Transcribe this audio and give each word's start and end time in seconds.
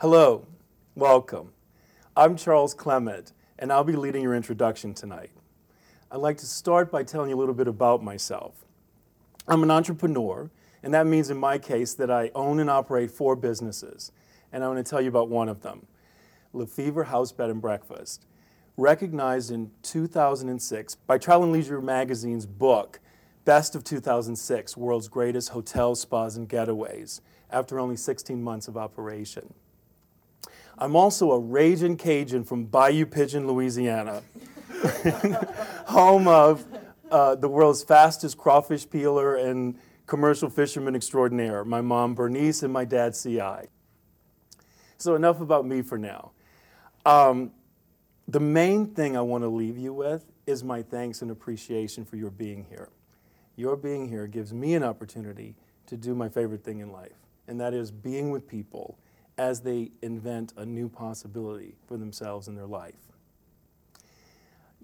Hello, 0.00 0.46
welcome. 0.94 1.52
I'm 2.16 2.34
Charles 2.34 2.72
Clement, 2.72 3.34
and 3.58 3.70
I'll 3.70 3.84
be 3.84 3.96
leading 3.96 4.22
your 4.22 4.34
introduction 4.34 4.94
tonight. 4.94 5.28
I'd 6.10 6.22
like 6.22 6.38
to 6.38 6.46
start 6.46 6.90
by 6.90 7.02
telling 7.02 7.28
you 7.28 7.36
a 7.36 7.38
little 7.38 7.52
bit 7.52 7.68
about 7.68 8.02
myself. 8.02 8.64
I'm 9.46 9.62
an 9.62 9.70
entrepreneur, 9.70 10.50
and 10.82 10.94
that 10.94 11.06
means 11.06 11.28
in 11.28 11.36
my 11.36 11.58
case 11.58 11.92
that 11.92 12.10
I 12.10 12.30
own 12.34 12.60
and 12.60 12.70
operate 12.70 13.10
four 13.10 13.36
businesses, 13.36 14.10
and 14.50 14.64
I 14.64 14.68
want 14.68 14.82
to 14.82 14.88
tell 14.88 15.02
you 15.02 15.10
about 15.10 15.28
one 15.28 15.50
of 15.50 15.60
them 15.60 15.86
Lefevre 16.54 17.04
House 17.04 17.30
Bed 17.30 17.50
and 17.50 17.60
Breakfast. 17.60 18.24
Recognized 18.78 19.50
in 19.50 19.70
2006 19.82 20.94
by 20.94 21.18
Travel 21.18 21.44
and 21.44 21.52
Leisure 21.52 21.82
magazine's 21.82 22.46
book, 22.46 23.00
Best 23.44 23.74
of 23.74 23.84
2006 23.84 24.78
World's 24.78 25.08
Greatest 25.08 25.50
Hotels, 25.50 26.00
Spas, 26.00 26.38
and 26.38 26.48
Getaways, 26.48 27.20
after 27.50 27.78
only 27.78 27.96
16 27.96 28.42
months 28.42 28.66
of 28.66 28.78
operation. 28.78 29.52
I'm 30.80 30.96
also 30.96 31.32
a 31.32 31.38
raging 31.38 31.98
Cajun 31.98 32.44
from 32.44 32.64
Bayou 32.64 33.04
Pigeon, 33.04 33.46
Louisiana, 33.46 34.22
home 35.86 36.26
of 36.26 36.64
uh, 37.10 37.34
the 37.34 37.48
world's 37.48 37.84
fastest 37.84 38.38
crawfish 38.38 38.88
peeler 38.88 39.36
and 39.36 39.78
commercial 40.06 40.48
fisherman 40.48 40.96
extraordinaire, 40.96 41.66
my 41.66 41.82
mom 41.82 42.14
Bernice 42.14 42.62
and 42.62 42.72
my 42.72 42.86
dad 42.86 43.14
CI. 43.14 43.68
So, 44.96 45.14
enough 45.14 45.42
about 45.42 45.66
me 45.66 45.82
for 45.82 45.98
now. 45.98 46.30
Um, 47.04 47.52
the 48.26 48.40
main 48.40 48.86
thing 48.86 49.18
I 49.18 49.20
want 49.20 49.44
to 49.44 49.48
leave 49.48 49.76
you 49.76 49.92
with 49.92 50.24
is 50.46 50.64
my 50.64 50.82
thanks 50.82 51.20
and 51.20 51.30
appreciation 51.30 52.06
for 52.06 52.16
your 52.16 52.30
being 52.30 52.64
here. 52.70 52.88
Your 53.54 53.76
being 53.76 54.08
here 54.08 54.26
gives 54.26 54.54
me 54.54 54.74
an 54.74 54.82
opportunity 54.82 55.56
to 55.88 55.96
do 55.98 56.14
my 56.14 56.30
favorite 56.30 56.64
thing 56.64 56.78
in 56.78 56.90
life, 56.90 57.26
and 57.46 57.60
that 57.60 57.74
is 57.74 57.90
being 57.90 58.30
with 58.30 58.48
people 58.48 58.98
as 59.40 59.62
they 59.62 59.90
invent 60.02 60.52
a 60.58 60.66
new 60.66 60.86
possibility 60.86 61.74
for 61.86 61.96
themselves 61.96 62.46
in 62.46 62.54
their 62.54 62.66
life. 62.66 63.08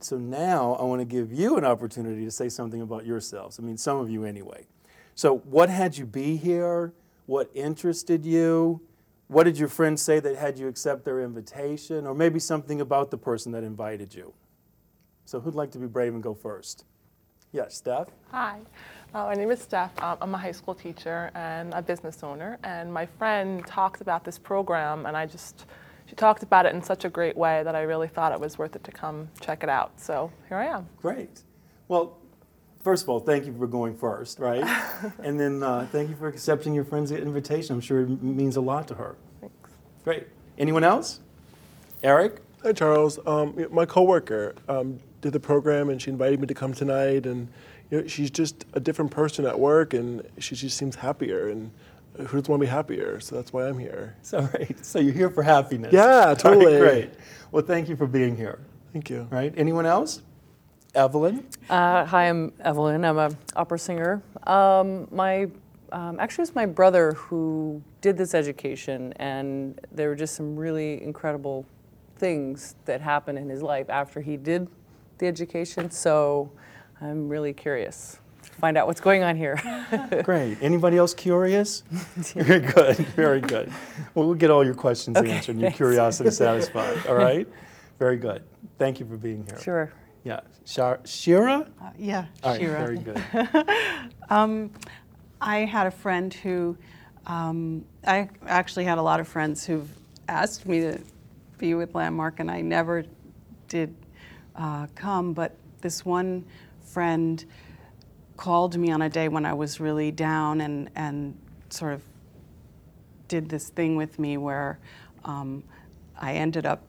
So 0.01 0.17
now 0.17 0.75
I 0.81 0.85
want 0.85 1.03
to 1.03 1.05
give 1.05 1.31
you 1.31 1.59
an 1.59 1.65
opportunity 1.67 2.25
to 2.25 2.31
say 2.31 2.49
something 2.49 2.81
about 2.81 3.05
yourselves. 3.05 3.59
I 3.59 3.63
mean, 3.63 3.77
some 3.77 3.99
of 3.99 4.09
you 4.09 4.25
anyway. 4.25 4.67
So, 5.15 5.39
what 5.39 5.69
had 5.69 5.99
you 5.99 6.07
be 6.07 6.37
here? 6.37 6.95
What 7.27 7.51
interested 7.55 8.25
you? 8.25 8.81
What 9.29 9.45
did 9.45 9.59
your 9.59 9.69
friends 9.69 10.01
say 10.01 10.21
that 10.21 10.37
had 10.37 10.59
you 10.59 10.69
accept 10.69 11.05
their 11.05 11.21
invitation? 11.21 12.07
Or 12.07 12.15
maybe 12.15 12.39
something 12.39 12.81
about 12.81 13.11
the 13.11 13.19
person 13.19 13.53
that 13.53 13.63
invited 13.63 14.15
you? 14.15 14.33
So, 15.27 15.41
who'd 15.41 15.55
like 15.55 15.71
to 15.73 15.79
be 15.79 15.87
brave 15.87 16.15
and 16.15 16.23
go 16.23 16.35
first? 16.35 16.85
Yes, 17.53 17.75
Steph? 17.77 18.09
Hi, 18.31 18.61
uh, 19.17 19.25
my 19.25 19.35
name 19.35 19.51
is 19.51 19.63
Steph. 19.63 19.91
Um, 20.03 20.19
I'm 20.21 20.35
a 20.35 20.39
high 20.39 20.53
school 20.53 20.75
teacher 20.75 21.31
and 21.35 21.73
a 21.73 21.81
business 21.81 22.23
owner. 22.23 22.59
And 22.63 22.93
my 22.93 23.07
friend 23.07 23.67
talked 23.67 24.03
about 24.03 24.25
this 24.25 24.39
program, 24.39 25.07
and 25.07 25.17
I 25.17 25.25
just, 25.25 25.65
she 26.05 26.15
talked 26.15 26.43
about 26.43 26.67
it 26.67 26.75
in 26.75 26.83
such 26.83 27.07
a 27.07 27.09
great 27.09 27.35
way 27.35 27.63
that 27.63 27.75
I 27.75 27.83
really 27.83 28.09
thought 28.09 28.33
it 28.33 28.41
was 28.41 28.59
worth 28.59 28.77
it 28.77 28.85
to 28.85 28.93
come 28.93 29.31
check 29.41 29.63
it 29.63 29.71
out. 29.71 29.99
So 29.99 30.31
here 30.49 30.59
I 30.59 30.67
am. 30.67 30.87
Great. 31.01 31.41
Well, 31.89 32.19
first 32.83 33.05
of 33.05 33.09
all, 33.09 33.21
thank 33.21 33.47
you 33.47 33.57
for 33.57 33.67
going 33.67 33.97
first, 33.97 34.39
right? 34.39 34.63
and 35.23 35.41
then 35.41 35.63
uh, 35.63 35.89
thank 35.91 36.11
you 36.11 36.17
for 36.17 36.29
accepting 36.29 36.75
your 36.75 36.85
friend's 36.85 37.11
invitation. 37.11 37.75
I'm 37.75 37.81
sure 37.81 38.03
it 38.03 38.23
means 38.23 38.57
a 38.57 38.61
lot 38.61 38.87
to 38.89 38.95
her. 38.97 39.17
Thanks. 39.41 39.71
Great. 40.05 40.27
Anyone 40.59 40.85
else? 40.85 41.21
Eric? 42.03 42.43
Hi, 42.63 42.75
Charles. 42.75 43.19
Um, 43.27 43.67
my 43.71 43.87
coworker 43.87 44.57
um, 44.69 45.01
did 45.23 45.33
the 45.33 45.41
program, 45.41 45.89
and 45.89 46.03
she 46.03 46.11
invited 46.11 46.39
me 46.39 46.47
to 46.49 46.55
come 46.55 46.75
tonight. 46.75 47.25
And 47.25 47.49
you 47.91 48.01
know, 48.01 48.07
she's 48.07 48.31
just 48.31 48.65
a 48.73 48.81
different 48.81 49.11
person 49.11 49.47
at 49.47 49.59
work, 49.59 49.95
and 49.95 50.23
she 50.39 50.55
just 50.55 50.77
seems 50.77 50.97
happier. 50.97 51.49
And 51.49 51.71
who 52.17 52.25
doesn't 52.25 52.49
want 52.49 52.61
to 52.61 52.67
be 52.67 52.71
happier? 52.71 53.21
So 53.21 53.37
that's 53.37 53.53
why 53.53 53.69
I'm 53.69 53.79
here. 53.79 54.17
So, 54.23 54.41
right. 54.41 54.85
So 54.85 54.99
you're 54.99 55.15
here 55.15 55.31
for 55.31 55.43
happiness. 55.43 55.93
Yeah, 55.93 56.35
totally. 56.39 56.75
Right, 56.75 56.81
great. 56.81 57.11
Well, 57.53 57.65
thank 57.65 57.89
you 57.89 57.97
for 57.97 58.07
being 58.07 58.37
here. 58.37 58.59
Thank 58.93 59.11
you. 59.11 59.29
Right. 59.31 59.53
Anyone 59.57 59.87
else? 59.87 60.23
Evelyn. 60.95 61.47
Uh, 61.69 62.07
hi, 62.07 62.29
I'm 62.29 62.53
Evelyn. 62.61 63.05
I'm 63.05 63.19
a 63.19 63.31
opera 63.55 63.79
singer. 63.79 64.23
Um, 64.47 65.07
my 65.11 65.49
um, 65.93 66.19
actually, 66.19 66.43
it 66.43 66.49
was 66.49 66.55
my 66.55 66.67
brother 66.67 67.13
who 67.13 67.83
did 68.01 68.17
this 68.17 68.35
education, 68.35 69.13
and 69.17 69.81
there 69.93 70.09
were 70.09 70.15
just 70.15 70.35
some 70.35 70.57
really 70.57 71.03
incredible 71.03 71.65
things 72.19 72.75
that 72.87 73.01
happened 73.01 73.39
in 73.39 73.49
his 73.49 73.63
life 73.63 73.89
after 73.91 74.21
he 74.21 74.37
did 74.37 74.69
the 75.19 75.27
education. 75.27 75.91
So 75.91 76.51
I'm 77.01 77.29
really 77.29 77.53
curious 77.53 78.19
to 78.43 78.51
find 78.53 78.77
out 78.77 78.87
what's 78.87 79.01
going 79.01 79.23
on 79.23 79.37
here. 79.37 79.57
Great. 80.25 80.59
Anybody 80.63 80.97
else 80.97 81.13
curious? 81.15 81.83
Very 81.91 82.61
good. 82.61 82.97
Very 82.97 83.41
good. 83.41 83.71
Well, 84.15 84.27
we'll 84.27 84.35
get 84.35 84.51
all 84.51 84.65
your 84.65 84.75
questions 84.75 85.17
Okay, 85.17 85.31
answered 85.31 85.53
and 85.53 85.61
your 85.61 85.69
thanks. 85.71 85.77
curiosity 85.77 86.31
satisfied. 86.31 87.07
All 87.09 87.15
right. 87.15 87.47
Very 87.99 88.17
good. 88.17 88.43
Thank 88.79 89.01
you 89.01 89.07
for 89.07 89.17
being 89.17 89.45
here. 89.47 89.59
sure. 89.61 89.93
Yeah. 90.25 90.41
Shar- 90.65 91.01
Shira? 91.05 91.67
Uh, 91.81 91.91
yeah, 91.99 92.27
All 92.43 92.53
right. 92.53 92.61
Shira. 92.61 92.79
Very 92.79 92.99
good. 92.99 93.69
Um, 94.29 94.71
I 95.41 95.59
had 95.61 95.87
a 95.87 95.91
friend 95.91 96.33
who, 96.35 96.77
um, 97.27 97.85
I 98.07 98.29
actually 98.47 98.85
had 98.85 98.99
a 98.99 99.03
lot 99.03 99.21
of 99.21 99.29
friends 99.29 99.65
who've 99.65 99.89
asked 100.29 100.67
me 100.67 100.81
to 100.81 100.99
be 101.59 101.75
with 101.75 101.95
Landmark, 101.95 102.41
and 102.41 102.51
I 102.51 102.61
never 102.63 103.05
did 103.69 103.95
uh, 104.57 104.87
come. 104.97 105.33
But 105.33 105.55
this 105.81 106.05
one 106.05 106.45
friend 106.97 107.45
called 108.39 108.79
me 108.79 108.91
on 108.91 109.03
a 109.03 109.11
day 109.11 109.29
when 109.29 109.45
I 109.45 109.53
was 109.53 109.81
really 109.81 110.11
down 110.11 110.63
and, 110.63 110.89
and 110.97 111.39
sort 111.69 111.93
of 111.93 112.03
did 113.29 113.51
this 113.51 113.69
thing 113.69 113.97
with 113.97 114.19
me 114.19 114.39
where 114.39 114.79
um, 115.27 115.63
I 116.19 116.37
ended 116.37 116.65
up 116.65 116.85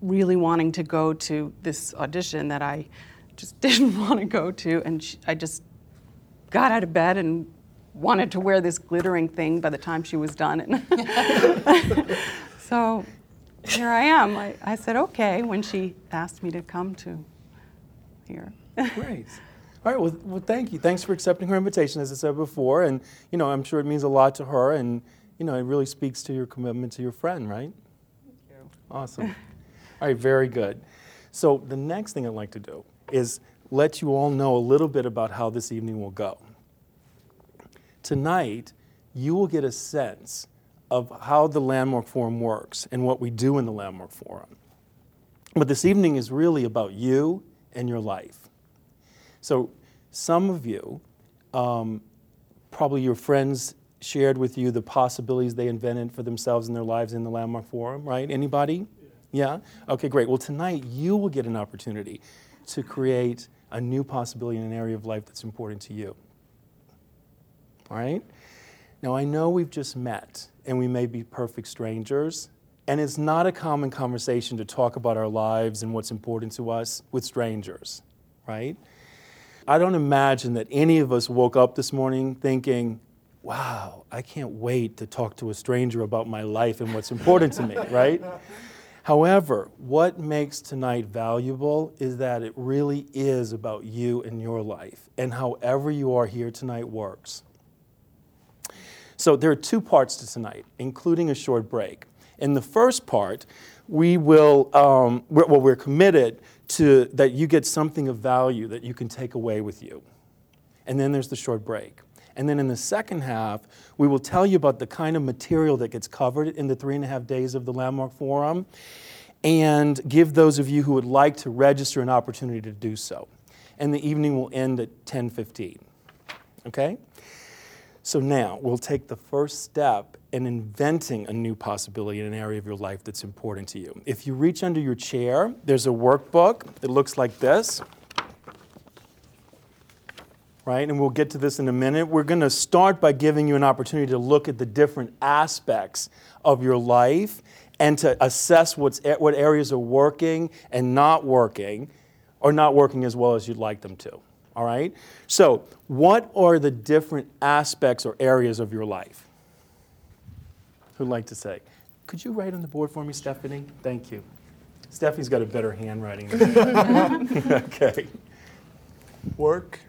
really 0.00 0.36
wanting 0.36 0.70
to 0.70 0.84
go 0.84 1.12
to 1.12 1.52
this 1.64 1.92
audition 1.94 2.46
that 2.46 2.62
I 2.62 2.86
just 3.34 3.58
didn't 3.66 3.98
want 3.98 4.20
to 4.20 4.26
go 4.26 4.52
to, 4.52 4.80
and 4.84 5.02
she, 5.02 5.18
I 5.26 5.34
just 5.34 5.64
got 6.50 6.70
out 6.70 6.84
of 6.84 6.92
bed 6.92 7.16
and 7.16 7.52
wanted 7.94 8.30
to 8.30 8.38
wear 8.38 8.60
this 8.60 8.78
glittering 8.78 9.28
thing 9.28 9.60
by 9.60 9.70
the 9.70 9.78
time 9.78 10.04
she 10.04 10.16
was 10.16 10.36
done. 10.36 10.60
And 10.60 12.16
so 12.60 13.04
here 13.64 13.88
I 13.88 14.02
am. 14.02 14.36
I, 14.36 14.54
I 14.62 14.76
said 14.76 14.94
okay 14.94 15.42
when 15.42 15.62
she 15.62 15.96
asked 16.12 16.44
me 16.44 16.52
to 16.52 16.62
come 16.62 16.94
to 16.94 17.24
here. 18.28 18.52
Great. 18.94 19.26
All 19.84 19.92
right. 19.92 20.00
Well, 20.00 20.16
well, 20.24 20.42
thank 20.44 20.72
you. 20.72 20.78
Thanks 20.78 21.04
for 21.04 21.12
accepting 21.12 21.48
her 21.48 21.56
invitation, 21.56 22.00
as 22.02 22.10
I 22.10 22.16
said 22.16 22.36
before. 22.36 22.82
And, 22.82 23.00
you 23.30 23.38
know, 23.38 23.50
I'm 23.50 23.62
sure 23.62 23.80
it 23.80 23.86
means 23.86 24.02
a 24.02 24.08
lot 24.08 24.34
to 24.36 24.44
her. 24.46 24.72
And, 24.72 25.02
you 25.38 25.46
know, 25.46 25.54
it 25.54 25.62
really 25.62 25.86
speaks 25.86 26.22
to 26.24 26.32
your 26.32 26.46
commitment 26.46 26.92
to 26.94 27.02
your 27.02 27.12
friend, 27.12 27.48
right? 27.48 27.72
Thank 28.24 28.38
you. 28.48 28.70
Awesome. 28.90 29.34
All 30.00 30.08
right, 30.08 30.16
very 30.16 30.48
good. 30.48 30.80
So 31.30 31.62
the 31.68 31.76
next 31.76 32.12
thing 32.12 32.26
I'd 32.26 32.32
like 32.32 32.50
to 32.52 32.60
do 32.60 32.84
is 33.12 33.40
let 33.70 34.02
you 34.02 34.10
all 34.10 34.30
know 34.30 34.56
a 34.56 34.58
little 34.58 34.88
bit 34.88 35.06
about 35.06 35.30
how 35.30 35.50
this 35.50 35.72
evening 35.72 36.00
will 36.00 36.10
go. 36.10 36.38
Tonight, 38.02 38.72
you 39.14 39.34
will 39.34 39.46
get 39.46 39.64
a 39.64 39.72
sense 39.72 40.46
of 40.90 41.12
how 41.22 41.46
the 41.46 41.60
Landmark 41.60 42.06
Forum 42.06 42.40
works 42.40 42.86
and 42.92 43.04
what 43.04 43.20
we 43.20 43.30
do 43.30 43.58
in 43.58 43.66
the 43.66 43.72
Landmark 43.72 44.12
Forum. 44.12 44.56
But 45.54 45.68
this 45.68 45.84
evening 45.84 46.16
is 46.16 46.30
really 46.30 46.64
about 46.64 46.92
you 46.92 47.42
and 47.72 47.88
your 47.88 48.00
life. 48.00 48.45
So 49.46 49.70
some 50.10 50.50
of 50.50 50.66
you, 50.66 51.00
um, 51.54 52.00
probably 52.72 53.00
your 53.00 53.14
friends 53.14 53.76
shared 54.00 54.36
with 54.36 54.58
you 54.58 54.72
the 54.72 54.82
possibilities 54.82 55.54
they 55.54 55.68
invented 55.68 56.10
for 56.10 56.24
themselves 56.24 56.66
and 56.66 56.74
their 56.74 56.82
lives 56.82 57.12
in 57.12 57.22
the 57.22 57.30
Landmark 57.30 57.70
Forum, 57.70 58.02
right? 58.04 58.28
Anybody? 58.28 58.88
Yeah? 59.30 59.58
Okay, 59.88 60.08
great. 60.08 60.28
Well, 60.28 60.36
tonight 60.36 60.82
you 60.86 61.16
will 61.16 61.28
get 61.28 61.46
an 61.46 61.54
opportunity 61.54 62.20
to 62.66 62.82
create 62.82 63.46
a 63.70 63.80
new 63.80 64.02
possibility 64.02 64.58
in 64.58 64.64
an 64.64 64.72
area 64.72 64.96
of 64.96 65.06
life 65.06 65.26
that's 65.26 65.44
important 65.44 65.80
to 65.82 65.94
you. 65.94 66.16
All 67.88 67.98
right? 67.98 68.24
Now, 69.00 69.14
I 69.14 69.22
know 69.22 69.48
we've 69.48 69.70
just 69.70 69.94
met 69.94 70.48
and 70.64 70.76
we 70.76 70.88
may 70.88 71.06
be 71.06 71.22
perfect 71.22 71.68
strangers, 71.68 72.48
and 72.88 73.00
it's 73.00 73.16
not 73.16 73.46
a 73.46 73.52
common 73.52 73.90
conversation 73.90 74.58
to 74.58 74.64
talk 74.64 74.96
about 74.96 75.16
our 75.16 75.28
lives 75.28 75.84
and 75.84 75.94
what's 75.94 76.10
important 76.10 76.50
to 76.56 76.68
us 76.68 77.04
with 77.12 77.22
strangers, 77.24 78.02
right? 78.48 78.76
I 79.68 79.78
don't 79.78 79.96
imagine 79.96 80.54
that 80.54 80.68
any 80.70 81.00
of 81.00 81.12
us 81.12 81.28
woke 81.28 81.56
up 81.56 81.74
this 81.74 81.92
morning 81.92 82.36
thinking, 82.36 83.00
wow, 83.42 84.04
I 84.12 84.22
can't 84.22 84.50
wait 84.52 84.96
to 84.98 85.06
talk 85.06 85.36
to 85.38 85.50
a 85.50 85.54
stranger 85.54 86.02
about 86.02 86.28
my 86.28 86.42
life 86.42 86.80
and 86.80 86.94
what's 86.94 87.10
important 87.10 87.52
to 87.54 87.66
me, 87.66 87.76
right? 87.90 88.22
However, 89.02 89.70
what 89.78 90.20
makes 90.20 90.60
tonight 90.60 91.06
valuable 91.06 91.92
is 91.98 92.16
that 92.18 92.42
it 92.42 92.52
really 92.54 93.06
is 93.12 93.52
about 93.52 93.82
you 93.84 94.22
and 94.22 94.40
your 94.40 94.62
life, 94.62 95.08
and 95.18 95.34
however 95.34 95.90
you 95.90 96.14
are 96.14 96.26
here 96.26 96.52
tonight 96.52 96.88
works. 96.88 97.42
So 99.16 99.34
there 99.34 99.50
are 99.50 99.56
two 99.56 99.80
parts 99.80 100.14
to 100.16 100.32
tonight, 100.32 100.64
including 100.78 101.30
a 101.30 101.34
short 101.34 101.68
break. 101.68 102.04
In 102.38 102.54
the 102.54 102.62
first 102.62 103.06
part, 103.06 103.46
we 103.88 104.16
will, 104.16 104.70
um, 104.76 105.24
we're, 105.28 105.46
well, 105.46 105.60
we're 105.60 105.76
committed 105.76 106.40
to 106.68 107.06
that 107.06 107.32
you 107.32 107.46
get 107.46 107.66
something 107.66 108.08
of 108.08 108.18
value 108.18 108.68
that 108.68 108.82
you 108.82 108.94
can 108.94 109.08
take 109.08 109.34
away 109.34 109.60
with 109.60 109.82
you. 109.82 110.02
And 110.86 110.98
then 110.98 111.12
there's 111.12 111.28
the 111.28 111.36
short 111.36 111.64
break. 111.64 112.00
And 112.36 112.48
then 112.48 112.58
in 112.58 112.68
the 112.68 112.76
second 112.76 113.22
half, 113.22 113.62
we 113.96 114.06
will 114.06 114.18
tell 114.18 114.44
you 114.44 114.56
about 114.56 114.78
the 114.78 114.86
kind 114.86 115.16
of 115.16 115.22
material 115.22 115.76
that 115.78 115.88
gets 115.88 116.06
covered 116.06 116.48
in 116.48 116.66
the 116.66 116.76
three 116.76 116.94
and 116.94 117.04
a 117.04 117.08
half 117.08 117.26
days 117.26 117.54
of 117.54 117.64
the 117.64 117.72
Landmark 117.72 118.12
Forum 118.12 118.66
and 119.42 120.00
give 120.08 120.34
those 120.34 120.58
of 120.58 120.68
you 120.68 120.82
who 120.82 120.92
would 120.92 121.04
like 121.04 121.36
to 121.38 121.50
register 121.50 122.02
an 122.02 122.08
opportunity 122.08 122.60
to 122.60 122.72
do 122.72 122.94
so. 122.94 123.28
And 123.78 123.92
the 123.92 124.06
evening 124.06 124.36
will 124.36 124.50
end 124.52 124.80
at 124.80 125.04
10:15. 125.06 125.78
Okay? 126.66 126.98
So 128.02 128.20
now 128.20 128.58
we'll 128.60 128.78
take 128.78 129.08
the 129.08 129.16
first 129.16 129.62
step 129.62 130.15
in 130.32 130.46
inventing 130.46 131.26
a 131.28 131.32
new 131.32 131.54
possibility 131.54 132.20
in 132.20 132.26
an 132.26 132.34
area 132.34 132.58
of 132.58 132.66
your 132.66 132.76
life 132.76 133.04
that's 133.04 133.24
important 133.24 133.68
to 133.68 133.78
you. 133.78 134.00
If 134.06 134.26
you 134.26 134.34
reach 134.34 134.62
under 134.62 134.80
your 134.80 134.94
chair, 134.94 135.54
there's 135.64 135.86
a 135.86 135.90
workbook 135.90 136.74
that 136.76 136.90
looks 136.90 137.16
like 137.16 137.38
this. 137.38 137.80
Right? 140.64 140.88
And 140.88 140.98
we'll 140.98 141.10
get 141.10 141.30
to 141.30 141.38
this 141.38 141.60
in 141.60 141.68
a 141.68 141.72
minute. 141.72 142.06
We're 142.06 142.24
going 142.24 142.40
to 142.40 142.50
start 142.50 143.00
by 143.00 143.12
giving 143.12 143.46
you 143.46 143.54
an 143.54 143.62
opportunity 143.62 144.10
to 144.10 144.18
look 144.18 144.48
at 144.48 144.58
the 144.58 144.66
different 144.66 145.14
aspects 145.22 146.10
of 146.44 146.62
your 146.62 146.76
life 146.76 147.40
and 147.78 147.96
to 147.98 148.16
assess 148.24 148.76
what's, 148.76 149.00
what 149.18 149.34
areas 149.34 149.72
are 149.72 149.78
working 149.78 150.50
and 150.72 150.92
not 150.92 151.24
working 151.24 151.88
or 152.40 152.52
not 152.52 152.74
working 152.74 153.04
as 153.04 153.14
well 153.14 153.34
as 153.34 153.46
you'd 153.46 153.56
like 153.56 153.80
them 153.80 153.94
to. 153.96 154.20
All 154.56 154.64
right? 154.64 154.92
So, 155.26 155.64
what 155.86 156.30
are 156.34 156.58
the 156.58 156.70
different 156.70 157.30
aspects 157.42 158.06
or 158.06 158.16
areas 158.18 158.58
of 158.58 158.72
your 158.72 158.84
life? 158.84 159.25
Who'd 160.98 161.08
like 161.08 161.26
to 161.26 161.34
say? 161.34 161.60
Could 162.06 162.24
you 162.24 162.32
write 162.32 162.54
on 162.54 162.62
the 162.62 162.68
board 162.68 162.90
for 162.90 163.04
me, 163.04 163.12
Stephanie? 163.12 163.64
Thank 163.82 164.10
you. 164.10 164.22
Stephanie's 164.90 165.28
got 165.28 165.42
a 165.42 165.46
better 165.46 165.72
handwriting 165.72 166.28
than 166.28 167.24
me. 167.24 167.42
okay. 167.54 168.06
Work. 169.36 169.80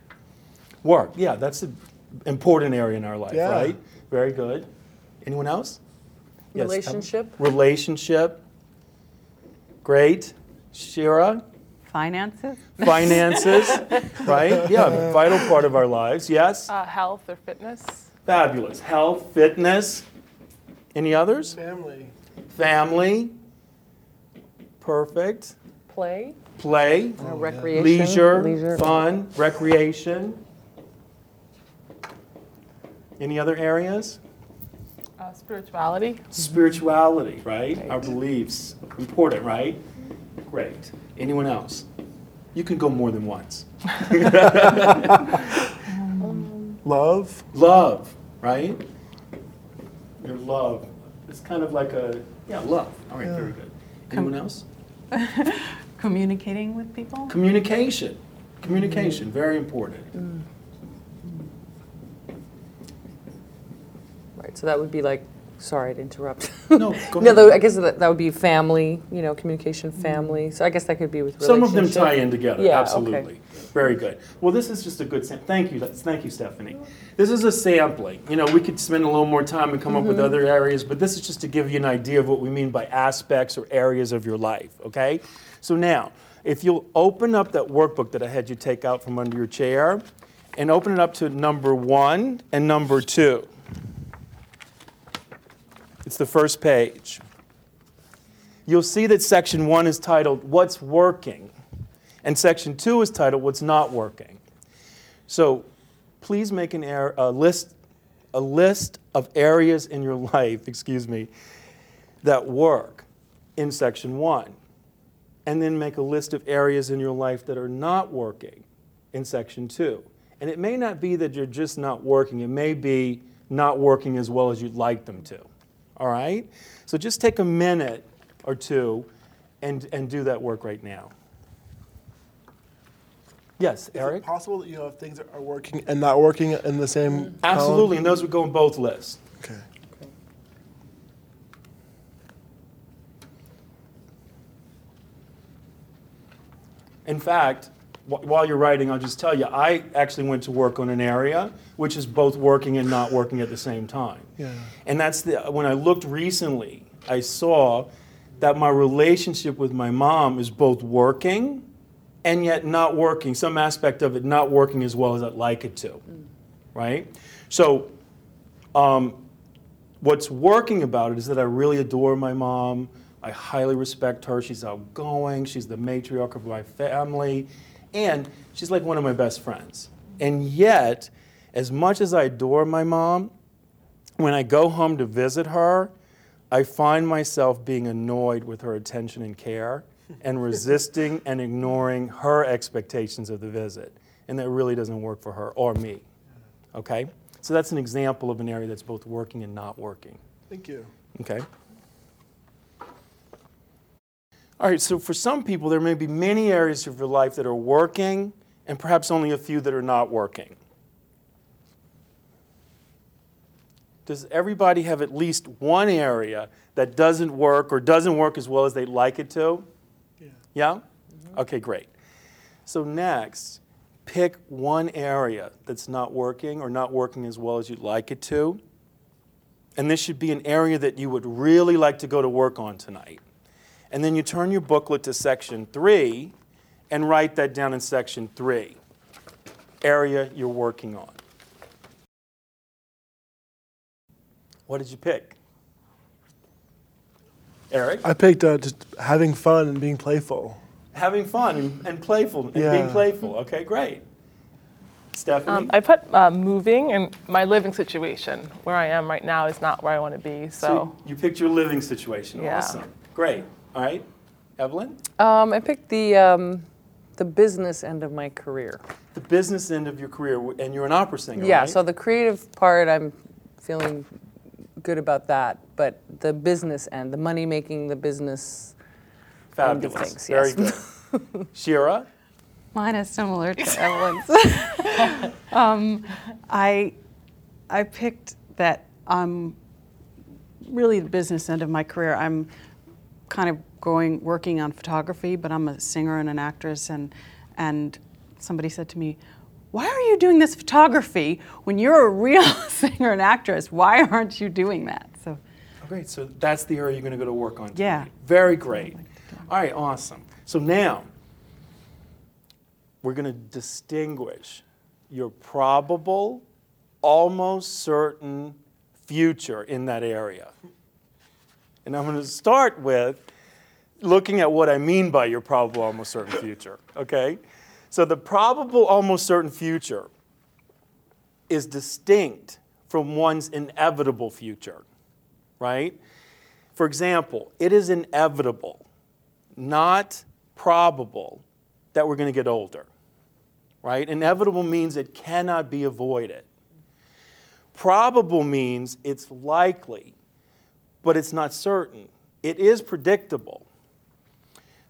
Work. 0.83 1.13
Yeah, 1.15 1.35
that's 1.35 1.61
an 1.63 1.77
important 2.25 2.73
area 2.73 2.97
in 2.97 3.05
our 3.05 3.17
life, 3.17 3.33
Yeah. 3.33 3.49
right? 3.49 3.75
Very 4.09 4.31
good. 4.33 4.65
Anyone 5.25 5.47
else? 5.47 5.79
Yes, 6.53 6.63
Em- 6.63 6.67
Relationship? 6.69 7.33
Relationship. 7.39 8.41
Great. 9.83 10.33
Shira? 10.73 11.43
Finances? 11.85 12.57
Finances, 12.83 13.69
right? 14.25 14.69
Yeah, 14.69 15.11
vital 15.11 15.39
part 15.47 15.65
of 15.65 15.75
our 15.75 15.87
lives. 15.87 16.29
Yes? 16.29 16.69
Uh, 16.69 16.83
health 16.85 17.21
or 17.29 17.35
fitness. 17.37 17.83
Fabulous. 18.25 18.79
Health, 18.79 19.33
fitness. 19.33 20.03
Any 20.97 21.13
others? 21.13 21.53
Family. 21.53 22.07
Family. 22.49 23.29
Perfect. 24.79 25.53
Play? 25.89 26.33
Play. 26.57 27.13
Uh, 27.19 27.35
recreation? 27.35 27.83
Leisure, 27.83 28.43
Leisure. 28.43 28.79
fun, 28.79 29.29
recreation. 29.37 30.43
Any 33.21 33.37
other 33.37 33.55
areas? 33.55 34.17
Uh, 35.19 35.31
spirituality. 35.33 36.19
Spirituality, 36.31 37.41
right? 37.43 37.79
Our 37.91 37.99
beliefs. 37.99 38.73
Important, 38.97 39.43
right? 39.43 39.79
Great. 40.49 40.91
Anyone 41.19 41.45
else? 41.45 41.85
You 42.55 42.63
can 42.63 42.79
go 42.79 42.89
more 42.89 43.11
than 43.11 43.27
once. 43.27 43.65
Love. 46.85 47.43
Love, 47.53 48.15
right? 48.41 48.75
Your 50.27 50.35
love. 50.35 50.85
It's 51.29 51.39
kind 51.39 51.63
of 51.63 51.71
like 51.71 51.93
a, 51.93 52.21
yeah, 52.49 52.59
love. 52.59 52.93
All 53.09 53.17
right, 53.17 53.27
very 53.29 53.53
good. 53.53 53.71
Anyone 54.11 54.35
else? 54.35 54.65
Communicating 55.97 56.75
with 56.75 56.93
people? 56.93 57.27
Communication. 57.27 58.17
Communication, 58.61 59.27
mm. 59.27 59.31
very 59.31 59.55
important. 59.57 60.03
Mm. 60.13 60.41
Right, 64.35 64.57
so 64.57 64.65
that 64.67 64.77
would 64.77 64.91
be 64.91 65.01
like, 65.01 65.25
sorry 65.59 65.95
to 65.95 66.01
interrupt. 66.01 66.51
No, 66.69 66.77
go 67.11 67.19
No, 67.21 67.31
ahead. 67.31 67.35
though, 67.37 67.51
I 67.53 67.57
guess 67.57 67.75
that, 67.75 67.99
that 67.99 68.07
would 68.09 68.17
be 68.17 68.29
family, 68.29 69.01
you 69.09 69.21
know, 69.21 69.33
communication, 69.33 69.93
family. 69.93 70.49
Mm. 70.49 70.53
So 70.53 70.65
I 70.65 70.69
guess 70.69 70.83
that 70.85 70.97
could 70.97 71.11
be 71.11 71.21
with 71.21 71.41
Some 71.41 71.63
of 71.63 71.71
them 71.71 71.89
tie 71.89 72.15
in 72.15 72.31
together, 72.31 72.61
Yeah, 72.61 72.71
okay. 72.71 72.79
absolutely. 72.79 73.39
Very 73.77 73.93
good. 73.95 74.17
Well, 74.41 74.51
this 74.51 74.71
is 74.71 74.83
just 74.83 75.01
a 75.01 75.05
good 75.05 75.23
sam- 75.23 75.37
thank 75.45 75.71
you. 75.71 75.79
Thank 75.79 76.23
you, 76.25 76.31
Stephanie. 76.31 76.77
This 77.15 77.29
is 77.29 77.43
a 77.43 77.51
sampling. 77.51 78.23
You 78.27 78.35
know, 78.35 78.45
we 78.45 78.59
could 78.59 78.79
spend 78.79 79.03
a 79.03 79.07
little 79.07 79.27
more 79.27 79.43
time 79.43 79.69
and 79.69 79.79
come 79.79 79.95
up 79.95 79.99
Mm-hmm. 79.99 80.07
with 80.07 80.19
other 80.19 80.47
areas, 80.47 80.83
but 80.83 80.97
this 80.97 81.13
is 81.13 81.21
just 81.21 81.41
to 81.41 81.47
give 81.47 81.69
you 81.69 81.77
an 81.77 81.85
idea 81.85 82.19
of 82.19 82.27
what 82.27 82.39
we 82.39 82.49
mean 82.49 82.71
by 82.71 82.85
aspects 82.85 83.55
or 83.55 83.67
areas 83.69 84.13
of 84.13 84.25
your 84.25 84.35
life, 84.37 84.71
okay? 84.83 85.19
So 85.61 85.75
now, 85.75 86.11
if 86.43 86.63
you'll 86.63 86.87
open 86.95 87.35
up 87.35 87.51
that 87.51 87.67
workbook 87.67 88.11
that 88.13 88.23
I 88.23 88.27
had 88.29 88.49
you 88.49 88.55
take 88.55 88.83
out 88.83 89.03
from 89.03 89.19
under 89.19 89.37
your 89.37 89.45
chair 89.45 90.01
and 90.57 90.71
open 90.71 90.93
it 90.93 90.99
up 90.99 91.13
to 91.15 91.29
number 91.29 91.75
one 91.75 92.41
and 92.51 92.67
number 92.67 92.99
two. 92.99 93.47
It's 96.07 96.17
the 96.17 96.25
first 96.25 96.61
page. 96.61 97.19
You'll 98.65 98.81
see 98.81 99.05
that 99.05 99.21
section 99.21 99.67
one 99.67 99.85
is 99.85 99.99
titled 99.99 100.43
What's 100.45 100.81
Working, 100.81 101.51
and 102.27 102.37
section 102.37 102.75
two 102.75 103.01
is 103.01 103.09
titled 103.09 103.41
What's 103.41 103.61
Not 103.61 103.93
Working. 103.93 104.37
So 105.27 105.63
please 106.19 106.51
make 106.51 106.73
an 106.73 106.83
ar- 106.83 107.13
a 107.17 107.31
list, 107.31 107.73
a 108.33 108.41
list 108.41 108.99
of 109.15 109.29
areas 109.33 109.85
in 109.85 110.03
your 110.03 110.15
life, 110.33 110.67
excuse 110.67 111.07
me, 111.07 111.29
that 112.23 112.45
work 112.45 113.05
in 113.55 113.71
section 113.71 114.17
one. 114.17 114.53
And 115.45 115.61
then 115.61 115.79
make 115.79 115.95
a 115.95 116.01
list 116.01 116.33
of 116.33 116.43
areas 116.45 116.89
in 116.89 116.99
your 116.99 117.13
life 117.13 117.45
that 117.45 117.57
are 117.57 117.69
not 117.69 118.11
working 118.11 118.65
in 119.13 119.23
section 119.23 119.69
two. 119.69 120.03
And 120.41 120.49
it 120.49 120.59
may 120.59 120.75
not 120.75 120.99
be 120.99 121.15
that 121.15 121.33
you're 121.33 121.45
just 121.45 121.77
not 121.77 122.03
working, 122.03 122.41
it 122.41 122.49
may 122.49 122.73
be 122.73 123.21
not 123.49 123.79
working 123.79 124.17
as 124.17 124.29
well 124.29 124.51
as 124.51 124.61
you'd 124.61 124.75
like 124.75 125.05
them 125.05 125.21
to. 125.23 125.39
All 125.95 126.09
right? 126.09 126.45
So 126.85 126.97
just 126.97 127.21
take 127.21 127.39
a 127.39 127.45
minute 127.45 128.05
or 128.43 128.53
two 128.53 129.05
and, 129.61 129.87
and 129.93 130.09
do 130.09 130.25
that 130.25 130.41
work 130.41 130.65
right 130.65 130.83
now. 130.83 131.11
Yes, 133.59 133.89
Is 133.89 133.95
Eric? 133.95 134.23
it 134.23 134.25
possible 134.25 134.59
that 134.59 134.67
you 134.69 134.79
have 134.81 134.99
things 134.99 135.17
that 135.17 135.33
are 135.33 135.41
working 135.41 135.83
and 135.87 135.99
not 135.99 136.21
working 136.21 136.51
in 136.51 136.77
the 136.77 136.87
same? 136.87 137.11
Mm-hmm. 137.11 137.39
column? 137.39 137.57
Absolutely, 137.57 137.97
and 137.97 138.05
those 138.05 138.21
would 138.21 138.31
go 138.31 138.43
in 138.43 138.51
both 138.51 138.77
lists. 138.77 139.17
Okay. 139.39 139.55
In 147.05 147.19
fact, 147.19 147.69
wh- 148.07 148.23
while 148.23 148.45
you're 148.45 148.57
writing, 148.57 148.91
I'll 148.91 148.99
just 148.99 149.19
tell 149.19 149.33
you, 149.37 149.45
I 149.45 149.83
actually 149.95 150.27
went 150.27 150.43
to 150.43 150.51
work 150.51 150.79
on 150.79 150.89
an 150.89 151.01
area 151.01 151.51
which 151.77 151.95
is 151.95 152.05
both 152.05 152.35
working 152.35 152.77
and 152.77 152.89
not 152.89 153.11
working 153.11 153.39
at 153.41 153.49
the 153.49 153.57
same 153.57 153.87
time. 153.87 154.21
Yeah. 154.37 154.51
And 154.85 154.99
that's 154.99 155.21
the, 155.21 155.37
when 155.51 155.65
I 155.65 155.73
looked 155.73 156.03
recently, 156.03 156.83
I 157.07 157.19
saw 157.21 157.87
that 158.39 158.57
my 158.57 158.69
relationship 158.69 159.57
with 159.57 159.71
my 159.71 159.91
mom 159.91 160.39
is 160.39 160.49
both 160.49 160.83
working 160.83 161.63
and 162.27 162.43
yet 162.43 162.65
not 162.65 162.93
working, 162.93 163.33
some 163.33 163.57
aspect 163.57 164.01
of 164.01 164.17
it 164.17 164.25
not 164.25 164.51
working 164.51 164.83
as 164.83 164.97
well 164.97 165.15
as 165.15 165.23
I'd 165.23 165.35
like 165.35 165.63
it 165.63 165.77
to. 165.77 166.01
Right? 166.73 167.07
So, 167.47 167.89
um, 168.75 169.25
what's 170.01 170.29
working 170.29 170.83
about 170.83 171.13
it 171.13 171.17
is 171.17 171.25
that 171.27 171.39
I 171.39 171.43
really 171.43 171.77
adore 171.77 172.17
my 172.17 172.33
mom. 172.33 172.89
I 173.23 173.31
highly 173.31 173.75
respect 173.75 174.25
her. 174.25 174.41
She's 174.41 174.65
outgoing. 174.65 175.45
She's 175.45 175.67
the 175.67 175.77
matriarch 175.77 176.35
of 176.35 176.45
my 176.45 176.63
family. 176.63 177.47
And 177.93 178.29
she's 178.51 178.69
like 178.69 178.83
one 178.83 178.97
of 178.97 179.05
my 179.05 179.13
best 179.13 179.39
friends. 179.39 179.87
And 180.19 180.49
yet, 180.49 181.09
as 181.53 181.71
much 181.71 182.01
as 182.01 182.13
I 182.13 182.23
adore 182.23 182.65
my 182.65 182.83
mom, 182.83 183.31
when 184.17 184.33
I 184.33 184.43
go 184.43 184.67
home 184.67 184.97
to 184.97 185.05
visit 185.05 185.47
her, 185.47 185.91
I 186.51 186.63
find 186.63 187.07
myself 187.07 187.63
being 187.63 187.87
annoyed 187.87 188.43
with 188.43 188.63
her 188.63 188.75
attention 188.75 189.23
and 189.23 189.37
care 189.37 189.85
and 190.21 190.41
resisting 190.41 191.21
and 191.25 191.41
ignoring 191.41 192.07
her 192.07 192.45
expectations 192.45 193.29
of 193.29 193.39
the 193.39 193.49
visit. 193.49 193.95
And 194.27 194.37
that 194.39 194.49
really 194.49 194.75
doesn't 194.75 195.01
work 195.01 195.21
for 195.21 195.31
her 195.31 195.51
or 195.51 195.73
me. 195.73 196.01
Okay? 196.75 197.07
So 197.41 197.53
that's 197.53 197.71
an 197.71 197.77
example 197.77 198.29
of 198.29 198.39
an 198.39 198.49
area 198.49 198.67
that's 198.67 198.83
both 198.83 199.05
working 199.05 199.43
and 199.43 199.53
not 199.53 199.77
working. 199.79 200.17
Thank 200.49 200.67
you. 200.67 200.85
Okay? 201.21 201.39
All 204.59 204.69
right, 204.69 204.81
so 204.81 204.97
for 204.97 205.13
some 205.13 205.43
people, 205.43 205.69
there 205.69 205.79
may 205.79 205.93
be 205.93 206.07
many 206.07 206.51
areas 206.51 206.87
of 206.87 206.97
your 206.97 207.07
life 207.07 207.35
that 207.35 207.45
are 207.45 207.55
working 207.55 208.33
and 208.65 208.77
perhaps 208.77 209.11
only 209.11 209.31
a 209.31 209.37
few 209.37 209.61
that 209.61 209.73
are 209.73 209.81
not 209.81 210.09
working. 210.09 210.55
Does 214.05 214.25
everybody 214.31 214.83
have 214.83 215.01
at 215.01 215.13
least 215.13 215.47
one 215.59 215.89
area 215.89 216.49
that 216.75 216.95
doesn't 216.95 217.35
work 217.35 217.71
or 217.71 217.79
doesn't 217.79 218.17
work 218.17 218.37
as 218.37 218.47
well 218.49 218.65
as 218.65 218.73
they'd 218.73 218.89
like 218.89 219.19
it 219.19 219.29
to? 219.31 219.63
Yeah. 220.57 220.79
Yeah? 220.79 221.41
Okay, 221.41 221.59
great. 221.59 221.87
So 222.65 222.83
next, 222.83 223.61
pick 224.05 224.37
one 224.49 224.89
area 224.89 225.51
that's 225.67 225.87
not 225.87 226.11
working 226.11 226.61
or 226.61 226.69
not 226.69 226.91
working 226.91 227.25
as 227.25 227.37
well 227.37 227.59
as 227.59 227.69
you'd 227.69 227.79
like 227.79 228.09
it 228.09 228.23
to. 228.23 228.59
And 229.77 229.91
this 229.91 229.99
should 229.99 230.17
be 230.17 230.31
an 230.31 230.41
area 230.47 230.79
that 230.79 230.97
you 230.97 231.11
would 231.11 231.27
really 231.27 231.77
like 231.77 231.99
to 231.99 232.07
go 232.07 232.23
to 232.23 232.27
work 232.27 232.57
on 232.57 232.79
tonight. 232.79 233.19
And 233.91 234.03
then 234.03 234.15
you 234.15 234.23
turn 234.23 234.49
your 234.49 234.61
booklet 234.61 235.03
to 235.03 235.13
section 235.13 235.67
three 235.67 236.33
and 236.89 237.07
write 237.07 237.35
that 237.35 237.53
down 237.53 237.75
in 237.75 237.79
section 237.79 238.27
three 238.35 238.77
area 239.83 240.31
you're 240.33 240.47
working 240.47 240.97
on. 240.97 241.11
What 244.65 244.79
did 244.79 244.89
you 244.89 244.97
pick? 244.97 245.36
Eric? 247.71 248.01
I 248.03 248.13
picked 248.13 248.43
uh, 248.43 248.57
just 248.57 248.85
having 248.99 249.33
fun 249.33 249.67
and 249.67 249.81
being 249.81 249.97
playful. 249.97 250.59
Having 250.93 251.25
fun 251.25 251.57
and, 251.57 251.87
and 251.87 252.01
playful 252.01 252.45
and 252.45 252.53
being 252.53 252.89
playful. 252.89 253.35
Okay, 253.37 253.63
great. 253.63 254.01
Stephanie? 255.13 255.57
Um, 255.57 255.69
I 255.73 255.79
put 255.79 256.01
uh, 256.13 256.29
moving 256.29 256.91
and 256.93 257.15
my 257.27 257.43
living 257.43 257.73
situation. 257.73 258.39
Where 258.63 258.75
I 258.75 258.87
am 258.87 259.09
right 259.09 259.23
now 259.23 259.47
is 259.47 259.61
not 259.61 259.83
where 259.83 259.93
I 259.93 259.99
want 259.99 260.13
to 260.13 260.19
be. 260.19 260.49
So, 260.49 260.95
you 261.05 261.15
picked 261.15 261.39
your 261.39 261.49
living 261.49 261.81
situation. 261.81 262.41
Yeah. 262.43 262.57
Awesome. 262.57 262.83
Great. 263.13 263.43
All 263.75 263.81
right. 263.81 264.03
Evelyn? 264.59 264.97
Um, 265.19 265.53
I 265.53 265.59
picked 265.59 265.89
the 265.89 266.15
um, 266.15 266.63
the 267.17 267.25
business 267.25 267.83
end 267.83 268.03
of 268.03 268.11
my 268.11 268.29
career. 268.29 268.79
The 269.15 269.21
business 269.21 269.71
end 269.71 269.87
of 269.87 269.99
your 269.99 270.09
career, 270.09 270.39
and 270.59 270.73
you're 270.73 270.85
an 270.85 270.91
opera 270.91 271.19
singer, 271.19 271.45
Yeah, 271.45 271.61
right? 271.61 271.69
so 271.69 271.81
the 271.81 271.93
creative 271.93 272.51
part, 272.53 272.87
I'm 272.87 273.11
feeling 273.59 274.05
good 274.83 274.97
about 274.97 275.27
that, 275.27 275.59
but 275.75 276.01
the 276.19 276.33
business 276.33 276.87
end, 276.91 277.13
the 277.13 277.17
money 277.17 277.45
making, 277.45 277.87
the 277.87 277.95
business. 277.95 278.75
end 279.57 279.85
of 279.85 279.93
Fabulous. 279.93 280.09
things, 280.11 280.27
Very 280.27 280.53
yes. 280.57 281.09
good. 281.11 281.47
Shira? 281.53 282.05
Mine 282.73 282.95
is 282.95 283.09
similar 283.09 283.53
to 283.53 283.61
Evelyn's. 283.81 285.33
um, 285.51 286.05
I, 286.49 286.93
I 287.69 287.83
picked 287.83 288.35
that 288.57 288.85
I'm 289.07 289.55
really 290.67 290.99
the 290.99 291.09
business 291.09 291.49
end 291.49 291.61
of 291.61 291.69
my 291.69 291.83
career. 291.83 292.13
I'm 292.15 292.47
kind 293.29 293.49
of 293.49 293.57
going 293.81 294.21
working 294.21 294.59
on 294.61 294.71
photography, 294.71 295.35
but 295.35 295.51
I'm 295.51 295.67
a 295.67 295.79
singer 295.79 296.19
and 296.19 296.29
an 296.29 296.39
actress, 296.39 296.89
and 296.89 297.13
and 297.57 297.97
somebody 298.39 298.69
said 298.69 298.89
to 298.89 298.99
me, 298.99 299.17
"Why 299.71 299.85
are 299.87 300.01
you 300.01 300.17
doing 300.17 300.39
this 300.39 300.55
photography 300.55 301.39
when 301.63 301.77
you're 301.77 302.05
a 302.05 302.09
real 302.09 302.43
singer 302.69 303.11
and 303.11 303.21
actress? 303.21 303.71
Why 303.71 304.03
aren't 304.03 304.39
you 304.39 304.49
doing 304.49 304.85
that?" 304.85 305.09
So 305.23 305.37
Oh, 305.87 305.87
great. 305.87 306.09
So 306.09 306.29
that's 306.39 306.65
the 306.65 306.77
area 306.77 306.95
you're 306.95 307.01
going 307.01 307.11
to 307.11 307.17
go 307.17 307.25
to 307.25 307.33
work 307.33 307.59
on. 307.59 307.71
Yeah. 307.75 307.99
tonight. 307.99 308.11
Very 308.25 308.55
great. 308.57 308.95
All 309.49 309.57
right, 309.57 309.73
awesome. 309.73 310.21
So 310.45 310.59
now 310.59 311.03
we're 313.01 313.13
going 313.13 313.25
to 313.25 313.31
distinguish 313.31 314.63
your 315.09 315.29
probable, 315.29 316.43
almost 317.01 317.79
certain 317.79 318.53
future 319.05 319.63
in 319.63 319.85
that 319.85 320.03
area. 320.03 320.51
And 321.85 321.95
I'm 321.95 322.03
going 322.03 322.17
to 322.17 322.25
start 322.27 322.79
with 322.81 323.17
looking 324.01 324.41
at 324.41 324.51
what 324.51 324.67
I 324.67 324.77
mean 324.77 325.09
by 325.09 325.25
your 325.25 325.39
probable, 325.39 325.83
almost 325.83 326.11
certain 326.11 326.37
future. 326.39 326.79
Okay? 326.97 327.37
So 327.89 328.05
the 328.05 328.17
probable, 328.17 328.85
almost 328.85 329.25
certain 329.25 329.51
future 329.51 330.09
is 331.49 331.65
distinct 331.65 332.59
from 332.89 333.15
one's 333.15 333.49
inevitable 333.49 334.29
future 334.29 334.83
right? 335.59 335.99
For 336.73 336.85
example, 336.85 337.51
it 337.59 337.73
is 337.73 337.89
inevitable, 337.89 338.85
not 339.55 340.23
probable, 340.55 341.43
that 341.93 342.07
we're 342.07 342.15
going 342.15 342.31
to 342.31 342.37
get 342.37 342.47
older, 342.47 342.85
right? 343.81 344.07
Inevitable 344.07 344.63
means 344.63 344.97
it 344.97 345.13
cannot 345.13 345.71
be 345.71 345.83
avoided. 345.83 346.43
Probable 347.73 348.43
means 348.43 348.97
it's 349.03 349.29
likely, 349.31 350.13
but 351.01 351.17
it's 351.17 351.33
not 351.33 351.53
certain. 351.53 352.07
It 352.43 352.59
is 352.59 352.81
predictable. 352.81 353.65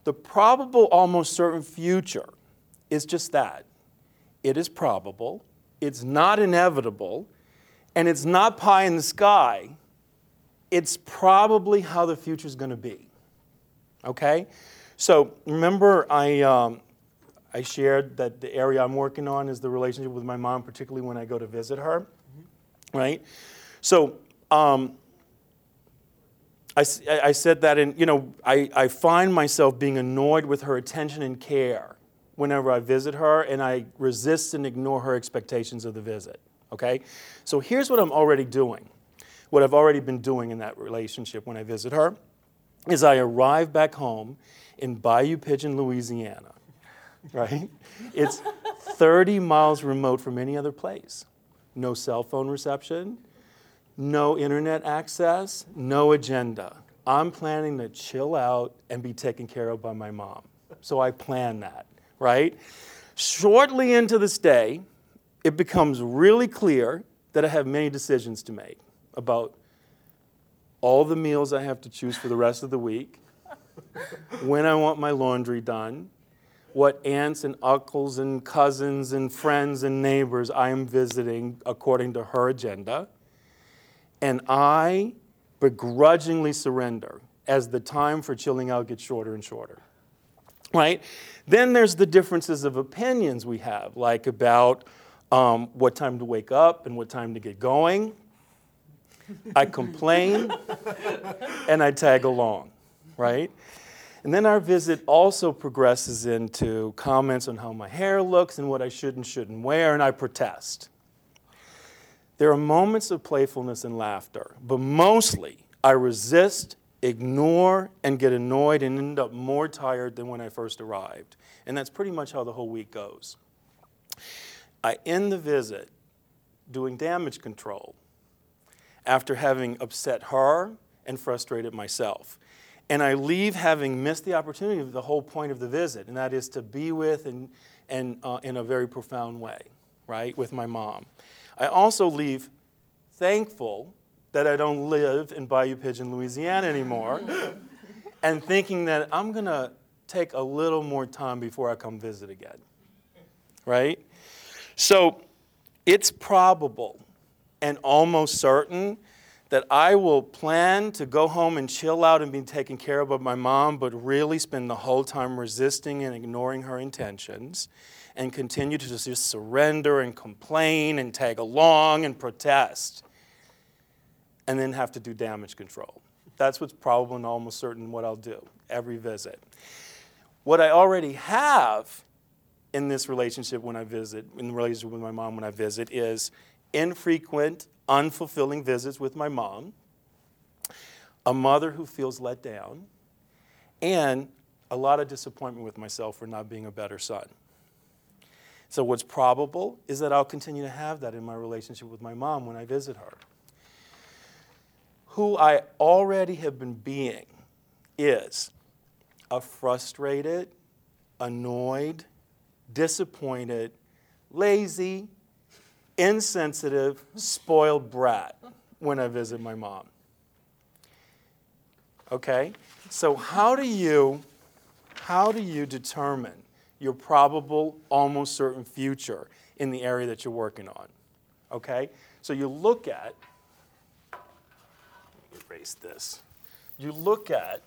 The 0.03 0.13
probable, 0.13 0.85
almost 0.85 1.33
certain 1.33 1.61
future 1.61 2.29
is 2.89 3.05
just 3.05 3.31
that 3.31 3.65
it 4.43 4.57
is 4.57 4.69
probable, 4.69 5.43
it's 5.81 6.03
not 6.03 6.39
inevitable, 6.39 7.27
and 7.95 8.07
it's 8.07 8.25
not 8.25 8.57
pie 8.57 8.83
in 8.83 8.95
the 8.95 9.01
sky 9.01 9.69
it's 10.71 10.97
probably 10.97 11.81
how 11.81 12.05
the 12.05 12.15
future 12.15 12.47
is 12.47 12.55
going 12.55 12.71
to 12.71 12.77
be. 12.77 13.07
Okay? 14.03 14.47
So 14.97 15.33
remember, 15.45 16.05
I, 16.09 16.41
um, 16.41 16.81
I 17.53 17.61
shared 17.61 18.17
that 18.17 18.41
the 18.41 18.53
area 18.53 18.83
I'm 18.83 18.93
working 18.93 19.27
on 19.27 19.49
is 19.49 19.59
the 19.59 19.69
relationship 19.69 20.11
with 20.11 20.23
my 20.23 20.37
mom, 20.37 20.63
particularly 20.63 21.07
when 21.07 21.17
I 21.17 21.25
go 21.25 21.39
to 21.39 21.47
visit 21.47 21.79
her. 21.79 22.07
Right? 22.93 23.21
So 23.81 24.17
um, 24.51 24.93
I- 26.75 26.85
I 27.23 27.31
said 27.31 27.61
that, 27.61 27.77
and 27.77 27.97
you 27.99 28.05
know, 28.05 28.33
I, 28.45 28.69
I 28.75 28.87
find 28.87 29.33
myself 29.33 29.79
being 29.79 29.97
annoyed 29.97 30.45
with 30.45 30.63
her 30.63 30.77
attention 30.77 31.21
and 31.21 31.39
care 31.39 31.95
whenever 32.37 32.71
I 32.71 32.79
visit 32.79 33.15
her, 33.15 33.41
and 33.41 33.61
I 33.61 33.85
resist 33.97 34.53
and 34.53 34.65
ignore 34.65 35.01
her 35.01 35.13
expectations 35.13 35.83
of 35.83 35.93
the 35.93 36.01
visit. 36.01 36.39
Okay? 36.71 37.01
So 37.43 37.59
here's 37.59 37.89
what 37.89 37.99
I'm 37.99 38.11
already 38.11 38.45
doing 38.45 38.89
what 39.49 39.63
I've 39.63 39.73
already 39.73 39.99
been 39.99 40.19
doing 40.19 40.51
in 40.51 40.59
that 40.59 40.77
relationship 40.77 41.45
when 41.45 41.57
I 41.57 41.63
visit 41.63 41.93
her 41.93 42.15
is 42.87 43.03
I 43.03 43.17
arrive 43.17 43.73
back 43.73 43.95
home 43.95 44.37
in 44.77 44.95
Bayou 44.95 45.37
Pigeon, 45.37 45.77
Louisiana, 45.77 46.53
right? 47.33 47.69
It's 48.13 48.41
30 48.79 49.39
miles 49.39 49.83
remote 49.83 50.21
from 50.21 50.37
any 50.37 50.57
other 50.57 50.71
place. 50.71 51.25
No 51.75 51.93
cell 51.93 52.23
phone 52.23 52.47
reception, 52.47 53.17
no 53.97 54.37
internet 54.37 54.85
access, 54.85 55.65
no 55.75 56.11
agenda. 56.11 56.77
I'm 57.05 57.31
planning 57.31 57.77
to 57.79 57.89
chill 57.89 58.35
out 58.35 58.75
and 58.89 59.01
be 59.01 59.13
taken 59.13 59.47
care 59.47 59.69
of 59.69 59.81
by 59.81 59.93
my 59.93 60.11
mom. 60.11 60.43
So 60.81 60.99
I 60.99 61.11
plan 61.11 61.61
that, 61.61 61.86
right? 62.19 62.57
Shortly 63.15 63.93
into 63.93 64.17
this 64.17 64.37
day, 64.37 64.81
it 65.43 65.57
becomes 65.57 66.01
really 66.01 66.47
clear 66.47 67.03
that 67.33 67.45
I 67.45 67.47
have 67.47 67.67
many 67.67 67.89
decisions 67.89 68.43
to 68.43 68.51
make 68.51 68.79
about 69.13 69.53
all 70.81 71.05
the 71.05 71.15
meals 71.15 71.53
I 71.53 71.63
have 71.63 71.81
to 71.81 71.89
choose 71.89 72.17
for 72.17 72.27
the 72.27 72.35
rest 72.35 72.63
of 72.63 72.69
the 72.69 72.79
week, 72.79 73.19
when 74.43 74.65
I 74.65 74.75
want 74.75 74.99
my 74.99 75.11
laundry 75.11 75.61
done, 75.61 76.09
what 76.73 77.03
aunts 77.05 77.43
and 77.43 77.55
uncles 77.63 78.19
and 78.19 78.43
cousins 78.43 79.13
and 79.13 79.33
friends 79.33 79.83
and 79.83 80.01
neighbors 80.01 80.51
I 80.51 80.69
am 80.69 80.85
visiting 80.85 81.59
according 81.65 82.13
to 82.13 82.23
her 82.23 82.49
agenda. 82.49 83.07
And 84.21 84.41
I 84.47 85.13
begrudgingly 85.59 86.53
surrender 86.53 87.21
as 87.47 87.69
the 87.69 87.79
time 87.79 88.21
for 88.21 88.35
chilling 88.35 88.69
out 88.69 88.87
gets 88.87 89.01
shorter 89.01 89.33
and 89.33 89.43
shorter. 89.43 89.81
Right? 90.73 91.01
Then 91.47 91.73
there's 91.73 91.95
the 91.95 92.05
differences 92.05 92.63
of 92.63 92.75
opinions 92.75 93.45
we 93.45 93.59
have, 93.59 93.95
like 93.95 94.27
about 94.27 94.83
um, 95.31 95.67
what 95.73 95.95
time 95.95 96.19
to 96.19 96.25
wake 96.25 96.51
up 96.51 96.85
and 96.85 96.97
what 96.97 97.09
time 97.09 97.33
to 97.33 97.39
get 97.39 97.59
going. 97.59 98.13
I 99.55 99.65
complain 99.65 100.51
and 101.69 101.83
I 101.83 101.91
tag 101.91 102.23
along, 102.23 102.71
right? 103.17 103.51
And 104.23 104.33
then 104.33 104.45
our 104.45 104.59
visit 104.59 105.01
also 105.05 105.51
progresses 105.51 106.25
into 106.25 106.93
comments 106.95 107.47
on 107.47 107.57
how 107.57 107.71
my 107.71 107.87
hair 107.87 108.21
looks 108.21 108.57
and 108.59 108.69
what 108.69 108.81
I 108.81 108.89
should 108.89 109.15
and 109.15 109.25
shouldn't 109.25 109.63
wear, 109.63 109.93
and 109.93 110.03
I 110.03 110.11
protest. 110.11 110.89
There 112.37 112.51
are 112.51 112.57
moments 112.57 113.09
of 113.09 113.23
playfulness 113.23 113.83
and 113.83 113.97
laughter, 113.97 114.55
but 114.61 114.79
mostly 114.79 115.59
I 115.83 115.91
resist, 115.91 116.75
ignore, 117.01 117.91
and 118.03 118.17
get 118.17 118.33
annoyed 118.33 118.81
and 118.81 118.97
end 118.97 119.19
up 119.19 119.31
more 119.31 119.67
tired 119.67 120.15
than 120.15 120.27
when 120.27 120.41
I 120.41 120.49
first 120.49 120.81
arrived. 120.81 121.35
And 121.65 121.77
that's 121.77 121.89
pretty 121.89 122.11
much 122.11 122.31
how 122.31 122.43
the 122.43 122.53
whole 122.53 122.69
week 122.69 122.91
goes. 122.91 123.37
I 124.83 124.97
end 125.05 125.31
the 125.31 125.37
visit 125.37 125.89
doing 126.71 126.97
damage 126.97 127.41
control 127.41 127.95
after 129.05 129.35
having 129.35 129.77
upset 129.79 130.23
her 130.23 130.73
and 131.05 131.19
frustrated 131.19 131.73
myself. 131.73 132.39
And 132.89 133.03
I 133.03 133.15
leave 133.15 133.55
having 133.55 134.03
missed 134.03 134.25
the 134.25 134.33
opportunity 134.33 134.79
of 134.79 134.91
the 134.91 135.01
whole 135.01 135.21
point 135.21 135.51
of 135.51 135.59
the 135.59 135.67
visit, 135.67 136.07
and 136.07 136.15
that 136.15 136.33
is 136.33 136.47
to 136.49 136.61
be 136.61 136.91
with 136.91 137.25
and, 137.25 137.49
and 137.89 138.17
uh, 138.23 138.39
in 138.43 138.57
a 138.57 138.63
very 138.63 138.87
profound 138.87 139.39
way, 139.41 139.59
right, 140.07 140.37
with 140.37 140.53
my 140.53 140.65
mom. 140.65 141.05
I 141.57 141.67
also 141.67 142.07
leave 142.07 142.49
thankful 143.13 143.93
that 144.37 144.45
I 144.45 144.55
don't 144.55 144.87
live 144.91 145.31
in 145.31 145.47
Bayou 145.47 145.75
Pigeon, 145.75 146.15
Louisiana 146.15 146.67
anymore, 146.67 147.21
and 148.21 148.43
thinking 148.43 148.85
that 148.85 149.09
I'm 149.11 149.31
going 149.31 149.45
to 149.45 149.71
take 150.05 150.33
a 150.33 150.39
little 150.39 150.83
more 150.83 151.07
time 151.07 151.39
before 151.39 151.71
I 151.71 151.75
come 151.75 151.99
visit 151.99 152.29
again, 152.29 152.59
right? 153.65 153.97
So 154.75 155.23
it's 155.87 156.11
probable 156.11 156.99
and 157.63 157.79
almost 157.79 158.35
certain 158.35 158.99
that 159.49 159.65
I 159.71 159.95
will 159.95 160.21
plan 160.21 160.91
to 160.91 161.07
go 161.07 161.27
home 161.27 161.57
and 161.57 161.67
chill 161.67 162.05
out 162.05 162.21
and 162.21 162.31
be 162.31 162.43
taken 162.43 162.77
care 162.77 162.99
of 162.99 163.09
by 163.09 163.17
my 163.17 163.33
mom, 163.33 163.79
but 163.79 163.91
really 164.05 164.37
spend 164.37 164.69
the 164.69 164.75
whole 164.75 165.03
time 165.03 165.39
resisting 165.39 166.03
and 166.03 166.15
ignoring 166.15 166.61
her 166.61 166.77
intentions 166.77 167.69
and 168.15 168.31
continue 168.31 168.77
to 168.77 168.87
just 168.87 169.25
surrender 169.25 169.99
and 170.01 170.15
complain 170.15 170.99
and 170.99 171.11
tag 171.11 171.39
along 171.39 172.05
and 172.05 172.19
protest 172.19 173.03
and 174.47 174.57
then 174.57 174.73
have 174.73 174.91
to 174.93 174.99
do 174.99 175.13
damage 175.13 175.55
control. 175.55 176.01
That's 176.37 176.61
what's 176.61 176.73
probable 176.73 177.15
and 177.15 177.25
almost 177.25 177.59
certain 177.59 177.91
what 177.91 178.05
I'll 178.05 178.15
do 178.15 178.45
every 178.69 178.97
visit. 178.97 179.41
What 180.43 180.61
I 180.61 180.69
already 180.69 181.13
have 181.13 182.03
in 182.73 182.87
this 182.87 183.09
relationship 183.09 183.61
when 183.61 183.75
I 183.75 183.83
visit, 183.83 184.25
in 184.37 184.47
the 184.49 184.53
relationship 184.53 184.91
with 184.91 185.01
my 185.01 185.11
mom 185.11 185.35
when 185.35 185.43
I 185.43 185.51
visit, 185.51 185.91
is 185.91 186.31
infrequent, 186.73 187.67
unfulfilling 187.89 188.63
visits 188.63 188.99
with 188.99 189.15
my 189.15 189.29
mom, 189.29 189.73
a 191.25 191.33
mother 191.33 191.71
who 191.71 191.85
feels 191.85 192.19
let 192.19 192.41
down, 192.41 192.85
and 193.81 194.29
a 194.69 194.77
lot 194.77 194.99
of 194.99 195.07
disappointment 195.07 195.65
with 195.65 195.77
myself 195.77 196.17
for 196.17 196.27
not 196.27 196.49
being 196.49 196.65
a 196.65 196.71
better 196.71 196.99
son. 196.99 197.25
So, 198.69 198.83
what's 198.83 199.03
probable 199.03 199.79
is 199.87 199.99
that 199.99 200.11
I'll 200.11 200.25
continue 200.25 200.63
to 200.63 200.69
have 200.69 200.99
that 200.99 201.13
in 201.13 201.23
my 201.23 201.35
relationship 201.35 201.87
with 201.87 202.01
my 202.01 202.13
mom 202.13 202.45
when 202.45 202.57
I 202.57 202.65
visit 202.65 202.97
her. 202.97 203.13
Who 205.17 205.35
I 205.35 205.61
already 205.79 206.35
have 206.35 206.59
been 206.59 206.75
being 206.75 207.25
is 207.97 208.51
a 209.31 209.41
frustrated, 209.41 210.49
annoyed, 211.19 212.05
disappointed, 212.71 213.71
lazy, 214.29 215.07
insensitive, 215.97 217.03
spoiled 217.15 217.89
brat 217.89 218.37
when 218.77 218.99
I 218.99 219.07
visit 219.07 219.41
my 219.41 219.55
mom. 219.55 219.87
Okay? 222.11 222.53
So 222.91 223.15
how 223.15 223.55
do 223.55 223.67
you 223.67 224.21
how 225.01 225.31
do 225.31 225.41
you 225.41 225.65
determine 225.65 226.43
your 226.77 226.93
probable 226.93 227.75
almost 227.89 228.35
certain 228.35 228.63
future 228.63 229.29
in 229.55 229.71
the 229.71 229.81
area 229.81 230.05
that 230.05 230.23
you're 230.23 230.31
working 230.31 230.67
on? 230.67 230.87
Okay? 231.51 231.89
So 232.21 232.33
you 232.33 232.47
look 232.47 232.87
at 232.87 233.15
erase 235.49 235.73
this. 235.75 236.21
You 236.77 236.91
look 236.91 237.31
at 237.31 237.61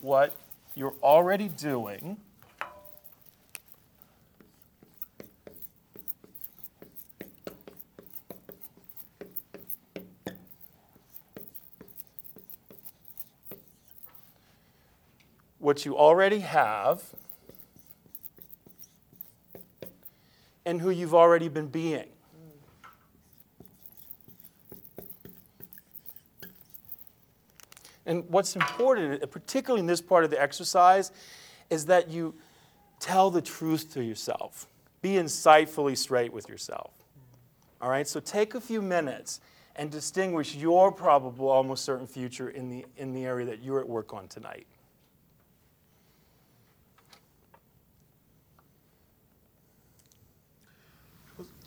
what 0.00 0.36
you're 0.74 0.94
already 1.02 1.48
doing 1.48 2.18
what 15.62 15.86
you 15.86 15.96
already 15.96 16.40
have 16.40 17.00
and 20.66 20.80
who 20.80 20.90
you've 20.90 21.14
already 21.14 21.48
been 21.48 21.68
being. 21.68 22.11
And 28.06 28.28
what's 28.28 28.56
important, 28.56 29.30
particularly 29.30 29.80
in 29.80 29.86
this 29.86 30.00
part 30.00 30.24
of 30.24 30.30
the 30.30 30.40
exercise, 30.40 31.12
is 31.70 31.86
that 31.86 32.08
you 32.08 32.34
tell 33.00 33.30
the 33.30 33.42
truth 33.42 33.92
to 33.94 34.02
yourself. 34.02 34.66
Be 35.00 35.12
insightfully 35.14 35.96
straight 35.96 36.32
with 36.32 36.48
yourself. 36.48 36.92
All 37.80 37.90
right, 37.90 38.06
so 38.06 38.20
take 38.20 38.54
a 38.54 38.60
few 38.60 38.80
minutes 38.80 39.40
and 39.74 39.90
distinguish 39.90 40.54
your 40.54 40.92
probable, 40.92 41.48
almost 41.48 41.84
certain 41.84 42.06
future 42.06 42.50
in 42.50 42.68
the, 42.68 42.84
in 42.96 43.12
the 43.12 43.24
area 43.24 43.46
that 43.46 43.62
you're 43.62 43.80
at 43.80 43.88
work 43.88 44.12
on 44.12 44.28
tonight. 44.28 44.66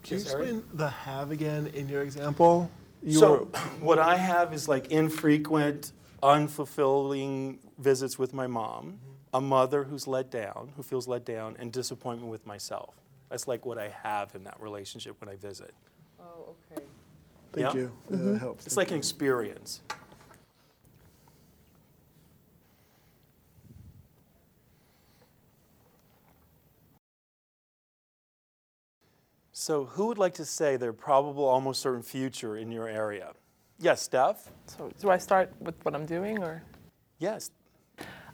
Can 0.04 0.18
you 0.18 0.24
explain 0.24 0.64
the 0.74 0.88
have 0.88 1.32
again 1.32 1.68
in 1.74 1.90
your 1.90 2.04
example? 2.04 2.70
You 3.02 3.14
so, 3.20 3.32
were- 3.32 3.60
what 3.80 4.00
I 4.00 4.16
have 4.16 4.54
is 4.54 4.68
like 4.68 4.92
infrequent, 4.92 5.92
unfulfilling 6.22 7.60
visits 7.78 8.18
with 8.18 8.34
my 8.34 8.48
mom, 8.48 9.00
a 9.34 9.42
mother 9.42 9.84
who's 9.84 10.08
let 10.08 10.32
down, 10.32 10.72
who 10.76 10.84
feels 10.84 11.08
let 11.08 11.26
down, 11.26 11.56
and 11.60 11.72
disappointment 11.72 12.32
with 12.32 12.46
myself. 12.46 12.96
That's 13.30 13.48
like 13.48 13.66
what 13.66 13.78
I 13.78 13.90
have 14.04 14.34
in 14.36 14.44
that 14.46 14.60
relationship 14.60 15.20
when 15.20 15.30
I 15.30 15.36
visit. 15.36 15.74
Oh, 16.20 16.56
okay. 16.72 16.84
thank 17.52 17.74
yeah. 17.74 17.82
you. 17.82 17.92
Yeah, 18.10 18.18
that 18.18 18.40
helps. 18.40 18.66
It's 18.66 18.76
Thank 18.76 18.88
like 18.88 18.92
an 18.92 18.98
experience. 18.98 19.82
So, 29.52 29.86
who 29.86 30.08
would 30.08 30.20
like 30.20 30.36
to 30.36 30.46
say 30.46 30.78
their 30.78 30.94
probable, 30.94 31.46
almost 31.46 31.82
certain 31.82 32.04
future 32.04 32.56
in 32.56 32.72
your 32.72 32.88
area? 32.88 33.34
Yes, 33.80 34.02
Steph? 34.02 34.52
So 34.68 34.92
do 35.00 35.10
I 35.10 35.18
start 35.18 35.52
with 35.60 35.76
what 35.84 35.96
I'm 35.96 36.06
doing 36.06 36.42
or? 36.42 36.64
Yes. 37.20 37.52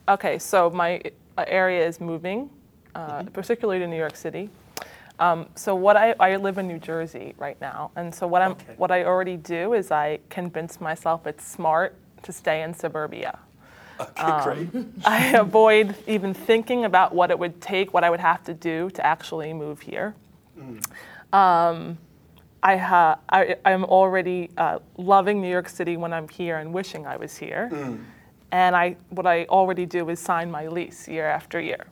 Okay, 0.08 0.40
so 0.40 0.70
my 0.70 1.02
area 1.38 1.86
is 1.86 2.00
moving, 2.02 2.50
uh, 2.96 3.24
particularly 3.24 3.80
to 3.80 3.88
New 3.88 3.98
York 3.98 4.16
City. 4.16 4.50
Um, 5.20 5.48
so 5.56 5.76
what 5.76 5.98
I, 5.98 6.16
I 6.20 6.36
live 6.38 6.58
in 6.58 6.68
New 6.68 6.80
Jersey 6.80 7.36
right 7.38 7.60
now, 7.62 7.92
and 7.96 8.14
so 8.14 8.26
what 8.26 8.42
I'm 8.42 8.52
Okay. 8.52 8.74
what 8.78 8.92
I 8.92 9.04
already 9.04 9.38
do 9.38 9.74
is 9.74 9.92
I 9.92 10.20
convince 10.30 10.82
myself 10.82 11.28
it's 11.28 11.46
smart 11.46 11.96
to 12.24 12.32
stay 12.32 12.64
in 12.64 12.74
suburbia. 12.74 13.38
Okay, 14.00 14.44
great. 14.44 14.70
I 15.06 15.38
avoid 15.38 15.96
even 16.08 16.34
thinking 16.34 16.86
about 16.86 17.14
what 17.14 17.30
it 17.30 17.38
would 17.38 17.62
take, 17.62 17.94
what 17.94 18.04
I 18.04 18.10
would 18.10 18.20
have 18.20 18.44
to 18.46 18.54
do 18.54 18.90
to 18.92 19.06
actually 19.06 19.54
move 19.54 19.82
here. 19.82 20.16
Um, 21.34 21.98
I, 22.64 22.78
ha- 22.78 23.20
I, 23.30 23.56
I'm 23.66 23.84
already 23.86 24.50
uh, 24.58 24.80
loving 24.98 25.42
New 25.42 25.50
York 25.50 25.68
City 25.70 25.98
when 25.98 26.14
I'm 26.14 26.28
here 26.28 26.58
and 26.60 26.74
wishing 26.74 27.06
I 27.08 27.18
was 27.18 27.36
here. 27.38 27.70
And 28.52 28.76
I, 28.76 28.98
what 29.10 29.26
I 29.26 29.46
already 29.46 29.86
do 29.86 30.10
is 30.10 30.20
sign 30.20 30.52
my 30.52 30.68
lease 30.68 31.08
year 31.08 31.26
after 31.26 31.60
year. 31.60 31.86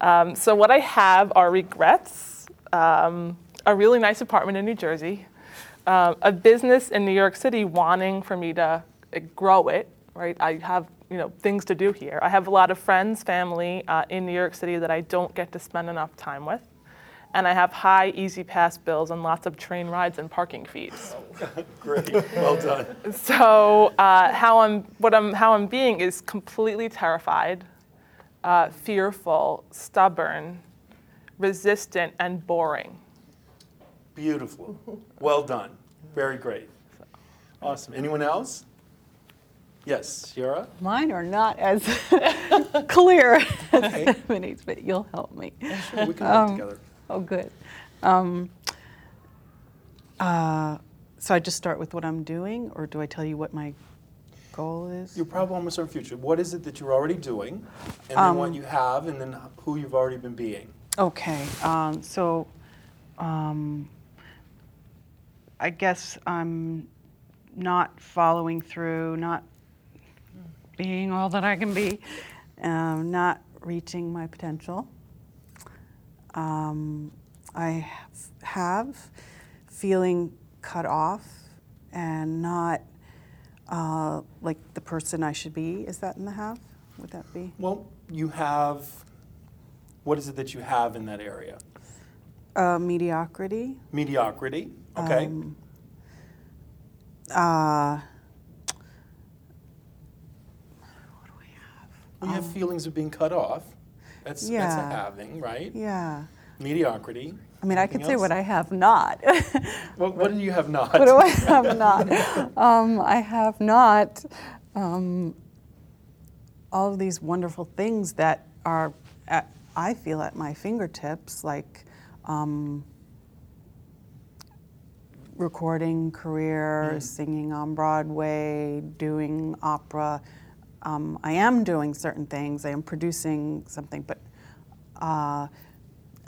Um, 0.00 0.34
so 0.34 0.54
what 0.54 0.70
I 0.70 0.78
have 0.80 1.32
are 1.36 1.50
regrets, 1.50 2.46
um, 2.72 3.36
a 3.64 3.74
really 3.74 3.98
nice 3.98 4.20
apartment 4.20 4.58
in 4.58 4.64
New 4.64 4.74
Jersey, 4.74 5.26
uh, 5.86 6.14
a 6.22 6.32
business 6.32 6.90
in 6.90 7.04
New 7.04 7.12
York 7.12 7.36
City 7.36 7.64
wanting 7.64 8.20
for 8.22 8.36
me 8.36 8.52
to 8.54 8.82
uh, 9.14 9.20
grow 9.36 9.68
it. 9.68 9.88
Right, 10.14 10.36
I 10.38 10.54
have 10.62 10.86
you 11.10 11.18
know 11.18 11.32
things 11.40 11.64
to 11.64 11.74
do 11.74 11.90
here. 11.92 12.20
I 12.22 12.28
have 12.28 12.46
a 12.46 12.50
lot 12.50 12.70
of 12.70 12.78
friends, 12.78 13.22
family 13.24 13.82
uh, 13.88 14.04
in 14.10 14.24
New 14.26 14.32
York 14.32 14.54
City 14.54 14.76
that 14.78 14.90
I 14.90 15.00
don't 15.00 15.34
get 15.34 15.50
to 15.52 15.58
spend 15.58 15.88
enough 15.90 16.14
time 16.16 16.46
with, 16.46 16.60
and 17.34 17.46
I 17.48 17.52
have 17.52 17.72
high 17.72 18.10
E-ZPass 18.10 18.82
bills 18.84 19.10
and 19.10 19.22
lots 19.22 19.44
of 19.46 19.56
train 19.56 19.88
rides 19.88 20.18
and 20.18 20.30
parking 20.30 20.64
fees. 20.64 21.14
Great. 21.80 22.12
Well 22.36 22.56
done. 22.56 23.12
So 23.12 23.92
uh, 23.98 24.32
how 24.32 24.60
I'm 24.60 24.82
what 24.98 25.14
I'm 25.14 25.32
how 25.32 25.52
I'm 25.52 25.66
being 25.66 26.00
is 26.00 26.20
completely 26.20 26.88
terrified, 26.88 27.64
uh, 28.44 28.70
fearful, 28.70 29.64
stubborn, 29.72 30.60
resistant, 31.38 32.14
and 32.20 32.46
boring. 32.46 32.98
Beautiful. 34.14 34.78
Well 35.18 35.42
done. 35.42 35.72
Very 36.14 36.36
great. 36.38 36.70
Awesome. 37.60 37.94
Anyone 37.94 38.22
else? 38.22 38.64
Yes, 39.86 40.32
Shira? 40.32 40.68
Mine 40.80 41.10
are 41.10 41.24
not 41.24 41.58
as 41.58 41.82
clear 42.88 43.34
Okay. 43.74 44.04
as 44.06 44.16
Ebony's, 44.16 44.62
but 44.64 44.82
you'll 44.82 45.06
help 45.12 45.32
me. 45.36 45.52
Sure, 45.90 46.06
we 46.06 46.14
can 46.14 46.26
Um, 46.26 46.46
work 46.50 46.58
together. 46.58 46.78
Oh, 47.10 47.20
good. 47.20 47.50
Um, 48.02 48.50
uh, 50.20 50.78
so 51.18 51.34
I 51.34 51.38
just 51.38 51.56
start 51.56 51.78
with 51.78 51.94
what 51.94 52.04
I'm 52.04 52.22
doing, 52.22 52.70
or 52.74 52.86
do 52.86 53.00
I 53.00 53.06
tell 53.06 53.24
you 53.24 53.36
what 53.36 53.52
my 53.52 53.74
goal 54.52 54.88
is? 54.88 55.16
Your 55.16 55.26
problem, 55.26 55.56
almost 55.56 55.76
certain 55.76 55.90
future. 55.90 56.16
What 56.16 56.38
is 56.38 56.54
it 56.54 56.62
that 56.64 56.80
you're 56.80 56.92
already 56.92 57.14
doing, 57.14 57.66
and 58.10 58.18
then 58.18 58.34
what 58.36 58.54
you 58.54 58.62
have, 58.62 59.06
and 59.06 59.20
then 59.20 59.36
who 59.58 59.76
you've 59.76 59.94
already 59.94 60.16
been 60.16 60.34
being? 60.34 60.72
Okay, 60.98 61.44
um, 61.62 62.02
so 62.02 62.46
um, 63.18 63.88
I 65.58 65.70
guess 65.70 66.18
I'm 66.26 66.88
not 67.56 67.98
following 68.00 68.60
through, 68.60 69.16
not 69.16 69.42
being 70.76 71.12
all 71.12 71.28
that 71.30 71.44
I 71.44 71.56
can 71.56 71.72
be, 71.74 72.00
um, 72.62 73.10
not 73.10 73.40
reaching 73.60 74.12
my 74.12 74.26
potential. 74.26 74.86
Um, 76.34 77.12
I 77.54 77.88
have- 78.42 79.10
feeling 79.68 80.32
cut 80.60 80.86
off 80.86 81.26
and 81.92 82.40
not 82.40 82.80
uh, 83.68 84.20
like 84.40 84.58
the 84.74 84.80
person 84.80 85.22
I 85.22 85.32
should 85.32 85.54
be. 85.54 85.82
Is 85.82 85.98
that 85.98 86.16
in 86.16 86.24
the 86.24 86.30
have? 86.32 86.58
Would 86.98 87.10
that 87.10 87.32
be? 87.34 87.52
Well, 87.58 87.86
you 88.10 88.28
have. 88.28 88.88
What 90.04 90.18
is 90.18 90.28
it 90.28 90.36
that 90.36 90.52
you 90.54 90.60
have 90.60 90.96
in 90.96 91.06
that 91.06 91.20
area? 91.20 91.58
Uh, 92.54 92.78
mediocrity. 92.78 93.76
Mediocrity. 93.90 94.70
Okay. 94.96 95.26
Um, 95.26 95.56
uh, 97.30 98.00
what 100.80 101.26
do 101.26 101.32
we 101.38 101.46
have? 101.54 101.88
well, 102.20 102.30
you 102.30 102.34
have 102.36 102.46
feelings 102.52 102.86
of 102.86 102.94
being 102.94 103.10
cut 103.10 103.32
off. 103.32 103.62
That's 104.24 104.48
that's 104.48 104.74
a 104.74 104.96
having, 104.96 105.40
right? 105.40 105.70
Yeah. 105.74 106.24
Mediocrity. 106.58 107.34
I 107.62 107.66
mean, 107.66 107.78
I 107.78 107.82
Anything 107.82 108.00
could 108.00 108.06
say 108.06 108.16
what 108.16 108.32
I 108.32 108.40
have 108.40 108.72
not. 108.72 109.22
What, 109.96 110.16
what 110.16 110.32
do 110.32 110.40
you 110.40 110.50
have 110.50 110.68
not? 110.68 110.92
what 110.92 111.04
do 111.06 111.16
I 111.16 111.28
have 111.48 111.76
not? 111.78 112.10
Um, 112.58 113.00
I 113.00 113.16
have 113.16 113.60
not 113.60 114.24
um, 114.74 115.34
all 116.72 116.92
of 116.92 116.98
these 116.98 117.22
wonderful 117.22 117.68
things 117.76 118.14
that 118.14 118.48
are, 118.64 118.92
at, 119.28 119.48
I 119.76 119.94
feel, 119.94 120.20
at 120.20 120.34
my 120.34 120.52
fingertips, 120.52 121.44
like 121.44 121.84
um, 122.24 122.84
recording 125.36 126.10
career, 126.10 126.98
singing 127.00 127.52
on 127.52 127.74
Broadway, 127.74 128.82
doing 128.98 129.54
opera. 129.62 130.20
Um, 130.84 131.18
I 131.22 131.32
am 131.32 131.64
doing 131.64 131.94
certain 131.94 132.26
things. 132.26 132.64
I 132.64 132.70
am 132.70 132.82
producing 132.82 133.64
something, 133.66 134.02
but 134.02 134.18
uh, 135.00 135.48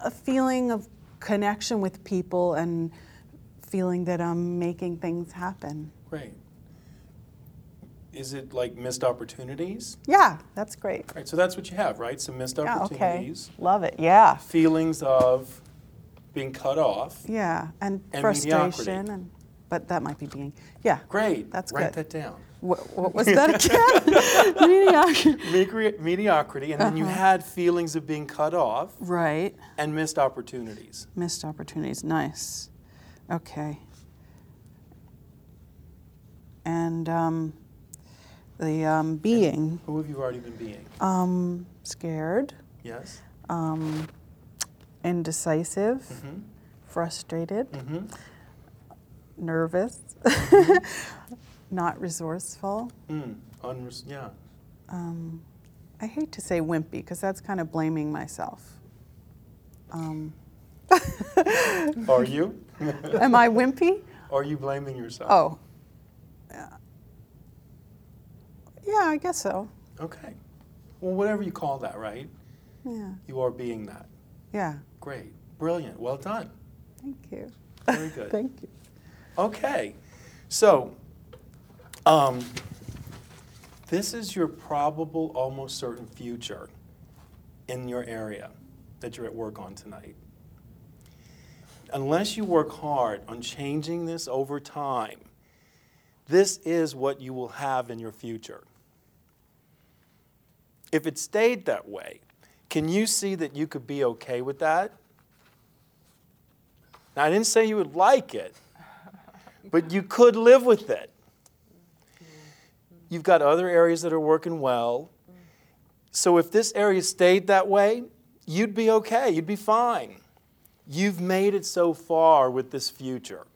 a 0.03 0.11
feeling 0.11 0.71
of 0.71 0.88
connection 1.21 1.81
with 1.81 2.03
people 2.05 2.55
and 2.55 2.90
feeling 3.69 4.05
that 4.07 4.21
I'm 4.21 4.59
making 4.59 4.99
things 4.99 5.33
happen. 5.33 5.90
Great. 6.09 6.33
Is 8.12 8.33
it 8.33 8.55
like 8.55 8.77
missed 8.77 9.05
opportunities? 9.05 9.99
Yeah, 10.07 10.38
that's 10.55 10.75
great. 10.75 11.05
Right, 11.14 11.29
so 11.29 11.37
that's 11.37 11.55
what 11.55 11.71
you 11.71 11.77
have, 11.77 11.99
right? 11.99 12.19
Some 12.19 12.38
missed 12.38 12.57
Yeah, 12.57 12.79
okay. 12.85 12.95
opportunities, 12.95 13.51
Love 13.59 13.83
it. 13.83 13.97
Yeah. 13.99 14.37
feelings 14.37 15.03
of 15.03 15.61
being 16.33 16.53
cut 16.53 16.79
off. 16.79 17.25
Yeah, 17.29 17.69
and, 17.83 18.03
And 18.12 18.21
frustration 18.23 18.59
mediocrity. 18.59 19.12
and 19.12 19.31
but 19.69 19.88
that 19.88 20.03
might 20.03 20.16
be 20.19 20.27
being 20.27 20.53
yeah. 20.83 21.01
Great. 21.09 21.51
That's 21.51 21.73
Write 21.73 21.92
good. 21.92 22.05
that 22.07 22.11
down. 22.11 22.37
What, 22.61 22.97
what 22.97 23.14
was 23.14 23.27
that 23.27 23.64
again? 23.64 24.55
Mediocrity, 24.69 25.99
mediocrity, 26.03 26.73
and 26.73 26.81
then 26.81 26.97
you 26.97 27.05
Uh-huh. 27.05 27.14
had 27.14 27.45
feelings 27.45 27.95
of 27.97 28.07
being 28.07 28.27
cut 28.27 28.55
off 28.55 28.95
Right. 28.99 29.55
and 29.79 29.95
missed 29.95 30.19
opportunities. 30.19 31.07
Missed 31.14 31.45
opportunities. 31.45 32.03
Nice. 32.03 32.71
Okay. 33.31 33.79
And 36.64 37.09
um, 37.09 37.53
the 38.59 38.85
um, 38.85 39.16
being 39.16 39.81
Who 39.87 39.99
have 39.99 40.09
you 40.09 40.16
already 40.21 40.38
been 40.40 40.57
being? 40.57 40.85
um, 41.01 41.66
scared, 41.83 42.55
Yes? 42.83 43.21
um, 43.49 44.09
indecisive, 45.05 46.01
Mm-hmm. 46.03 46.40
frustrated, 46.88 47.71
Mm-hmm. 47.73 48.07
nervous, 49.37 50.01
not 51.71 52.01
resourceful. 52.01 52.91
Mm. 53.09 53.37
Unres- 53.63 54.05
yeah. 54.07 54.29
Um, 54.89 55.43
I 56.01 56.07
hate 56.07 56.33
to 56.33 56.41
say 56.41 56.61
wimpy 56.61 56.91
because 56.93 57.21
that's 57.21 57.41
kind 57.41 57.61
of 57.61 57.73
blaming 57.73 58.13
myself. 58.13 58.73
Um, 59.91 60.33
Are 62.09 62.25
you? 62.25 62.63
am 62.81 63.35
I 63.35 63.49
wimpy? 63.49 64.03
Are 64.31 64.43
you 64.45 64.57
blaming 64.57 64.97
yourself? 64.97 65.31
Oh. 65.31 65.59
Yeah. 66.51 66.69
Yeah, 68.87 69.05
I 69.07 69.17
guess 69.17 69.41
so. 69.41 69.69
Okay. 70.01 70.35
Well, 71.01 71.15
whatever 71.15 71.43
you 71.43 71.53
call 71.53 71.79
that, 71.79 71.99
right? 71.99 72.29
Yeah. 72.85 73.11
You 73.27 73.41
are 73.41 73.51
being 73.51 73.87
that. 73.87 74.07
Yeah. 74.53 74.75
Great. 75.01 75.33
Brilliant. 75.59 75.99
Well 75.99 76.17
done. 76.17 76.51
Thank 77.01 77.17
you. 77.31 77.51
Very 77.87 78.09
good. 78.11 78.31
Thank 78.31 78.63
you. 78.63 78.69
Okay, 79.39 79.95
so 80.49 80.95
um, 82.07 82.40
this 83.88 84.14
is 84.14 84.35
your 84.35 84.49
probable, 84.49 85.33
almost 85.35 85.77
certain 85.77 86.07
future 86.07 86.71
in 87.69 87.88
your 87.88 88.05
area 88.05 88.51
that 89.01 89.16
you're 89.16 89.27
at 89.27 89.35
work 89.35 89.59
on 89.59 89.75
tonight. 89.75 90.14
Unless 91.92 92.37
you 92.37 92.45
work 92.45 92.71
hard 92.71 93.23
on 93.29 93.40
changing 93.40 94.07
this 94.07 94.27
over 94.29 94.59
time, 94.59 95.19
this 96.29 96.59
is 96.59 96.95
what 96.95 97.21
you 97.21 97.33
will 97.33 97.49
have 97.49 97.90
in 97.90 97.99
your 97.99 98.12
future. 98.12 98.64
If 100.92 101.07
it 101.07 101.19
stayed 101.19 101.66
that 101.66 101.88
way, 101.88 102.21
can 102.71 102.88
you 102.88 103.07
see 103.07 103.35
that 103.37 103.55
you 103.55 103.66
could 103.66 103.87
be 103.87 104.05
okay 104.05 104.42
with 104.42 104.59
that? 104.61 104.92
Now, 107.16 107.25
I 107.25 107.31
didn't 107.31 107.47
say 107.47 107.64
you 107.64 107.77
would 107.77 107.95
like 107.95 108.35
it, 108.35 108.55
but 109.71 109.90
you 109.90 110.03
could 110.03 110.37
live 110.37 110.64
with 110.64 110.90
it. 110.90 111.11
You've 113.09 113.23
got 113.23 113.42
other 113.42 113.69
areas 113.69 114.03
that 114.03 114.12
are 114.12 114.21
working 114.21 114.61
well. 114.61 115.11
So 116.11 116.38
if 116.38 116.51
this 116.51 116.73
area 116.75 117.03
stayed 117.03 117.47
that 117.49 117.69
way, 117.69 118.05
you'd 118.47 118.75
be 118.75 118.90
okay, 118.90 119.31
you'd 119.31 119.47
be 119.47 119.57
fine. 119.57 120.16
You've 120.88 121.21
made 121.21 121.55
it 121.55 121.66
so 121.66 121.92
far 121.92 122.51
with 122.51 122.71
this 122.71 122.88
future. 122.88 123.47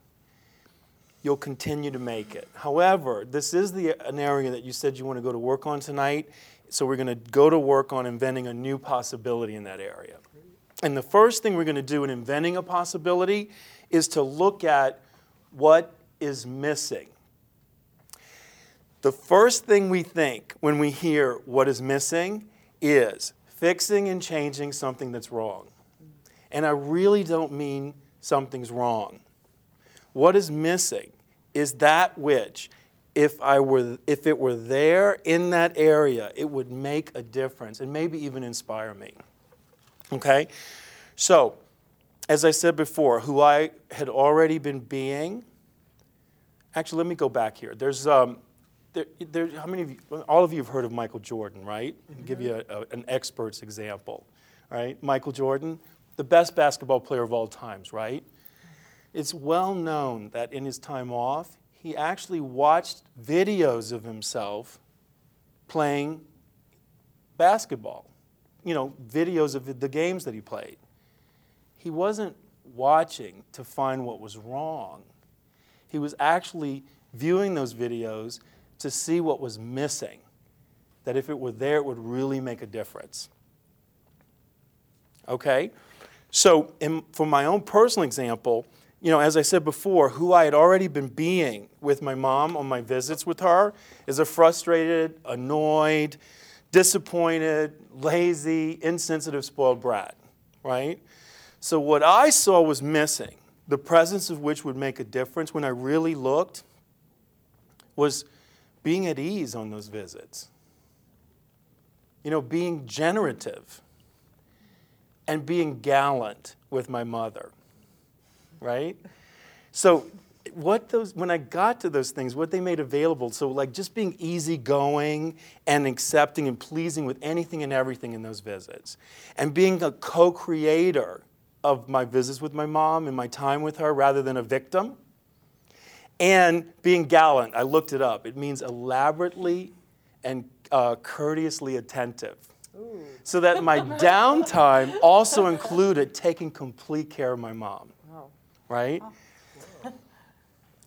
You'll 1.23 1.37
continue 1.37 1.91
to 1.91 1.99
make 1.99 2.35
it. 2.35 2.49
However, 2.55 3.25
this 3.29 3.55
is 3.55 3.73
the, 3.73 3.95
an 4.07 4.19
area 4.19 4.51
that 4.51 4.65
you 4.65 4.73
said 4.73 4.99
you 4.99 5.05
want 5.05 5.19
to 5.19 5.23
go 5.23 5.33
to 5.33 5.39
work 5.39 5.67
on 5.67 5.81
tonight, 5.81 6.29
so 6.69 6.87
we're 6.87 6.97
going 6.97 7.07
to 7.07 7.15
go 7.15 7.51
to 7.51 7.59
work 7.59 7.93
on 7.93 8.07
inventing 8.07 8.47
a 8.47 8.55
new 8.55 8.79
possibility 8.79 9.55
in 9.55 9.65
that 9.65 9.81
area. 9.81 10.17
And 10.83 10.97
the 10.97 11.03
first 11.03 11.43
thing 11.43 11.57
we're 11.57 11.65
going 11.65 11.77
to 11.77 11.83
do 11.83 12.05
in 12.05 12.11
inventing 12.11 12.57
a 12.57 12.63
possibility 12.63 13.51
is 13.91 14.09
to 14.09 14.23
look 14.23 14.65
at 14.65 15.01
what 15.51 15.95
is 16.21 16.47
missing. 16.47 17.09
The 19.03 19.13
first 19.13 19.65
thing 19.65 19.89
we 19.89 20.03
think 20.03 20.55
when 20.61 20.79
we 20.79 20.91
hear 20.91 21.35
what 21.47 21.69
is 21.69 21.81
missing 21.81 22.49
is 22.81 23.33
fixing 23.47 24.09
and 24.09 24.21
changing 24.21 24.73
something 24.73 25.13
that's 25.13 25.33
wrong. 25.33 25.69
And 26.51 26.67
I 26.67 26.71
really 26.71 27.25
don't 27.25 27.53
mean 27.53 27.95
something's 28.21 28.71
wrong. 28.71 29.21
What 30.13 30.37
is 30.37 30.51
missing 30.51 31.13
is 31.55 31.75
that 31.75 32.19
which 32.19 32.71
if 33.15 33.41
I 33.41 33.61
were 33.61 33.99
if 34.07 34.27
it 34.27 34.39
were 34.39 34.55
there 34.55 35.19
in 35.25 35.51
that 35.51 35.73
area, 35.77 36.33
it 36.35 36.49
would 36.49 36.71
make 36.71 37.11
a 37.15 37.23
difference 37.23 37.81
and 37.81 37.93
maybe 37.93 38.25
even 38.25 38.43
inspire 38.43 38.95
me. 38.95 39.15
Okay? 40.13 40.49
So, 41.17 41.57
as 42.29 42.45
I 42.45 42.51
said 42.51 42.77
before, 42.77 43.21
who 43.21 43.41
I 43.41 43.71
had 43.91 44.09
already 44.09 44.59
been 44.59 44.81
being. 44.81 45.45
Actually, 46.75 46.99
let 46.99 47.07
me 47.09 47.17
go 47.17 47.29
back 47.29 47.59
here. 47.59 47.75
There's, 47.75 48.07
um, 48.07 48.39
there, 48.93 49.07
there, 49.31 49.49
how 49.49 49.67
many 49.67 49.83
of 49.83 49.91
you, 49.91 49.99
all 50.29 50.45
of 50.45 50.53
you 50.53 50.59
have 50.59 50.69
heard 50.69 50.85
of 50.85 50.93
Michael 50.93 51.21
Jordan, 51.21 51.65
right? 51.65 51.95
I'll 52.17 52.25
give 52.25 52.41
you 52.41 52.63
a, 52.69 52.81
a, 52.81 52.87
an 52.91 53.05
expert's 53.09 53.63
example, 53.63 54.27
right? 54.71 55.01
Michael 55.03 55.33
Jordan, 55.33 55.79
the 56.17 56.25
best 56.25 56.57
basketball 56.57 57.01
player 57.01 57.23
of 57.23 57.33
all 57.33 57.47
times, 57.47 57.93
right? 57.93 58.25
It's 59.13 59.35
well 59.35 59.75
known 59.75 60.31
that 60.31 60.53
in 60.53 60.65
his 60.65 60.79
time 60.79 61.13
off, 61.13 61.57
he 61.73 61.97
actually 61.97 62.41
watched 62.41 63.03
videos 63.21 63.93
of 63.93 64.05
himself 64.05 64.79
playing 65.67 66.21
basketball, 67.37 68.11
you 68.65 68.75
know, 68.75 68.95
videos 69.09 69.55
of 69.55 69.81
the 69.81 69.89
games 69.89 70.25
that 70.25 70.35
he 70.35 70.41
played. 70.41 70.77
He 71.79 71.91
wasn't 71.91 72.37
watching 72.75 73.45
to 73.53 73.65
find 73.65 74.05
what 74.05 74.21
was 74.21 74.37
wrong. 74.37 75.03
He 75.89 75.99
was 75.99 76.15
actually 76.21 76.85
viewing 77.15 77.55
those 77.55 77.73
videos 77.75 78.41
to 78.81 78.91
see 78.91 79.21
what 79.21 79.41
was 79.41 79.59
missing, 79.59 80.19
that 81.05 81.17
if 81.17 81.31
it 81.31 81.39
were 81.39 81.53
there, 81.53 81.77
it 81.77 81.85
would 81.85 81.99
really 81.99 82.41
make 82.41 82.63
a 82.63 82.67
difference. 82.67 83.29
Okay? 85.29 85.71
So, 86.31 86.73
in, 86.81 87.05
for 87.13 87.27
my 87.27 87.45
own 87.45 87.63
personal 87.63 88.05
example, 88.05 88.67
you 89.01 89.11
know, 89.11 89.21
as 89.21 89.37
I 89.37 89.43
said 89.43 89.65
before, 89.65 90.11
who 90.11 90.33
I 90.33 90.45
had 90.45 90.55
already 90.55 90.89
been 90.89 91.09
being 91.09 91.69
with 91.81 92.03
my 92.03 92.15
mom 92.15 92.57
on 92.57 92.67
my 92.67 92.81
visits 92.81 93.27
with 93.27 93.41
her 93.41 93.73
is 94.07 94.19
a 94.19 94.25
frustrated, 94.25 95.19
annoyed, 95.25 96.17
disappointed, 96.71 97.75
lazy, 97.93 98.79
insensitive, 98.83 99.45
spoiled 99.45 99.81
brat, 99.81 100.17
right? 100.63 101.01
So, 101.61 101.81
what 101.81 102.03
I 102.03 102.31
saw 102.31 102.61
was 102.61 102.83
missing, 102.83 103.35
the 103.69 103.79
presence 103.79 104.31
of 104.31 104.41
which 104.41 104.65
would 104.65 104.77
make 104.77 105.01
a 105.01 105.05
difference 105.05 105.53
when 105.53 105.65
I 105.65 105.69
really 105.69 106.15
looked, 106.15 106.63
was 107.97 108.25
being 108.83 109.07
at 109.07 109.19
ease 109.19 109.55
on 109.55 109.71
those 109.71 109.89
visits. 109.89 110.49
You 112.25 112.31
know, 112.31 112.43
being 112.43 112.87
generative 112.87 113.81
and 115.27 115.47
being 115.47 115.81
gallant 115.81 116.57
with 116.71 116.91
my 116.91 117.05
mother, 117.05 117.51
right? 118.61 118.97
So, 119.73 120.07
what 120.55 120.89
those 120.89 121.15
when 121.15 121.31
I 121.31 121.37
got 121.37 121.81
to 121.81 121.91
those 121.91 122.11
things, 122.11 122.35
what 122.35 122.51
they 122.51 122.61
made 122.61 122.81
available, 122.81 123.31
so 123.31 123.49
like 123.49 123.73
just 123.73 123.95
being 123.95 124.17
easygoing 124.19 125.37
and 125.67 125.87
accepting 125.87 126.49
and 126.49 126.59
pleasing 126.59 127.05
with 127.05 127.19
anything 127.23 127.63
and 127.63 127.73
everything 127.73 128.13
in 128.13 128.23
those 128.23 128.41
visits, 128.41 128.97
and 129.37 129.55
being 129.55 129.83
a 129.83 129.93
co-creator 129.93 131.23
of 131.63 131.89
my 131.89 132.05
visits 132.05 132.41
with 132.41 132.55
my 132.55 132.67
mom 132.67 133.07
and 133.07 133.17
my 133.17 133.27
time 133.27 133.63
with 133.63 133.77
her 133.77 133.93
rather 133.93 134.23
than 134.23 134.37
a 134.37 134.43
victim, 134.43 134.97
and 136.21 136.71
being 136.83 137.05
gallant. 137.05 137.55
I 137.57 137.63
looked 137.63 137.93
it 137.93 138.03
up. 138.03 138.27
It 138.27 138.37
means 138.37 138.63
elaborately 138.63 139.73
and 140.23 140.49
uh, 140.71 140.97
courteously 140.97 141.77
attentive. 141.77 142.37
So 143.25 143.41
that 143.41 143.65
my 143.65 143.81
downtime 143.99 144.95
also 145.03 145.47
included 145.47 146.15
taking 146.15 146.51
complete 146.51 147.11
care 147.11 147.33
of 147.33 147.41
my 147.41 147.53
mom. 147.53 147.89
Right? 148.69 149.03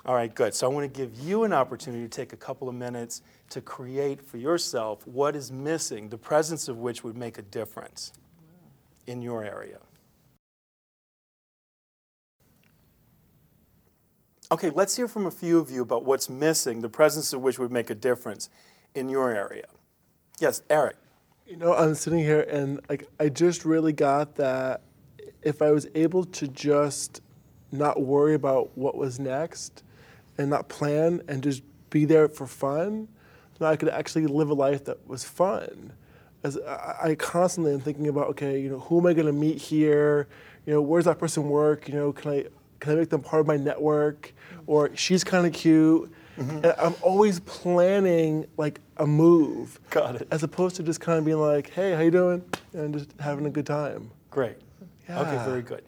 All 0.06 0.16
right, 0.16 0.34
good. 0.34 0.54
So 0.54 0.70
I 0.70 0.74
want 0.74 0.92
to 0.92 0.98
give 0.98 1.18
you 1.20 1.44
an 1.46 1.54
opportunity 1.54 2.04
to 2.04 2.10
take 2.10 2.34
a 2.34 2.38
couple 2.38 2.68
of 2.68 2.76
minutes 2.76 3.22
to 3.50 3.62
create 3.62 4.22
for 4.22 4.38
yourself 4.38 5.06
what 5.08 5.36
is 5.36 5.52
missing, 5.52 6.10
the 6.10 6.18
presence 6.18 6.68
of 6.68 6.78
which 6.78 7.04
would 7.04 7.16
make 7.16 7.38
a 7.38 7.42
difference 7.42 8.12
in 9.08 9.22
your 9.22 9.46
area. 9.46 9.80
Okay, 14.52 14.70
let's 14.70 14.96
hear 14.96 15.08
from 15.08 15.26
a 15.26 15.32
few 15.32 15.60
of 15.60 15.72
you 15.72 15.82
about 15.82 16.06
what's 16.06 16.30
missing, 16.30 16.82
the 16.82 16.90
presence 16.90 17.34
of 17.34 17.42
which 17.42 17.58
would 17.58 17.72
make 17.72 17.90
a 17.90 17.96
difference 17.96 18.50
in 18.94 19.10
your 19.10 19.32
area. 19.32 19.66
Yes, 20.40 20.62
Eric. 20.70 20.98
You 21.48 21.58
know, 21.58 21.74
I'm 21.74 21.96
sitting 21.96 22.20
here 22.20 22.42
and 22.42 22.80
like 22.90 23.08
I 23.20 23.30
just 23.30 23.66
really 23.66 23.94
got 23.94 24.36
that 24.36 24.82
if 25.42 25.62
I 25.62 25.72
was 25.72 25.88
able 25.96 26.24
to 26.26 26.48
just 26.48 27.22
not 27.72 28.02
worry 28.02 28.34
about 28.34 28.78
what 28.78 28.96
was 28.96 29.20
next 29.20 29.84
and 30.38 30.50
not 30.50 30.70
plan 30.70 31.22
and 31.28 31.44
just 31.44 31.64
be 31.90 32.06
there 32.06 32.28
for 32.28 32.48
fun, 32.48 33.08
then 33.60 33.68
I 33.68 33.76
could 33.76 33.90
actually 33.90 34.28
live 34.28 34.50
a 34.50 34.54
life 34.54 34.86
that 34.86 35.08
was 35.08 35.24
fun. 35.24 35.94
As 36.44 36.58
I, 36.58 37.16
constantly 37.16 37.74
am 37.74 37.80
thinking 37.80 38.08
about, 38.08 38.28
okay, 38.30 38.60
you 38.60 38.70
know, 38.70 38.80
who 38.80 39.00
am 39.00 39.06
I 39.06 39.14
going 39.14 39.28
to 39.28 39.34
meet 39.34 39.62
here? 39.62 40.28
You 40.66 40.74
know, 40.74 40.82
where's 40.82 41.06
that 41.06 41.18
person 41.18 41.48
work? 41.48 41.88
You 41.88 41.96
know, 41.96 42.12
can 42.12 42.32
I 42.32 42.46
can 42.84 42.92
I 42.92 42.96
make 42.96 43.10
them 43.10 43.22
part 43.22 43.40
of 43.40 43.48
my 43.48 43.56
network? 43.56 44.34
Or 44.68 44.94
she's 44.96 45.24
kind 45.24 45.48
of 45.48 45.54
cute. 45.54 46.12
And 46.38 46.66
I'm 46.66 46.96
always 47.02 47.40
planning 47.42 48.46
like 48.58 48.82
a 48.98 49.06
move. 49.08 49.80
Got 49.90 50.16
it. 50.22 50.28
As 50.32 50.44
opposed 50.44 50.76
to 50.78 50.84
just 50.84 51.00
kind 51.00 51.18
of 51.18 51.24
being 51.26 51.38
like, 51.38 51.70
hey, 51.70 51.94
how 51.94 52.02
you 52.02 52.12
doing? 52.12 52.44
And 52.74 52.94
just 52.94 53.12
having 53.20 53.46
a 53.46 53.50
good 53.50 53.66
time. 53.66 54.12
Great. 54.32 54.58
Okay, 55.10 55.38
very 55.46 55.62
good. 55.62 55.84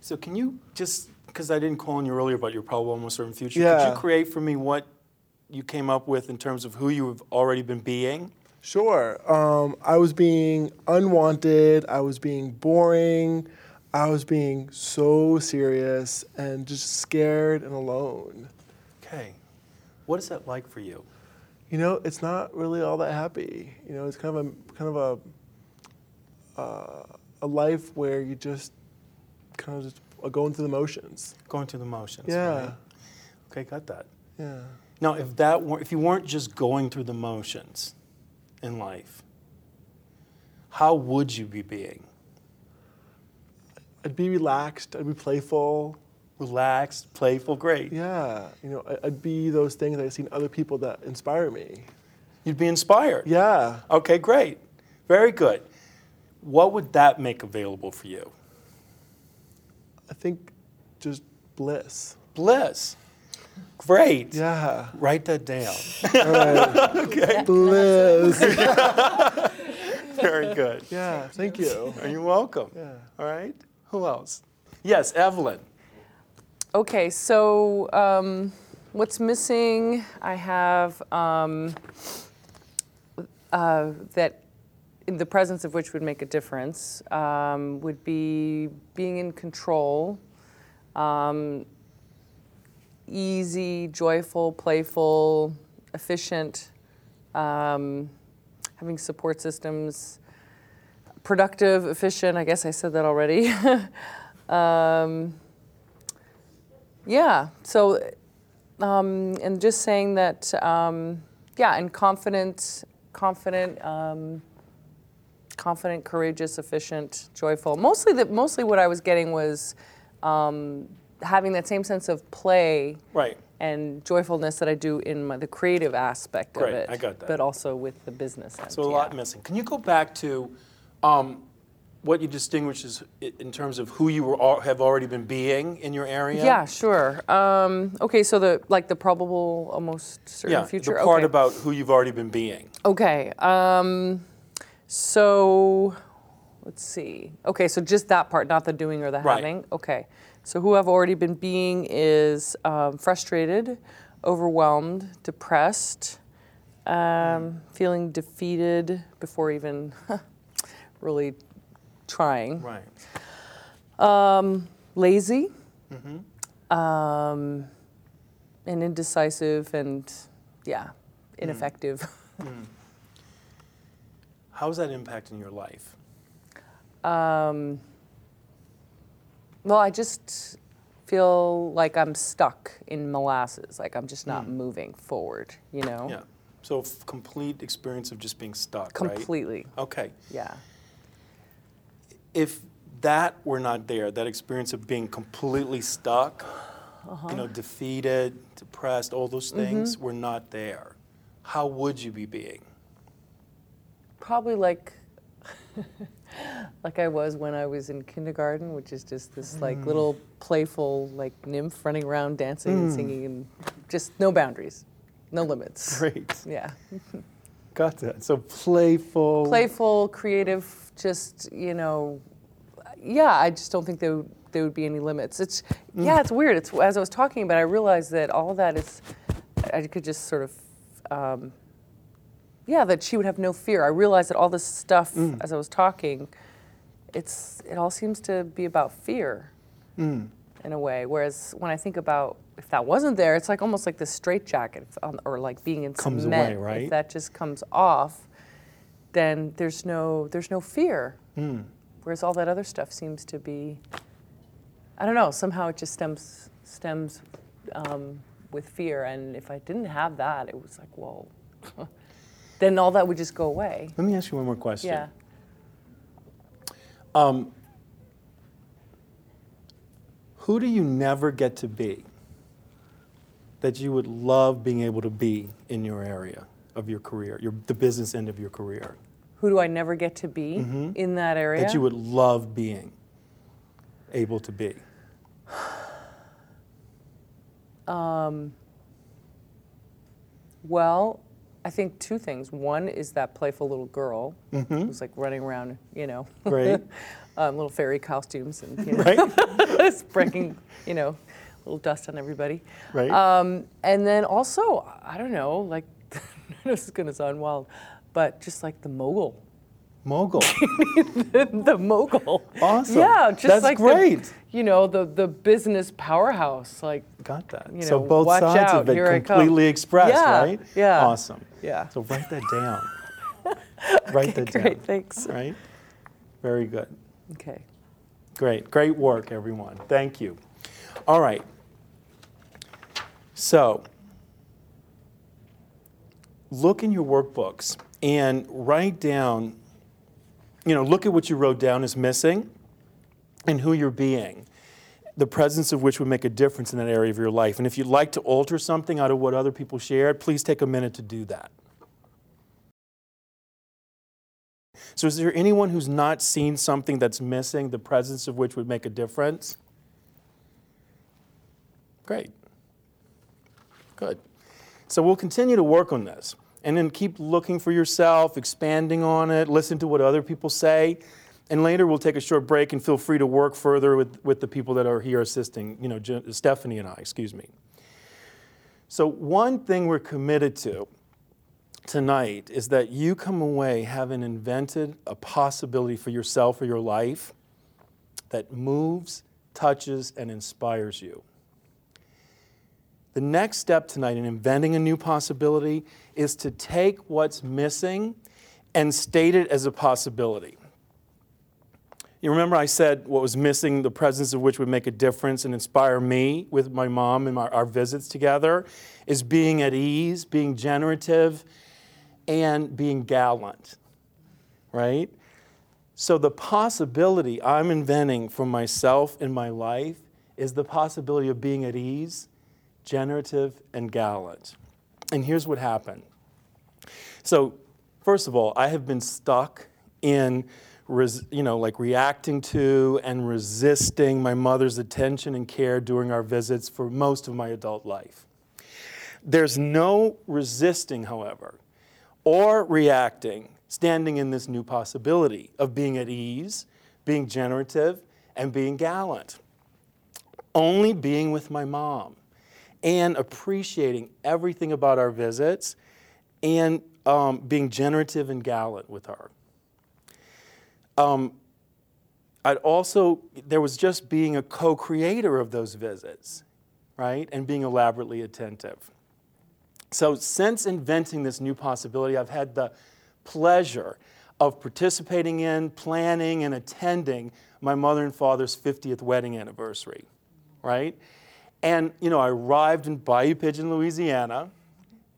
So 0.00 0.16
can 0.16 0.34
you 0.36 0.58
just, 0.74 1.10
because 1.26 1.50
I 1.50 1.58
didn't 1.58 1.78
call 1.78 1.96
on 1.96 2.06
you 2.06 2.12
earlier 2.14 2.36
about 2.36 2.52
your 2.52 2.62
probable 2.62 2.92
almost 2.92 3.16
certain 3.16 3.32
future, 3.32 3.60
could 3.60 3.64
Yeah. 3.66 3.90
you 3.90 3.96
create 3.96 4.28
for 4.28 4.40
me 4.40 4.56
what 4.56 4.86
you 5.50 5.62
came 5.62 5.90
up 5.90 6.06
with 6.08 6.30
in 6.30 6.38
terms 6.38 6.64
of 6.64 6.76
who 6.76 6.88
you 6.88 7.08
have 7.08 7.22
already 7.32 7.62
been 7.62 7.80
being? 7.80 8.32
Sure. 8.60 9.18
Um, 9.30 9.76
I 9.82 9.96
was 9.98 10.12
being 10.12 10.70
unwanted. 10.86 11.84
I 11.88 12.00
was 12.00 12.18
being 12.18 12.52
boring. 12.52 13.48
I 13.98 14.06
was 14.06 14.24
being 14.24 14.70
so 14.70 15.40
serious 15.40 16.24
and 16.36 16.66
just 16.66 16.98
scared 16.98 17.62
and 17.64 17.72
alone. 17.72 18.48
Okay. 19.02 19.34
What 20.06 20.20
is 20.20 20.28
that 20.28 20.46
like 20.46 20.68
for 20.68 20.78
you? 20.78 21.04
You 21.68 21.78
know, 21.78 22.00
it's 22.04 22.22
not 22.22 22.54
really 22.54 22.80
all 22.80 22.96
that 22.98 23.12
happy. 23.12 23.74
You 23.88 23.96
know, 23.96 24.06
it's 24.06 24.16
kind 24.16 24.36
of 24.36 24.46
a 24.46 24.50
kind 24.74 24.96
of 24.96 25.20
a 26.56 26.60
uh, 26.60 27.02
a 27.42 27.46
life 27.46 27.96
where 27.96 28.22
you 28.22 28.36
just 28.36 28.72
kind 29.56 29.78
of 29.78 29.84
just 29.84 30.00
going 30.30 30.54
through 30.54 30.66
the 30.66 30.70
motions. 30.70 31.34
Going 31.48 31.66
through 31.66 31.80
the 31.80 31.84
motions. 31.86 32.28
Yeah. 32.28 32.58
right? 32.58 32.72
Okay, 33.50 33.64
got 33.64 33.84
that. 33.88 34.06
Yeah. 34.38 34.60
Now, 35.00 35.14
if 35.14 35.34
that 35.36 35.64
were, 35.64 35.80
if 35.80 35.90
you 35.90 35.98
weren't 35.98 36.24
just 36.24 36.54
going 36.54 36.90
through 36.90 37.04
the 37.04 37.14
motions 37.14 37.96
in 38.62 38.78
life, 38.78 39.24
how 40.70 40.94
would 40.94 41.36
you 41.36 41.46
be 41.46 41.62
being? 41.62 42.04
I'd 44.04 44.16
be 44.16 44.28
relaxed. 44.30 44.96
I'd 44.96 45.06
be 45.06 45.14
playful. 45.14 45.96
Relaxed, 46.38 47.12
playful, 47.14 47.56
great. 47.56 47.92
Yeah. 47.92 48.48
You 48.62 48.70
know, 48.70 48.84
I- 48.88 49.06
I'd 49.08 49.20
be 49.22 49.50
those 49.50 49.74
things 49.74 49.96
that 49.96 50.04
I've 50.04 50.12
seen 50.12 50.28
other 50.30 50.48
people 50.48 50.78
that 50.78 51.00
inspire 51.04 51.50
me. 51.50 51.82
You'd 52.44 52.56
be 52.58 52.68
inspired. 52.68 53.26
Yeah. 53.26 53.80
Okay, 53.90 54.18
great. 54.18 54.58
Very 55.08 55.32
good. 55.32 55.62
What 56.42 56.72
would 56.72 56.92
that 56.92 57.18
make 57.18 57.42
available 57.42 57.90
for 57.90 58.06
you? 58.06 58.30
I 60.08 60.14
think 60.14 60.52
just 61.00 61.22
bliss. 61.56 62.16
Bliss. 62.34 62.94
Great. 63.76 64.32
Yeah. 64.34 64.88
Write 64.94 65.24
that 65.24 65.44
down. 65.44 65.74
okay. 67.06 67.42
Bliss. 67.44 68.38
Very 70.20 70.54
good. 70.54 70.84
Yeah. 70.90 71.28
Thank 71.28 71.58
you. 71.58 71.92
Are 72.00 72.08
you 72.08 72.22
welcome? 72.22 72.70
Yeah. 72.76 72.92
All 73.18 73.26
right. 73.26 73.54
Who 73.90 74.06
else? 74.06 74.42
Yes, 74.82 75.12
Evelyn. 75.14 75.58
Okay, 76.74 77.08
so 77.08 77.90
um, 77.92 78.52
what's 78.92 79.18
missing? 79.18 80.04
I 80.20 80.34
have 80.34 81.00
um, 81.10 81.74
uh, 83.52 83.92
that 84.14 84.42
in 85.06 85.16
the 85.16 85.24
presence 85.24 85.64
of 85.64 85.72
which 85.72 85.94
would 85.94 86.02
make 86.02 86.20
a 86.20 86.26
difference 86.26 87.02
um, 87.10 87.80
would 87.80 88.04
be 88.04 88.68
being 88.94 89.16
in 89.16 89.32
control, 89.32 90.18
um, 90.94 91.64
easy, 93.06 93.88
joyful, 93.88 94.52
playful, 94.52 95.54
efficient, 95.94 96.72
um, 97.34 98.10
having 98.76 98.98
support 98.98 99.40
systems, 99.40 100.20
productive, 101.22 101.86
efficient. 101.86 102.36
I 102.36 102.44
guess 102.44 102.64
I 102.66 102.70
said 102.70 102.92
that 102.92 103.04
already. 103.04 103.48
um, 104.48 105.34
yeah. 107.06 107.48
So, 107.62 107.98
um, 108.80 109.34
and 109.42 109.60
just 109.60 109.82
saying 109.82 110.14
that, 110.14 110.52
um, 110.62 111.22
yeah, 111.56 111.76
and 111.76 111.92
confident, 111.92 112.84
confident, 113.12 113.84
um, 113.84 114.42
confident, 115.56 116.04
courageous, 116.04 116.58
efficient, 116.58 117.30
joyful. 117.34 117.76
Mostly, 117.76 118.12
that 118.14 118.30
mostly 118.30 118.64
what 118.64 118.78
I 118.78 118.86
was 118.86 119.00
getting 119.00 119.32
was 119.32 119.74
um, 120.22 120.88
having 121.22 121.52
that 121.52 121.66
same 121.66 121.84
sense 121.84 122.08
of 122.08 122.28
play 122.30 122.96
Right. 123.12 123.36
and 123.60 124.04
joyfulness 124.04 124.58
that 124.60 124.68
I 124.68 124.74
do 124.74 125.00
in 125.00 125.26
my, 125.26 125.36
the 125.36 125.46
creative 125.46 125.94
aspect 125.94 126.54
Great, 126.54 126.68
of 126.68 126.74
it. 126.74 126.90
I 126.90 126.96
got 126.96 127.18
that. 127.18 127.26
But 127.26 127.40
also 127.40 127.74
with 127.74 128.04
the 128.04 128.12
business 128.12 128.58
end. 128.58 128.70
So 128.70 128.82
a 128.82 128.84
lot 128.84 129.10
yeah. 129.10 129.16
missing. 129.16 129.42
Can 129.42 129.56
you 129.56 129.62
go 129.64 129.78
back 129.78 130.14
to 130.16 130.50
um, 131.02 131.42
what 132.02 132.20
you 132.22 132.28
distinguish 132.28 132.84
is 132.84 133.02
in 133.20 133.50
terms 133.52 133.78
of 133.78 133.88
who 133.90 134.08
you 134.08 134.24
were, 134.24 134.60
have 134.62 134.80
already 134.80 135.06
been 135.06 135.24
being 135.24 135.76
in 135.78 135.92
your 135.92 136.06
area? 136.06 136.44
Yeah, 136.44 136.64
sure. 136.64 137.20
Um, 137.30 137.96
okay, 138.00 138.22
so 138.22 138.38
the 138.38 138.60
like 138.68 138.88
the 138.88 138.96
probable, 138.96 139.70
almost 139.72 140.26
certain 140.28 140.52
Yeah, 140.52 140.64
future. 140.64 140.92
the 140.94 141.04
part 141.04 141.18
okay. 141.18 141.24
about 141.24 141.52
who 141.54 141.72
you've 141.72 141.90
already 141.90 142.12
been 142.12 142.30
being. 142.30 142.70
Okay. 142.84 143.32
Um, 143.38 144.24
so 144.86 145.94
let's 146.64 146.82
see. 146.82 147.32
Okay, 147.44 147.68
so 147.68 147.80
just 147.80 148.08
that 148.08 148.30
part, 148.30 148.48
not 148.48 148.64
the 148.64 148.72
doing 148.72 149.02
or 149.02 149.10
the 149.10 149.20
Right. 149.20 149.36
having. 149.36 149.64
Okay. 149.72 150.06
So 150.44 150.60
who 150.60 150.76
I've 150.76 150.88
already 150.88 151.14
been 151.14 151.34
being 151.34 151.86
is 151.90 152.56
um, 152.64 152.96
frustrated, 152.96 153.76
overwhelmed, 154.24 155.10
depressed, 155.22 156.20
um, 156.86 157.60
feeling 157.72 158.12
defeated 158.12 159.02
before 159.20 159.50
even 159.50 159.92
really 161.00 161.34
trying. 162.06 162.60
Right. 162.62 162.82
Um, 163.98 164.68
lazy, 164.94 165.48
Mm-hmm. 165.92 166.76
um, 166.76 167.64
and 168.66 168.82
indecisive, 168.82 169.72
and 169.74 170.12
yeah, 170.66 170.90
ineffective. 171.38 172.06
How's 174.50 174.76
that 174.76 174.90
impacting 174.90 175.38
your 175.40 175.50
life? 175.50 175.94
Um, 177.04 177.80
well, 179.64 179.78
I 179.78 179.90
just 179.90 180.58
feel 181.06 181.72
like 181.72 181.96
I'm 181.96 182.14
stuck 182.14 182.72
in 182.86 183.10
molasses, 183.10 183.78
like 183.78 183.96
I'm 183.96 184.06
just 184.06 184.26
not 184.26 184.46
moving 184.48 184.92
forward, 184.94 185.54
you 185.72 185.82
know? 185.82 186.08
Yeah. 186.10 186.20
So 186.62 186.82
complete 187.06 187.62
experience 187.62 188.12
of 188.12 188.18
just 188.18 188.38
being 188.38 188.52
stuck, 188.52 189.00
right? 189.00 189.14
Completely, 189.14 189.64
Okay. 189.78 190.10
yeah. 190.30 190.54
If 192.38 192.60
that 193.00 193.34
were 193.44 193.58
not 193.58 193.88
there, 193.88 194.12
that 194.12 194.26
experience 194.28 194.72
of 194.72 194.86
being 194.86 195.08
completely 195.08 195.80
stuck, 195.80 196.44
Uh-huh. 197.08 197.28
you 197.30 197.36
know, 197.36 197.48
defeated, 197.48 198.32
depressed, 198.54 199.12
all 199.12 199.26
those 199.26 199.50
things 199.50 199.96
Mm-hmm. 199.96 200.04
were 200.04 200.12
not 200.12 200.50
there, 200.52 200.94
how 201.42 201.66
would 201.66 202.00
you 202.00 202.12
be 202.12 202.26
being? 202.26 202.60
Probably 204.20 204.54
like 204.54 204.92
like 206.84 206.98
I 207.00 207.08
was 207.08 207.34
when 207.36 207.54
I 207.54 207.66
was 207.66 207.90
in 207.90 208.02
kindergarten, 208.02 208.72
which 208.74 208.92
is 208.92 209.02
just 209.02 209.34
this 209.34 209.60
like 209.60 209.84
little 209.86 210.14
playful 210.38 211.08
like 211.08 211.32
nymph 211.46 211.84
running 211.84 212.04
around 212.04 212.38
dancing 212.38 212.78
and 212.78 212.92
singing 212.92 213.24
and 213.26 213.46
just 213.88 214.12
no 214.20 214.30
boundaries, 214.30 214.84
no 215.32 215.42
limits. 215.42 215.98
Great. 215.98 216.34
Yeah. 216.46 216.70
Got 217.78 217.98
that. 217.98 218.24
So 218.24 218.38
playful. 218.38 219.46
playful, 219.46 220.08
creative, 220.08 220.90
just 221.00 221.48
you 221.52 221.74
know, 221.74 222.20
yeah. 223.00 223.36
I 223.36 223.50
just 223.50 223.70
don't 223.70 223.84
think 223.84 224.00
there 224.00 224.16
would, 224.16 224.30
there 224.50 224.64
would 224.64 224.74
be 224.74 224.84
any 224.84 224.98
limits. 224.98 225.38
It's 225.38 225.62
mm. 225.96 226.04
yeah, 226.04 226.18
it's 226.18 226.32
weird. 226.32 226.56
It's 226.56 226.74
as 226.74 226.96
I 226.96 227.00
was 227.00 227.08
talking 227.08 227.44
about, 227.44 227.56
I 227.56 227.60
realized 227.60 228.10
that 228.10 228.30
all 228.30 228.52
that 228.54 228.76
is, 228.76 229.00
I 229.72 229.82
could 229.82 230.02
just 230.02 230.26
sort 230.26 230.42
of, 230.42 230.52
um, 231.12 231.52
yeah, 232.66 232.84
that 232.84 233.00
she 233.00 233.16
would 233.16 233.26
have 233.26 233.38
no 233.38 233.52
fear. 233.52 233.84
I 233.84 233.90
realized 233.90 234.30
that 234.30 234.36
all 234.36 234.48
this 234.48 234.64
stuff 234.64 235.14
mm. 235.14 235.38
as 235.40 235.52
I 235.52 235.56
was 235.56 235.68
talking, 235.68 236.26
it's 237.14 237.62
it 237.64 237.78
all 237.78 237.92
seems 237.92 238.20
to 238.22 238.42
be 238.42 238.64
about 238.64 238.92
fear, 238.92 239.52
mm. 239.96 240.26
in 240.64 240.72
a 240.72 240.78
way. 240.80 241.06
Whereas 241.06 241.54
when 241.56 241.70
I 241.70 241.76
think 241.76 241.96
about 241.96 242.38
if 242.58 242.68
that 242.70 242.84
wasn't 242.84 243.16
there, 243.16 243.36
it's 243.36 243.48
like 243.48 243.62
almost 243.62 243.86
like 243.86 243.96
this 243.96 244.10
straitjacket, 244.10 244.86
um, 245.02 245.20
or 245.24 245.38
like 245.38 245.64
being 245.64 245.84
in 245.84 245.94
Comes 245.94 246.24
cement. 246.24 246.56
away, 246.56 246.62
right? 246.62 246.82
If 246.82 246.90
that 246.90 247.08
just 247.08 247.32
comes 247.32 247.64
off, 247.72 248.26
then 249.12 249.54
there's 249.56 249.86
no 249.86 250.28
there's 250.28 250.50
no 250.50 250.60
fear. 250.60 251.16
Whereas 252.02 252.22
all 252.22 252.34
that 252.34 252.48
other 252.48 252.64
stuff 252.64 252.92
seems 252.92 253.24
to 253.26 253.38
be, 253.38 253.78
I 254.98 255.06
don't 255.06 255.14
know. 255.14 255.30
Somehow 255.30 255.68
it 255.68 255.76
just 255.76 255.92
stems 255.92 256.50
stems 256.64 257.22
um, 257.74 258.20
with 258.52 258.68
fear. 258.68 259.04
And 259.04 259.36
if 259.36 259.50
I 259.50 259.58
didn't 259.60 259.86
have 259.86 260.16
that, 260.16 260.48
it 260.48 260.60
was 260.60 260.78
like, 260.78 260.96
whoa. 260.96 261.28
then 262.58 262.78
all 262.78 262.90
that 262.92 263.06
would 263.06 263.16
just 263.16 263.34
go 263.34 263.44
away. 263.46 263.90
Let 263.96 264.06
me 264.06 264.14
ask 264.16 264.32
you 264.32 264.36
one 264.36 264.46
more 264.46 264.56
question. 264.56 264.90
Yeah. 264.90 265.08
Who 270.38 270.58
do 270.60 270.66
you 270.66 270.82
never 270.82 271.30
get 271.30 271.56
to 271.56 271.68
be 271.68 272.04
that 273.60 273.80
you 273.80 273.92
would 273.92 274.06
love 274.06 274.62
being 274.62 274.82
able 274.82 275.00
to 275.02 275.10
be 275.10 275.48
in 275.68 275.84
your 275.84 276.02
area 276.02 276.46
of 276.74 276.88
your 276.88 277.00
career, 277.00 277.38
your, 277.42 277.52
the 277.66 277.74
business 277.74 278.14
end 278.14 278.28
of 278.28 278.38
your 278.38 278.50
career? 278.50 278.94
Who 279.36 279.48
do 279.50 279.58
I 279.58 279.66
never 279.66 279.94
get 279.94 280.14
to 280.16 280.28
be 280.28 280.56
in 280.94 281.14
that 281.16 281.36
area? 281.36 281.60
Mm-hmm. 281.60 281.66
That 281.68 281.74
you 281.74 281.80
would 281.80 281.92
love 281.92 282.54
being 282.54 282.92
able 284.12 284.40
to 284.40 284.52
be? 284.52 284.74
um, 287.88 288.52
Well, 290.64 291.20
I 291.64 291.70
think 291.70 291.98
two 291.98 292.18
things. 292.18 292.50
One 292.52 292.88
is 292.88 293.12
that 293.12 293.34
playful 293.34 293.68
little 293.68 293.86
girl 293.86 294.34
Mm-hmm. 294.52 294.86
who's 294.86 295.00
like 295.00 295.10
running 295.16 295.42
around, 295.42 295.78
you 295.94 296.06
know, 296.06 296.26
um, 297.36 297.56
little 297.56 297.68
fairy 297.68 297.98
costumes 297.98 298.62
and 298.62 298.78
you 298.86 298.92
know, 298.96 299.02
Right? 299.04 299.92
sprinkling, 299.94 300.56
you 300.86 300.94
know, 300.94 301.16
little 301.68 301.78
dust 301.78 302.08
on 302.08 302.16
everybody. 302.18 302.62
Right. 302.92 303.10
Um, 303.10 303.64
and 303.82 304.06
then 304.06 304.24
also, 304.24 304.90
I 305.02 305.18
don't 305.18 305.30
know, 305.32 305.58
like, 305.60 305.84
this 306.64 306.84
is 306.84 306.90
gonna 306.90 307.12
sound 307.12 307.38
wild, 307.40 307.66
but 308.12 308.40
just 308.40 308.62
like 308.62 308.80
the 308.80 308.88
mogul. 308.88 309.42
Mogul. 310.04 310.40
the 311.32 311.76
mogul. 311.78 312.42
Awesome. 312.62 312.98
Yeah, 312.98 313.30
just 313.32 313.42
That's 313.42 313.62
like 313.62 313.76
the- 313.76 313.84
great. 313.84 314.32
you 314.50 314.62
know, 314.62 314.86
the 314.86 315.04
the 315.04 315.28
business 315.28 315.92
powerhouse. 315.98 316.82
Like, 316.82 317.04
Got 317.22 317.48
that. 317.50 317.66
You 317.72 317.80
know, 317.80 317.86
so 317.86 318.00
both 318.00 318.26
watch 318.26 318.40
sides 318.40 318.56
out, 318.72 318.76
have 318.76 318.86
been 318.86 318.94
here 318.96 319.20
completely 319.20 319.66
expressed, 319.66 320.14
Yeah, 320.14 320.40
right? 320.40 320.60
yeah. 320.74 321.04
Awesome. 321.06 321.44
Yeah. 321.62 321.88
So 321.88 322.02
write 322.02 322.30
that 322.30 322.42
down. 322.50 322.88
write 324.14 324.34
that 324.36 324.50
down. 324.50 324.62
great, 324.62 324.82
thanks. 324.84 325.26
Right? 325.26 325.54
Very 326.42 326.64
good. 326.66 326.88
Okay. 327.32 327.60
Great. 328.38 328.70
Great 328.70 328.96
work, 328.96 329.30
everyone. 329.32 329.76
Thank 329.88 330.20
you. 330.22 330.36
All 331.06 331.20
right. 331.20 331.42
So, 333.38 333.84
look 336.50 336.82
in 336.82 336.90
your 336.90 337.04
workbooks 337.04 337.76
and 338.02 338.44
write 338.48 338.98
down, 338.98 339.54
you 340.66 340.74
know, 340.74 340.82
look 340.82 341.06
at 341.06 341.12
what 341.12 341.30
you 341.30 341.36
wrote 341.36 341.60
down 341.60 341.84
is 341.84 341.96
missing 341.96 342.50
and 343.46 343.60
who 343.60 343.74
you're 343.74 343.92
being, 343.92 344.44
the 345.16 345.26
presence 345.28 345.70
of 345.70 345.84
which 345.84 346.00
would 346.00 346.08
make 346.08 346.24
a 346.24 346.28
difference 346.28 346.72
in 346.72 346.80
that 346.80 346.88
area 346.88 347.12
of 347.12 347.16
your 347.16 347.30
life. 347.30 347.58
And 347.58 347.66
if 347.66 347.78
you'd 347.78 347.86
like 347.86 348.10
to 348.12 348.20
alter 348.22 348.58
something 348.58 348.98
out 348.98 349.12
of 349.12 349.20
what 349.20 349.34
other 349.34 349.52
people 349.52 349.78
shared, 349.78 350.18
please 350.18 350.42
take 350.42 350.60
a 350.60 350.66
minute 350.66 350.92
to 350.94 351.02
do 351.02 351.24
that. 351.26 351.52
So, 354.96 355.06
is 355.06 355.16
there 355.16 355.32
anyone 355.32 355.70
who's 355.70 355.88
not 355.88 356.22
seen 356.22 356.56
something 356.56 356.98
that's 356.98 357.20
missing, 357.20 357.70
the 357.70 357.78
presence 357.78 358.26
of 358.26 358.36
which 358.36 358.56
would 358.56 358.66
make 358.66 358.84
a 358.84 358.90
difference? 358.90 359.58
Great. 362.04 362.32
Good. 363.98 364.20
So, 364.86 365.02
we'll 365.02 365.16
continue 365.16 365.56
to 365.56 365.62
work 365.62 365.92
on 365.92 366.04
this 366.04 366.36
and 366.62 366.76
then 366.76 366.88
keep 366.88 367.18
looking 367.18 367.58
for 367.58 367.72
yourself, 367.72 368.36
expanding 368.36 369.02
on 369.02 369.30
it, 369.30 369.48
listen 369.48 369.76
to 369.80 369.88
what 369.88 370.00
other 370.00 370.22
people 370.22 370.48
say. 370.48 370.98
And 371.50 371.64
later, 371.64 371.84
we'll 371.84 371.98
take 371.98 372.14
a 372.14 372.20
short 372.20 372.46
break 372.46 372.72
and 372.72 372.84
feel 372.84 372.96
free 372.96 373.18
to 373.18 373.26
work 373.26 373.56
further 373.56 373.96
with, 373.96 374.22
with 374.24 374.40
the 374.40 374.46
people 374.46 374.74
that 374.74 374.86
are 374.86 375.00
here 375.00 375.20
assisting, 375.20 375.78
you 375.80 375.88
know, 375.88 375.98
Je- 375.98 376.22
Stephanie 376.30 376.78
and 376.78 376.86
I, 376.86 376.94
excuse 376.98 377.34
me. 377.34 377.46
So, 378.86 379.08
one 379.08 379.58
thing 379.58 379.86
we're 379.86 379.98
committed 379.98 380.54
to 380.56 380.86
tonight 381.86 382.50
is 382.50 382.68
that 382.68 382.90
you 382.90 383.16
come 383.16 383.42
away 383.42 383.82
having 383.82 384.22
invented 384.22 384.96
a 385.08 385.16
possibility 385.16 385.96
for 385.96 386.10
yourself 386.10 386.60
or 386.60 386.66
your 386.66 386.78
life 386.78 387.32
that 388.28 388.52
moves, 388.52 389.24
touches, 389.54 390.12
and 390.16 390.30
inspires 390.30 391.02
you. 391.02 391.22
The 393.18 393.24
next 393.24 393.58
step 393.58 393.88
tonight 393.88 394.16
in 394.16 394.24
inventing 394.24 394.76
a 394.76 394.78
new 394.78 394.96
possibility 394.96 395.84
is 396.14 396.36
to 396.36 396.52
take 396.52 397.00
what's 397.10 397.42
missing 397.42 398.14
and 398.74 398.94
state 398.94 399.34
it 399.34 399.48
as 399.48 399.66
a 399.66 399.72
possibility. 399.72 400.56
You 402.20 402.30
remember 402.30 402.54
I 402.54 402.66
said 402.66 403.08
what 403.08 403.20
was 403.20 403.36
missing, 403.36 403.82
the 403.82 403.90
presence 403.90 404.34
of 404.34 404.40
which 404.40 404.60
would 404.60 404.68
make 404.68 404.86
a 404.86 404.92
difference 404.92 405.44
and 405.44 405.52
inspire 405.52 405.98
me 405.98 406.46
with 406.52 406.70
my 406.70 406.86
mom 406.86 407.26
and 407.26 407.34
my, 407.34 407.48
our 407.48 407.66
visits 407.66 408.06
together, 408.06 408.64
is 409.08 409.24
being 409.24 409.62
at 409.62 409.74
ease, 409.74 410.24
being 410.24 410.54
generative, 410.54 411.44
and 412.28 412.76
being 412.76 413.02
gallant, 413.02 413.78
right? 414.70 415.10
So 415.96 416.18
the 416.18 416.30
possibility 416.30 417.42
I'm 417.42 417.72
inventing 417.72 418.28
for 418.28 418.46
myself 418.46 419.20
in 419.20 419.32
my 419.32 419.48
life 419.48 419.96
is 420.36 420.52
the 420.52 420.62
possibility 420.62 421.26
of 421.26 421.40
being 421.40 421.64
at 421.64 421.74
ease, 421.74 422.28
generative, 422.88 423.60
and 423.72 423.92
gallant. 423.92 424.54
And 425.12 425.24
here's 425.24 425.46
what 425.46 425.58
happened. 425.58 426.02
So, 427.22 427.54
first 428.02 428.28
of 428.28 428.34
all, 428.34 428.52
I 428.56 428.68
have 428.68 428.86
been 428.86 429.00
stuck 429.00 429.66
in, 430.02 430.44
res, 430.86 431.24
you 431.30 431.42
know, 431.42 431.58
like 431.58 431.78
reacting 431.78 432.40
to 432.40 433.00
and 433.04 433.28
resisting 433.28 434.22
my 434.22 434.34
mother's 434.34 434.78
attention 434.78 435.34
and 435.34 435.46
care 435.46 435.80
during 435.80 436.10
our 436.10 436.22
visits 436.22 436.68
for 436.68 436.88
most 436.88 437.28
of 437.28 437.34
my 437.34 437.48
adult 437.48 437.84
life. 437.84 438.26
There's 439.22 439.58
no 439.58 440.16
resisting, 440.26 441.04
however, 441.04 441.58
or 442.24 442.64
reacting, 442.64 443.50
standing 443.68 444.16
in 444.16 444.30
this 444.30 444.48
new 444.48 444.62
possibility 444.62 445.50
of 445.58 445.74
being 445.74 445.98
at 445.98 446.08
ease, 446.08 446.66
being 447.04 447.26
generative, 447.26 448.00
and 448.36 448.52
being 448.52 448.76
gallant. 448.76 449.38
Only 450.54 450.92
being 450.92 451.30
with 451.32 451.50
my 451.50 451.64
mom 451.64 452.16
and 452.82 453.16
appreciating 453.16 454.10
everything 454.24 454.72
about 454.72 454.98
our 454.98 455.10
visits 455.10 455.76
and 456.42 456.82
um, 457.06 457.38
being 457.38 457.70
generative 457.70 458.30
and 458.30 458.44
gallant 458.44 458.88
with 458.88 459.06
her. 459.06 459.30
Um, 460.96 461.32
I'd 462.44 462.58
also, 462.58 463.20
there 463.46 463.60
was 463.60 463.76
just 463.76 464.08
being 464.08 464.36
a 464.36 464.42
co 464.42 464.76
creator 464.76 465.38
of 465.38 465.50
those 465.50 465.74
visits, 465.74 466.44
right? 466.96 467.28
And 467.32 467.46
being 467.46 467.62
elaborately 467.62 468.22
attentive. 468.22 468.90
So, 469.90 470.14
since 470.14 470.66
inventing 470.66 471.22
this 471.22 471.40
new 471.40 471.54
possibility, 471.54 472.16
I've 472.16 472.30
had 472.30 472.54
the 472.54 472.72
pleasure 473.24 473.98
of 474.40 474.60
participating 474.60 475.40
in, 475.40 475.70
planning, 475.70 476.44
and 476.44 476.54
attending 476.54 477.32
my 477.60 477.74
mother 477.74 478.04
and 478.04 478.14
father's 478.14 478.56
50th 478.56 479.02
wedding 479.02 479.36
anniversary, 479.36 480.04
right? 480.62 480.96
And, 481.62 481.92
you 482.00 482.10
know, 482.10 482.20
I 482.20 482.28
arrived 482.28 482.86
in 482.86 482.96
Bayou 482.96 483.34
Pigeon, 483.34 483.70
Louisiana, 483.70 484.50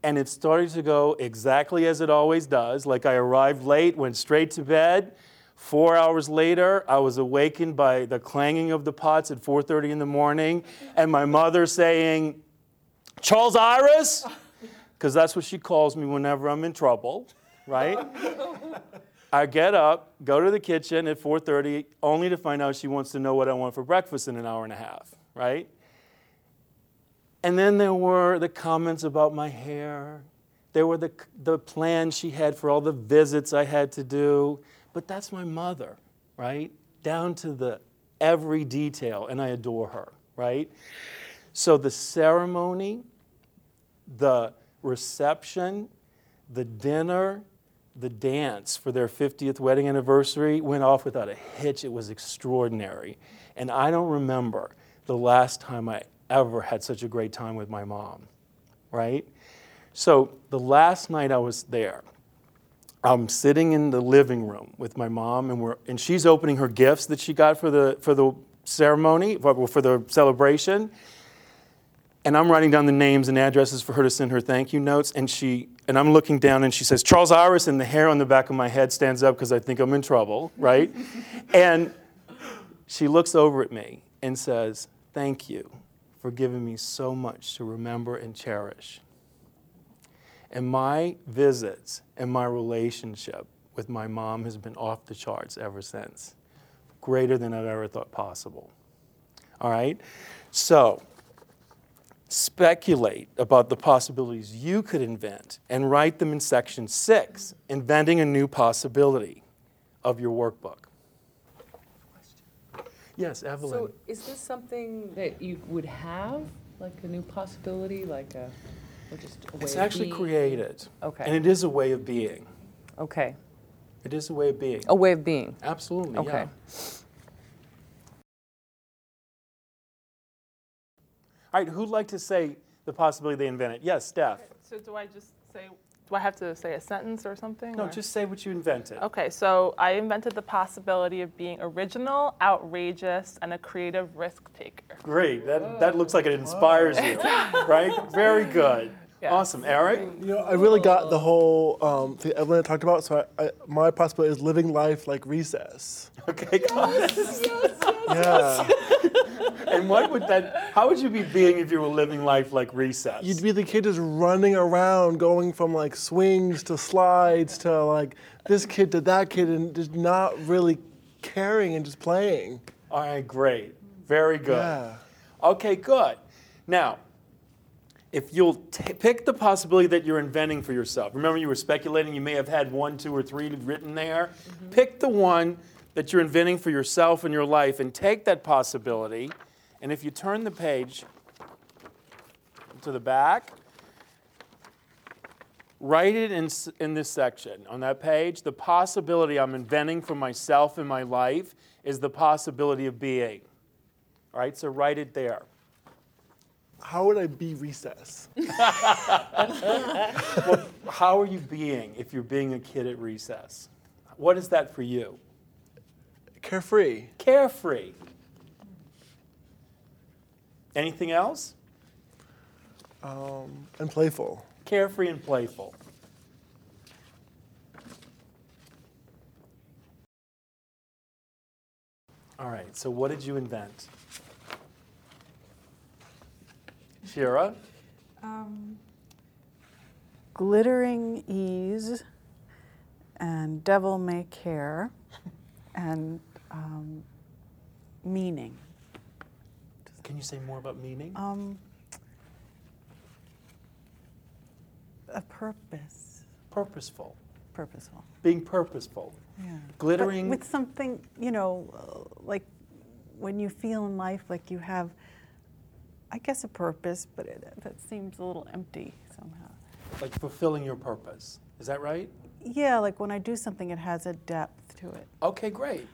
and 0.02 0.16
it 0.16 0.28
started 0.28 0.70
to 0.70 0.82
go 0.82 1.16
exactly 1.18 1.86
as 1.86 2.00
it 2.00 2.08
always 2.08 2.46
does. 2.46 2.86
Like 2.86 3.04
I 3.04 3.14
arrived 3.14 3.64
late, 3.64 3.96
went 3.96 4.16
straight 4.16 4.50
to 4.52 4.62
bed. 4.62 5.12
Four 5.56 5.94
hours 5.94 6.28
later, 6.28 6.84
I 6.88 6.98
was 6.98 7.18
awakened 7.18 7.76
by 7.76 8.06
the 8.06 8.18
clanging 8.18 8.72
of 8.72 8.86
the 8.86 8.94
pots 8.94 9.30
at 9.30 9.42
4:30 9.42 9.90
in 9.90 9.98
the 9.98 10.06
morning, 10.06 10.64
and 10.96 11.12
my 11.12 11.26
mother 11.26 11.66
saying, 11.66 12.42
"Charles 13.20 13.56
Iris," 13.56 14.26
because 14.98 15.12
that's 15.12 15.36
what 15.36 15.44
she 15.44 15.58
calls 15.58 15.96
me 15.96 16.06
whenever 16.06 16.48
I'm 16.48 16.64
in 16.64 16.72
trouble, 16.72 17.28
right? 17.66 17.98
I 19.32 19.44
get 19.44 19.74
up, 19.74 20.14
go 20.24 20.40
to 20.40 20.50
the 20.50 20.58
kitchen 20.58 21.06
at 21.06 21.20
4:30, 21.20 21.84
only 22.02 22.30
to 22.30 22.38
find 22.38 22.62
out 22.62 22.74
she 22.74 22.88
wants 22.88 23.10
to 23.12 23.18
know 23.18 23.34
what 23.34 23.46
I 23.46 23.52
want 23.52 23.74
for 23.74 23.84
breakfast 23.84 24.28
in 24.28 24.38
an 24.38 24.46
hour 24.46 24.64
and 24.64 24.72
a 24.72 24.76
half, 24.76 25.14
right? 25.34 25.68
And 27.42 27.58
then 27.58 27.78
there 27.78 27.94
were 27.94 28.38
the 28.38 28.48
comments 28.48 29.02
about 29.02 29.34
my 29.34 29.48
hair. 29.48 30.22
There 30.72 30.86
were 30.86 30.98
the, 30.98 31.10
the 31.42 31.58
plans 31.58 32.16
she 32.16 32.30
had 32.30 32.54
for 32.54 32.70
all 32.70 32.80
the 32.80 32.92
visits 32.92 33.52
I 33.52 33.64
had 33.64 33.92
to 33.92 34.04
do. 34.04 34.60
But 34.92 35.08
that's 35.08 35.32
my 35.32 35.44
mother, 35.44 35.96
right? 36.36 36.70
Down 37.02 37.34
to 37.36 37.52
the 37.52 37.80
every 38.20 38.64
detail, 38.64 39.26
and 39.26 39.40
I 39.40 39.48
adore 39.48 39.88
her, 39.88 40.12
right? 40.36 40.70
So 41.52 41.76
the 41.76 41.90
ceremony, 41.90 43.02
the 44.18 44.52
reception, 44.82 45.88
the 46.48 46.64
dinner, 46.64 47.42
the 47.96 48.08
dance 48.08 48.76
for 48.76 48.92
their 48.92 49.08
50th 49.08 49.60
wedding 49.60 49.88
anniversary 49.88 50.60
went 50.60 50.84
off 50.84 51.04
without 51.04 51.28
a 51.28 51.34
hitch. 51.34 51.84
It 51.84 51.92
was 51.92 52.10
extraordinary. 52.10 53.18
And 53.56 53.70
I 53.70 53.90
don't 53.90 54.08
remember 54.08 54.72
the 55.06 55.16
last 55.16 55.60
time 55.60 55.88
I 55.88 56.02
ever 56.30 56.62
had 56.62 56.82
such 56.82 57.02
a 57.02 57.08
great 57.08 57.32
time 57.32 57.56
with 57.56 57.68
my 57.68 57.84
mom, 57.84 58.28
right? 58.92 59.26
So 59.92 60.32
the 60.50 60.58
last 60.58 61.10
night 61.10 61.32
I 61.32 61.38
was 61.38 61.64
there, 61.64 62.02
I'm 63.02 63.28
sitting 63.28 63.72
in 63.72 63.90
the 63.90 64.00
living 64.00 64.46
room 64.46 64.74
with 64.78 64.96
my 64.96 65.08
mom, 65.08 65.50
and 65.50 65.60
we're 65.60 65.76
and 65.88 65.98
she's 65.98 66.26
opening 66.26 66.56
her 66.56 66.68
gifts 66.68 67.06
that 67.06 67.18
she 67.18 67.32
got 67.32 67.58
for 67.58 67.70
the 67.70 67.96
for 68.00 68.14
the 68.14 68.32
ceremony 68.64 69.36
for, 69.36 69.66
for 69.66 69.82
the 69.82 70.04
celebration. 70.08 70.90
and 72.24 72.36
I'm 72.36 72.52
writing 72.52 72.70
down 72.70 72.84
the 72.84 72.92
names 72.92 73.28
and 73.28 73.38
addresses 73.38 73.82
for 73.82 73.94
her 73.94 74.02
to 74.02 74.10
send 74.10 74.30
her 74.30 74.40
thank 74.40 74.72
you 74.72 74.80
notes. 74.80 75.12
And 75.12 75.28
she 75.28 75.68
and 75.88 75.98
I'm 75.98 76.12
looking 76.12 76.38
down, 76.38 76.62
and 76.62 76.72
she 76.72 76.84
says 76.84 77.02
Charles 77.02 77.32
Iris, 77.32 77.66
and 77.66 77.80
the 77.80 77.86
hair 77.86 78.08
on 78.08 78.18
the 78.18 78.26
back 78.26 78.50
of 78.50 78.56
my 78.56 78.68
head 78.68 78.92
stands 78.92 79.22
up 79.22 79.34
because 79.34 79.50
I 79.50 79.58
think 79.58 79.80
I'm 79.80 79.94
in 79.94 80.02
trouble, 80.02 80.52
right? 80.58 80.94
and 81.54 81.92
she 82.86 83.08
looks 83.08 83.34
over 83.34 83.62
at 83.62 83.72
me 83.72 84.02
and 84.20 84.38
says, 84.38 84.88
"Thank 85.14 85.48
you 85.48 85.70
for 86.20 86.30
giving 86.30 86.64
me 86.64 86.76
so 86.76 87.14
much 87.14 87.56
to 87.56 87.64
remember 87.64 88.16
and 88.16 88.34
cherish." 88.34 89.00
And 90.50 90.68
my 90.68 91.16
visits 91.26 92.02
and 92.16 92.30
my 92.30 92.44
relationship 92.44 93.46
with 93.76 93.88
my 93.88 94.06
mom 94.06 94.44
has 94.44 94.56
been 94.56 94.76
off 94.76 95.06
the 95.06 95.14
charts 95.14 95.56
ever 95.56 95.80
since, 95.80 96.34
greater 97.00 97.38
than 97.38 97.54
I've 97.54 97.66
ever 97.66 97.86
thought 97.86 98.10
possible. 98.10 98.70
All 99.60 99.70
right? 99.70 100.00
So, 100.50 101.02
speculate 102.28 103.28
about 103.38 103.68
the 103.68 103.76
possibilities 103.76 104.54
you 104.54 104.82
could 104.82 105.02
invent 105.02 105.58
and 105.68 105.90
write 105.90 106.18
them 106.18 106.32
in 106.32 106.40
section 106.40 106.88
six, 106.88 107.54
inventing 107.68 108.20
a 108.20 108.24
new 108.24 108.46
possibility 108.46 109.42
of 110.04 110.20
your 110.20 110.30
workbook. 110.30 110.89
Yes, 113.20 113.42
Evelyn. 113.42 113.72
So 113.72 113.90
is 114.08 114.24
this 114.24 114.38
something 114.40 115.12
that 115.14 115.42
you 115.42 115.60
would 115.68 115.84
have, 115.84 116.42
like 116.78 116.96
a 117.02 117.06
new 117.06 117.20
possibility, 117.20 118.06
like 118.06 118.34
a, 118.34 118.50
or 119.10 119.18
just 119.18 119.44
a 119.52 119.56
way 119.58 119.62
it's 119.64 119.74
of 119.74 119.80
actually 119.80 120.06
being? 120.06 120.16
created. 120.16 120.88
Okay. 121.02 121.24
And 121.26 121.34
it 121.34 121.44
is 121.46 121.62
a 121.62 121.68
way 121.68 121.92
of 121.92 122.06
being. 122.06 122.46
Okay, 122.98 123.36
It 124.04 124.14
is 124.14 124.30
a 124.30 124.34
way 124.34 124.48
of 124.48 124.58
being. 124.58 124.82
a 124.88 124.94
way 124.94 125.12
of 125.12 125.22
being. 125.22 125.54
Absolutely. 125.62 126.16
Okay. 126.18 126.46
Yeah. 126.68 126.74
All 131.52 131.60
right, 131.60 131.68
who'd 131.68 131.88
like 131.90 132.08
to 132.08 132.18
say 132.18 132.56
the 132.86 132.92
possibility 132.92 133.36
they 133.36 133.46
invented? 133.48 133.82
Yes, 133.82 134.06
Steph. 134.06 134.40
So 134.62 134.78
do 134.78 134.96
I 134.96 135.06
just 135.06 135.32
say, 135.52 135.68
do 136.10 136.16
I 136.16 136.18
have 136.18 136.34
to 136.36 136.54
say 136.56 136.74
a 136.74 136.80
sentence 136.80 137.24
or 137.24 137.36
something? 137.36 137.72
No, 137.72 137.84
or- 137.84 137.88
just 137.88 138.10
say 138.12 138.24
what 138.24 138.44
you 138.44 138.50
invented. 138.52 138.98
Okay, 138.98 139.30
so 139.30 139.74
I 139.78 139.92
invented 139.92 140.34
the 140.34 140.42
possibility 140.42 141.22
of 141.22 141.36
being 141.36 141.58
original, 141.60 142.34
outrageous, 142.42 143.38
and 143.42 143.52
a 143.52 143.58
creative 143.58 144.16
risk 144.16 144.52
taker. 144.52 144.96
Great. 145.04 145.46
That, 145.46 145.78
that 145.78 145.96
looks 145.96 146.12
like 146.12 146.26
it 146.26 146.32
inspires 146.32 146.98
you, 147.00 147.18
right? 147.66 147.92
Very 148.12 148.44
good. 148.44 148.90
Yes. 149.22 149.32
Awesome. 149.34 149.66
Eric? 149.66 150.00
You 150.22 150.28
know, 150.28 150.38
I 150.38 150.54
really 150.54 150.80
got 150.80 151.10
the 151.10 151.18
whole 151.18 151.76
um, 151.84 152.16
thing 152.16 152.32
Evelyn 152.32 152.62
talked 152.64 152.84
about. 152.84 153.04
So 153.04 153.26
I, 153.38 153.44
I, 153.44 153.50
my 153.66 153.90
possibility 153.90 154.32
is 154.32 154.40
living 154.40 154.72
life 154.72 155.06
like 155.06 155.26
recess. 155.26 156.10
Okay, 156.26 156.60
good. 156.60 157.96
Yeah, 158.14 158.68
And 159.68 159.88
what 159.88 160.10
would 160.10 160.26
that, 160.28 160.70
how 160.74 160.88
would 160.88 160.98
you 160.98 161.08
be 161.08 161.22
being 161.22 161.58
if 161.58 161.70
you 161.70 161.80
were 161.80 161.86
living 161.86 162.24
life 162.24 162.52
like 162.52 162.72
recess? 162.74 163.22
you'd 163.24 163.42
be 163.42 163.52
the 163.52 163.62
kid 163.62 163.84
just 163.84 164.00
running 164.02 164.56
around, 164.56 165.18
going 165.18 165.52
from 165.52 165.72
like 165.72 165.94
swings 165.94 166.62
to 166.64 166.76
slides 166.76 167.56
to 167.58 167.84
like 167.84 168.16
this 168.46 168.66
kid 168.66 168.90
to 168.92 169.00
that 169.02 169.30
kid, 169.30 169.48
and 169.48 169.74
just 169.74 169.94
not 169.94 170.38
really 170.46 170.78
caring 171.22 171.74
and 171.74 171.84
just 171.84 171.98
playing. 172.00 172.60
All 172.90 173.00
right, 173.00 173.26
great. 173.26 173.74
Very 174.06 174.38
good. 174.38 174.56
Yeah. 174.56 174.96
Okay, 175.42 175.76
good. 175.76 176.16
Now, 176.66 176.98
if 178.12 178.34
you'll 178.34 178.54
t- 178.54 178.92
pick 178.94 179.24
the 179.24 179.32
possibility 179.32 179.86
that 179.88 180.04
you're 180.04 180.18
inventing 180.18 180.62
for 180.62 180.72
yourself, 180.72 181.14
remember 181.14 181.38
you 181.38 181.46
were 181.46 181.54
speculating 181.54 182.12
you 182.12 182.20
may 182.20 182.34
have 182.34 182.48
had 182.48 182.72
one, 182.72 182.98
two, 182.98 183.14
or 183.14 183.22
three 183.22 183.48
written 183.50 183.94
there. 183.94 184.30
Mm-hmm. 184.48 184.70
Pick 184.70 184.98
the 184.98 185.08
one 185.08 185.56
that 185.94 186.12
you're 186.12 186.22
inventing 186.22 186.58
for 186.58 186.70
yourself 186.70 187.24
and 187.24 187.32
your 187.32 187.44
life 187.44 187.80
and 187.80 187.92
take 187.92 188.24
that 188.24 188.42
possibility. 188.44 189.30
And 189.82 189.90
if 189.92 190.04
you 190.04 190.10
turn 190.10 190.44
the 190.44 190.50
page 190.50 191.04
to 192.82 192.92
the 192.92 193.00
back, 193.00 193.52
write 195.80 196.14
it 196.14 196.30
in, 196.30 196.48
in 196.78 196.94
this 196.94 197.10
section. 197.10 197.66
On 197.68 197.80
that 197.80 198.00
page, 198.00 198.42
the 198.42 198.52
possibility 198.52 199.38
I'm 199.38 199.54
inventing 199.54 200.02
for 200.02 200.14
myself 200.14 200.78
in 200.78 200.86
my 200.86 201.02
life 201.02 201.54
is 201.82 201.98
the 202.00 202.10
possibility 202.10 202.86
of 202.86 203.00
being. 203.00 203.40
All 204.32 204.40
right, 204.40 204.56
so 204.56 204.68
write 204.68 204.98
it 204.98 205.12
there. 205.14 205.42
How 206.82 207.04
would 207.04 207.18
I 207.18 207.26
be 207.26 207.54
recess? 207.54 208.28
How 210.88 211.20
are 211.20 211.26
you 211.26 211.38
being 211.38 211.94
if 211.96 212.12
you're 212.12 212.22
being 212.22 212.54
a 212.54 212.58
kid 212.58 212.86
at 212.86 212.98
recess? 212.98 213.68
What 214.16 214.38
is 214.38 214.48
that 214.48 214.74
for 214.74 214.82
you? 214.82 215.18
Carefree. 216.42 217.06
Carefree. 217.18 217.92
Anything 220.74 221.10
else? 221.10 221.54
Um, 223.02 223.66
and 223.78 223.90
playful. 223.90 224.46
Carefree 224.64 225.08
and 225.08 225.22
playful. 225.22 225.74
All 232.38 232.50
right, 232.50 232.74
so 232.76 232.88
what 232.88 233.10
did 233.10 233.24
you 233.24 233.36
invent? 233.36 233.88
Shira? 237.06 237.54
glittering 240.40 241.22
ease 241.28 242.02
and 243.18 243.62
devil 243.62 243.98
may 243.98 244.26
care 244.30 244.90
and 245.74 246.18
um, 246.50 247.02
meaning. 248.04 248.56
Can 250.02 250.16
you 250.16 250.22
say 250.22 250.38
more 250.46 250.58
about 250.58 250.76
meaning? 250.78 251.12
Um, 251.16 251.58
a 255.08 255.20
purpose, 255.22 256.22
Purposeful. 256.50 257.16
purposeful. 257.52 258.04
Being 258.22 258.40
purposeful. 258.42 259.12
Yeah. 259.42 259.56
Glittering. 259.78 260.28
But 260.28 260.40
with 260.40 260.48
something, 260.48 261.00
you 261.18 261.30
know, 261.30 262.06
like 262.22 262.44
when 263.18 263.38
you 263.40 263.48
feel 263.48 263.86
in 263.86 263.96
life 263.96 264.22
like 264.28 264.50
you 264.50 264.58
have, 264.58 264.90
I 266.12 266.18
guess, 266.18 266.44
a 266.44 266.48
purpose, 266.48 267.06
but 267.16 267.26
it, 267.26 267.52
that 267.62 267.80
seems 267.80 268.18
a 268.18 268.24
little 268.24 268.46
empty 268.52 268.94
somehow. 269.16 269.48
like 270.00 270.12
fulfilling 270.18 270.64
your 270.64 270.76
purpose. 270.76 271.38
Is 271.60 271.66
that 271.66 271.80
right? 271.80 272.08
Yeah, 272.44 272.78
like 272.78 272.98
when 273.00 273.10
I 273.10 273.18
do 273.18 273.36
something, 273.36 273.70
it 273.70 273.78
has 273.78 274.06
a 274.06 274.12
depth 274.14 274.76
to 274.80 274.90
it. 274.90 275.06
Okay, 275.22 275.50
great. 275.50 275.86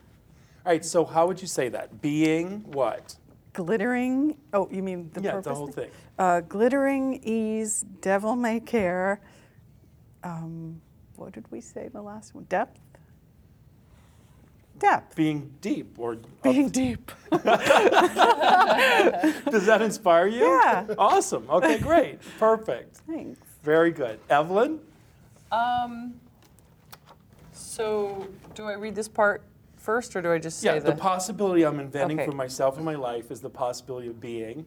All 0.67 0.73
right, 0.73 0.85
so 0.85 1.05
how 1.05 1.29
would 1.29 1.41
you 1.41 1.47
say 1.47 1.69
that? 1.69 2.03
Being 2.03 2.65
what? 2.73 3.15
Glittering. 3.53 4.37
Oh, 4.53 4.69
you 4.69 4.83
mean 4.83 5.11
the 5.13 5.23
yeah, 5.23 5.31
purpose? 5.31 5.45
the 5.45 5.55
whole 5.55 5.69
thing. 5.69 5.91
Uh, 6.19 6.41
glittering 6.41 7.21
ease, 7.23 7.85
devil 8.01 8.35
may 8.35 8.59
care. 8.59 9.21
Um, 10.25 10.81
what 11.15 11.31
did 11.31 11.49
we 11.53 11.61
say 11.61 11.87
the 11.87 12.03
last 12.03 12.35
one? 12.35 12.47
Depth. 12.49 12.81
Depth. 14.81 15.15
Being 15.15 15.55
deep 15.61 15.95
or 15.99 16.17
Being 16.43 16.71
deep. 16.71 17.13
does 17.31 17.45
that 19.67 19.83
inspire 19.83 20.27
you? 20.27 20.47
Yeah. 20.47 20.87
Awesome. 20.99 21.49
Okay, 21.49 21.79
great. 21.79 22.19
Perfect. 22.41 22.97
Thanks. 23.07 23.39
Very 23.63 23.93
good. 23.93 24.19
Evelyn? 24.29 24.81
Um, 25.53 26.15
so 27.53 28.27
do 28.57 28.65
I 28.65 28.73
read 28.73 28.97
this 28.97 29.07
part 29.07 29.45
first, 29.87 30.15
or 30.17 30.21
do 30.21 30.33
I 30.33 30.39
just 30.39 30.59
say 30.61 30.75
Yeah, 30.75 30.81
the 30.81 30.97
possibility 30.97 31.65
I'm 31.65 31.79
inventing 31.81 32.19
Okay. 32.19 32.27
for 32.29 32.35
myself 32.37 32.77
and 32.77 32.85
my 32.85 32.97
life 32.97 33.31
is 33.31 33.41
the 33.41 33.49
possibility 33.49 34.09
of 34.09 34.21
being. 34.21 34.67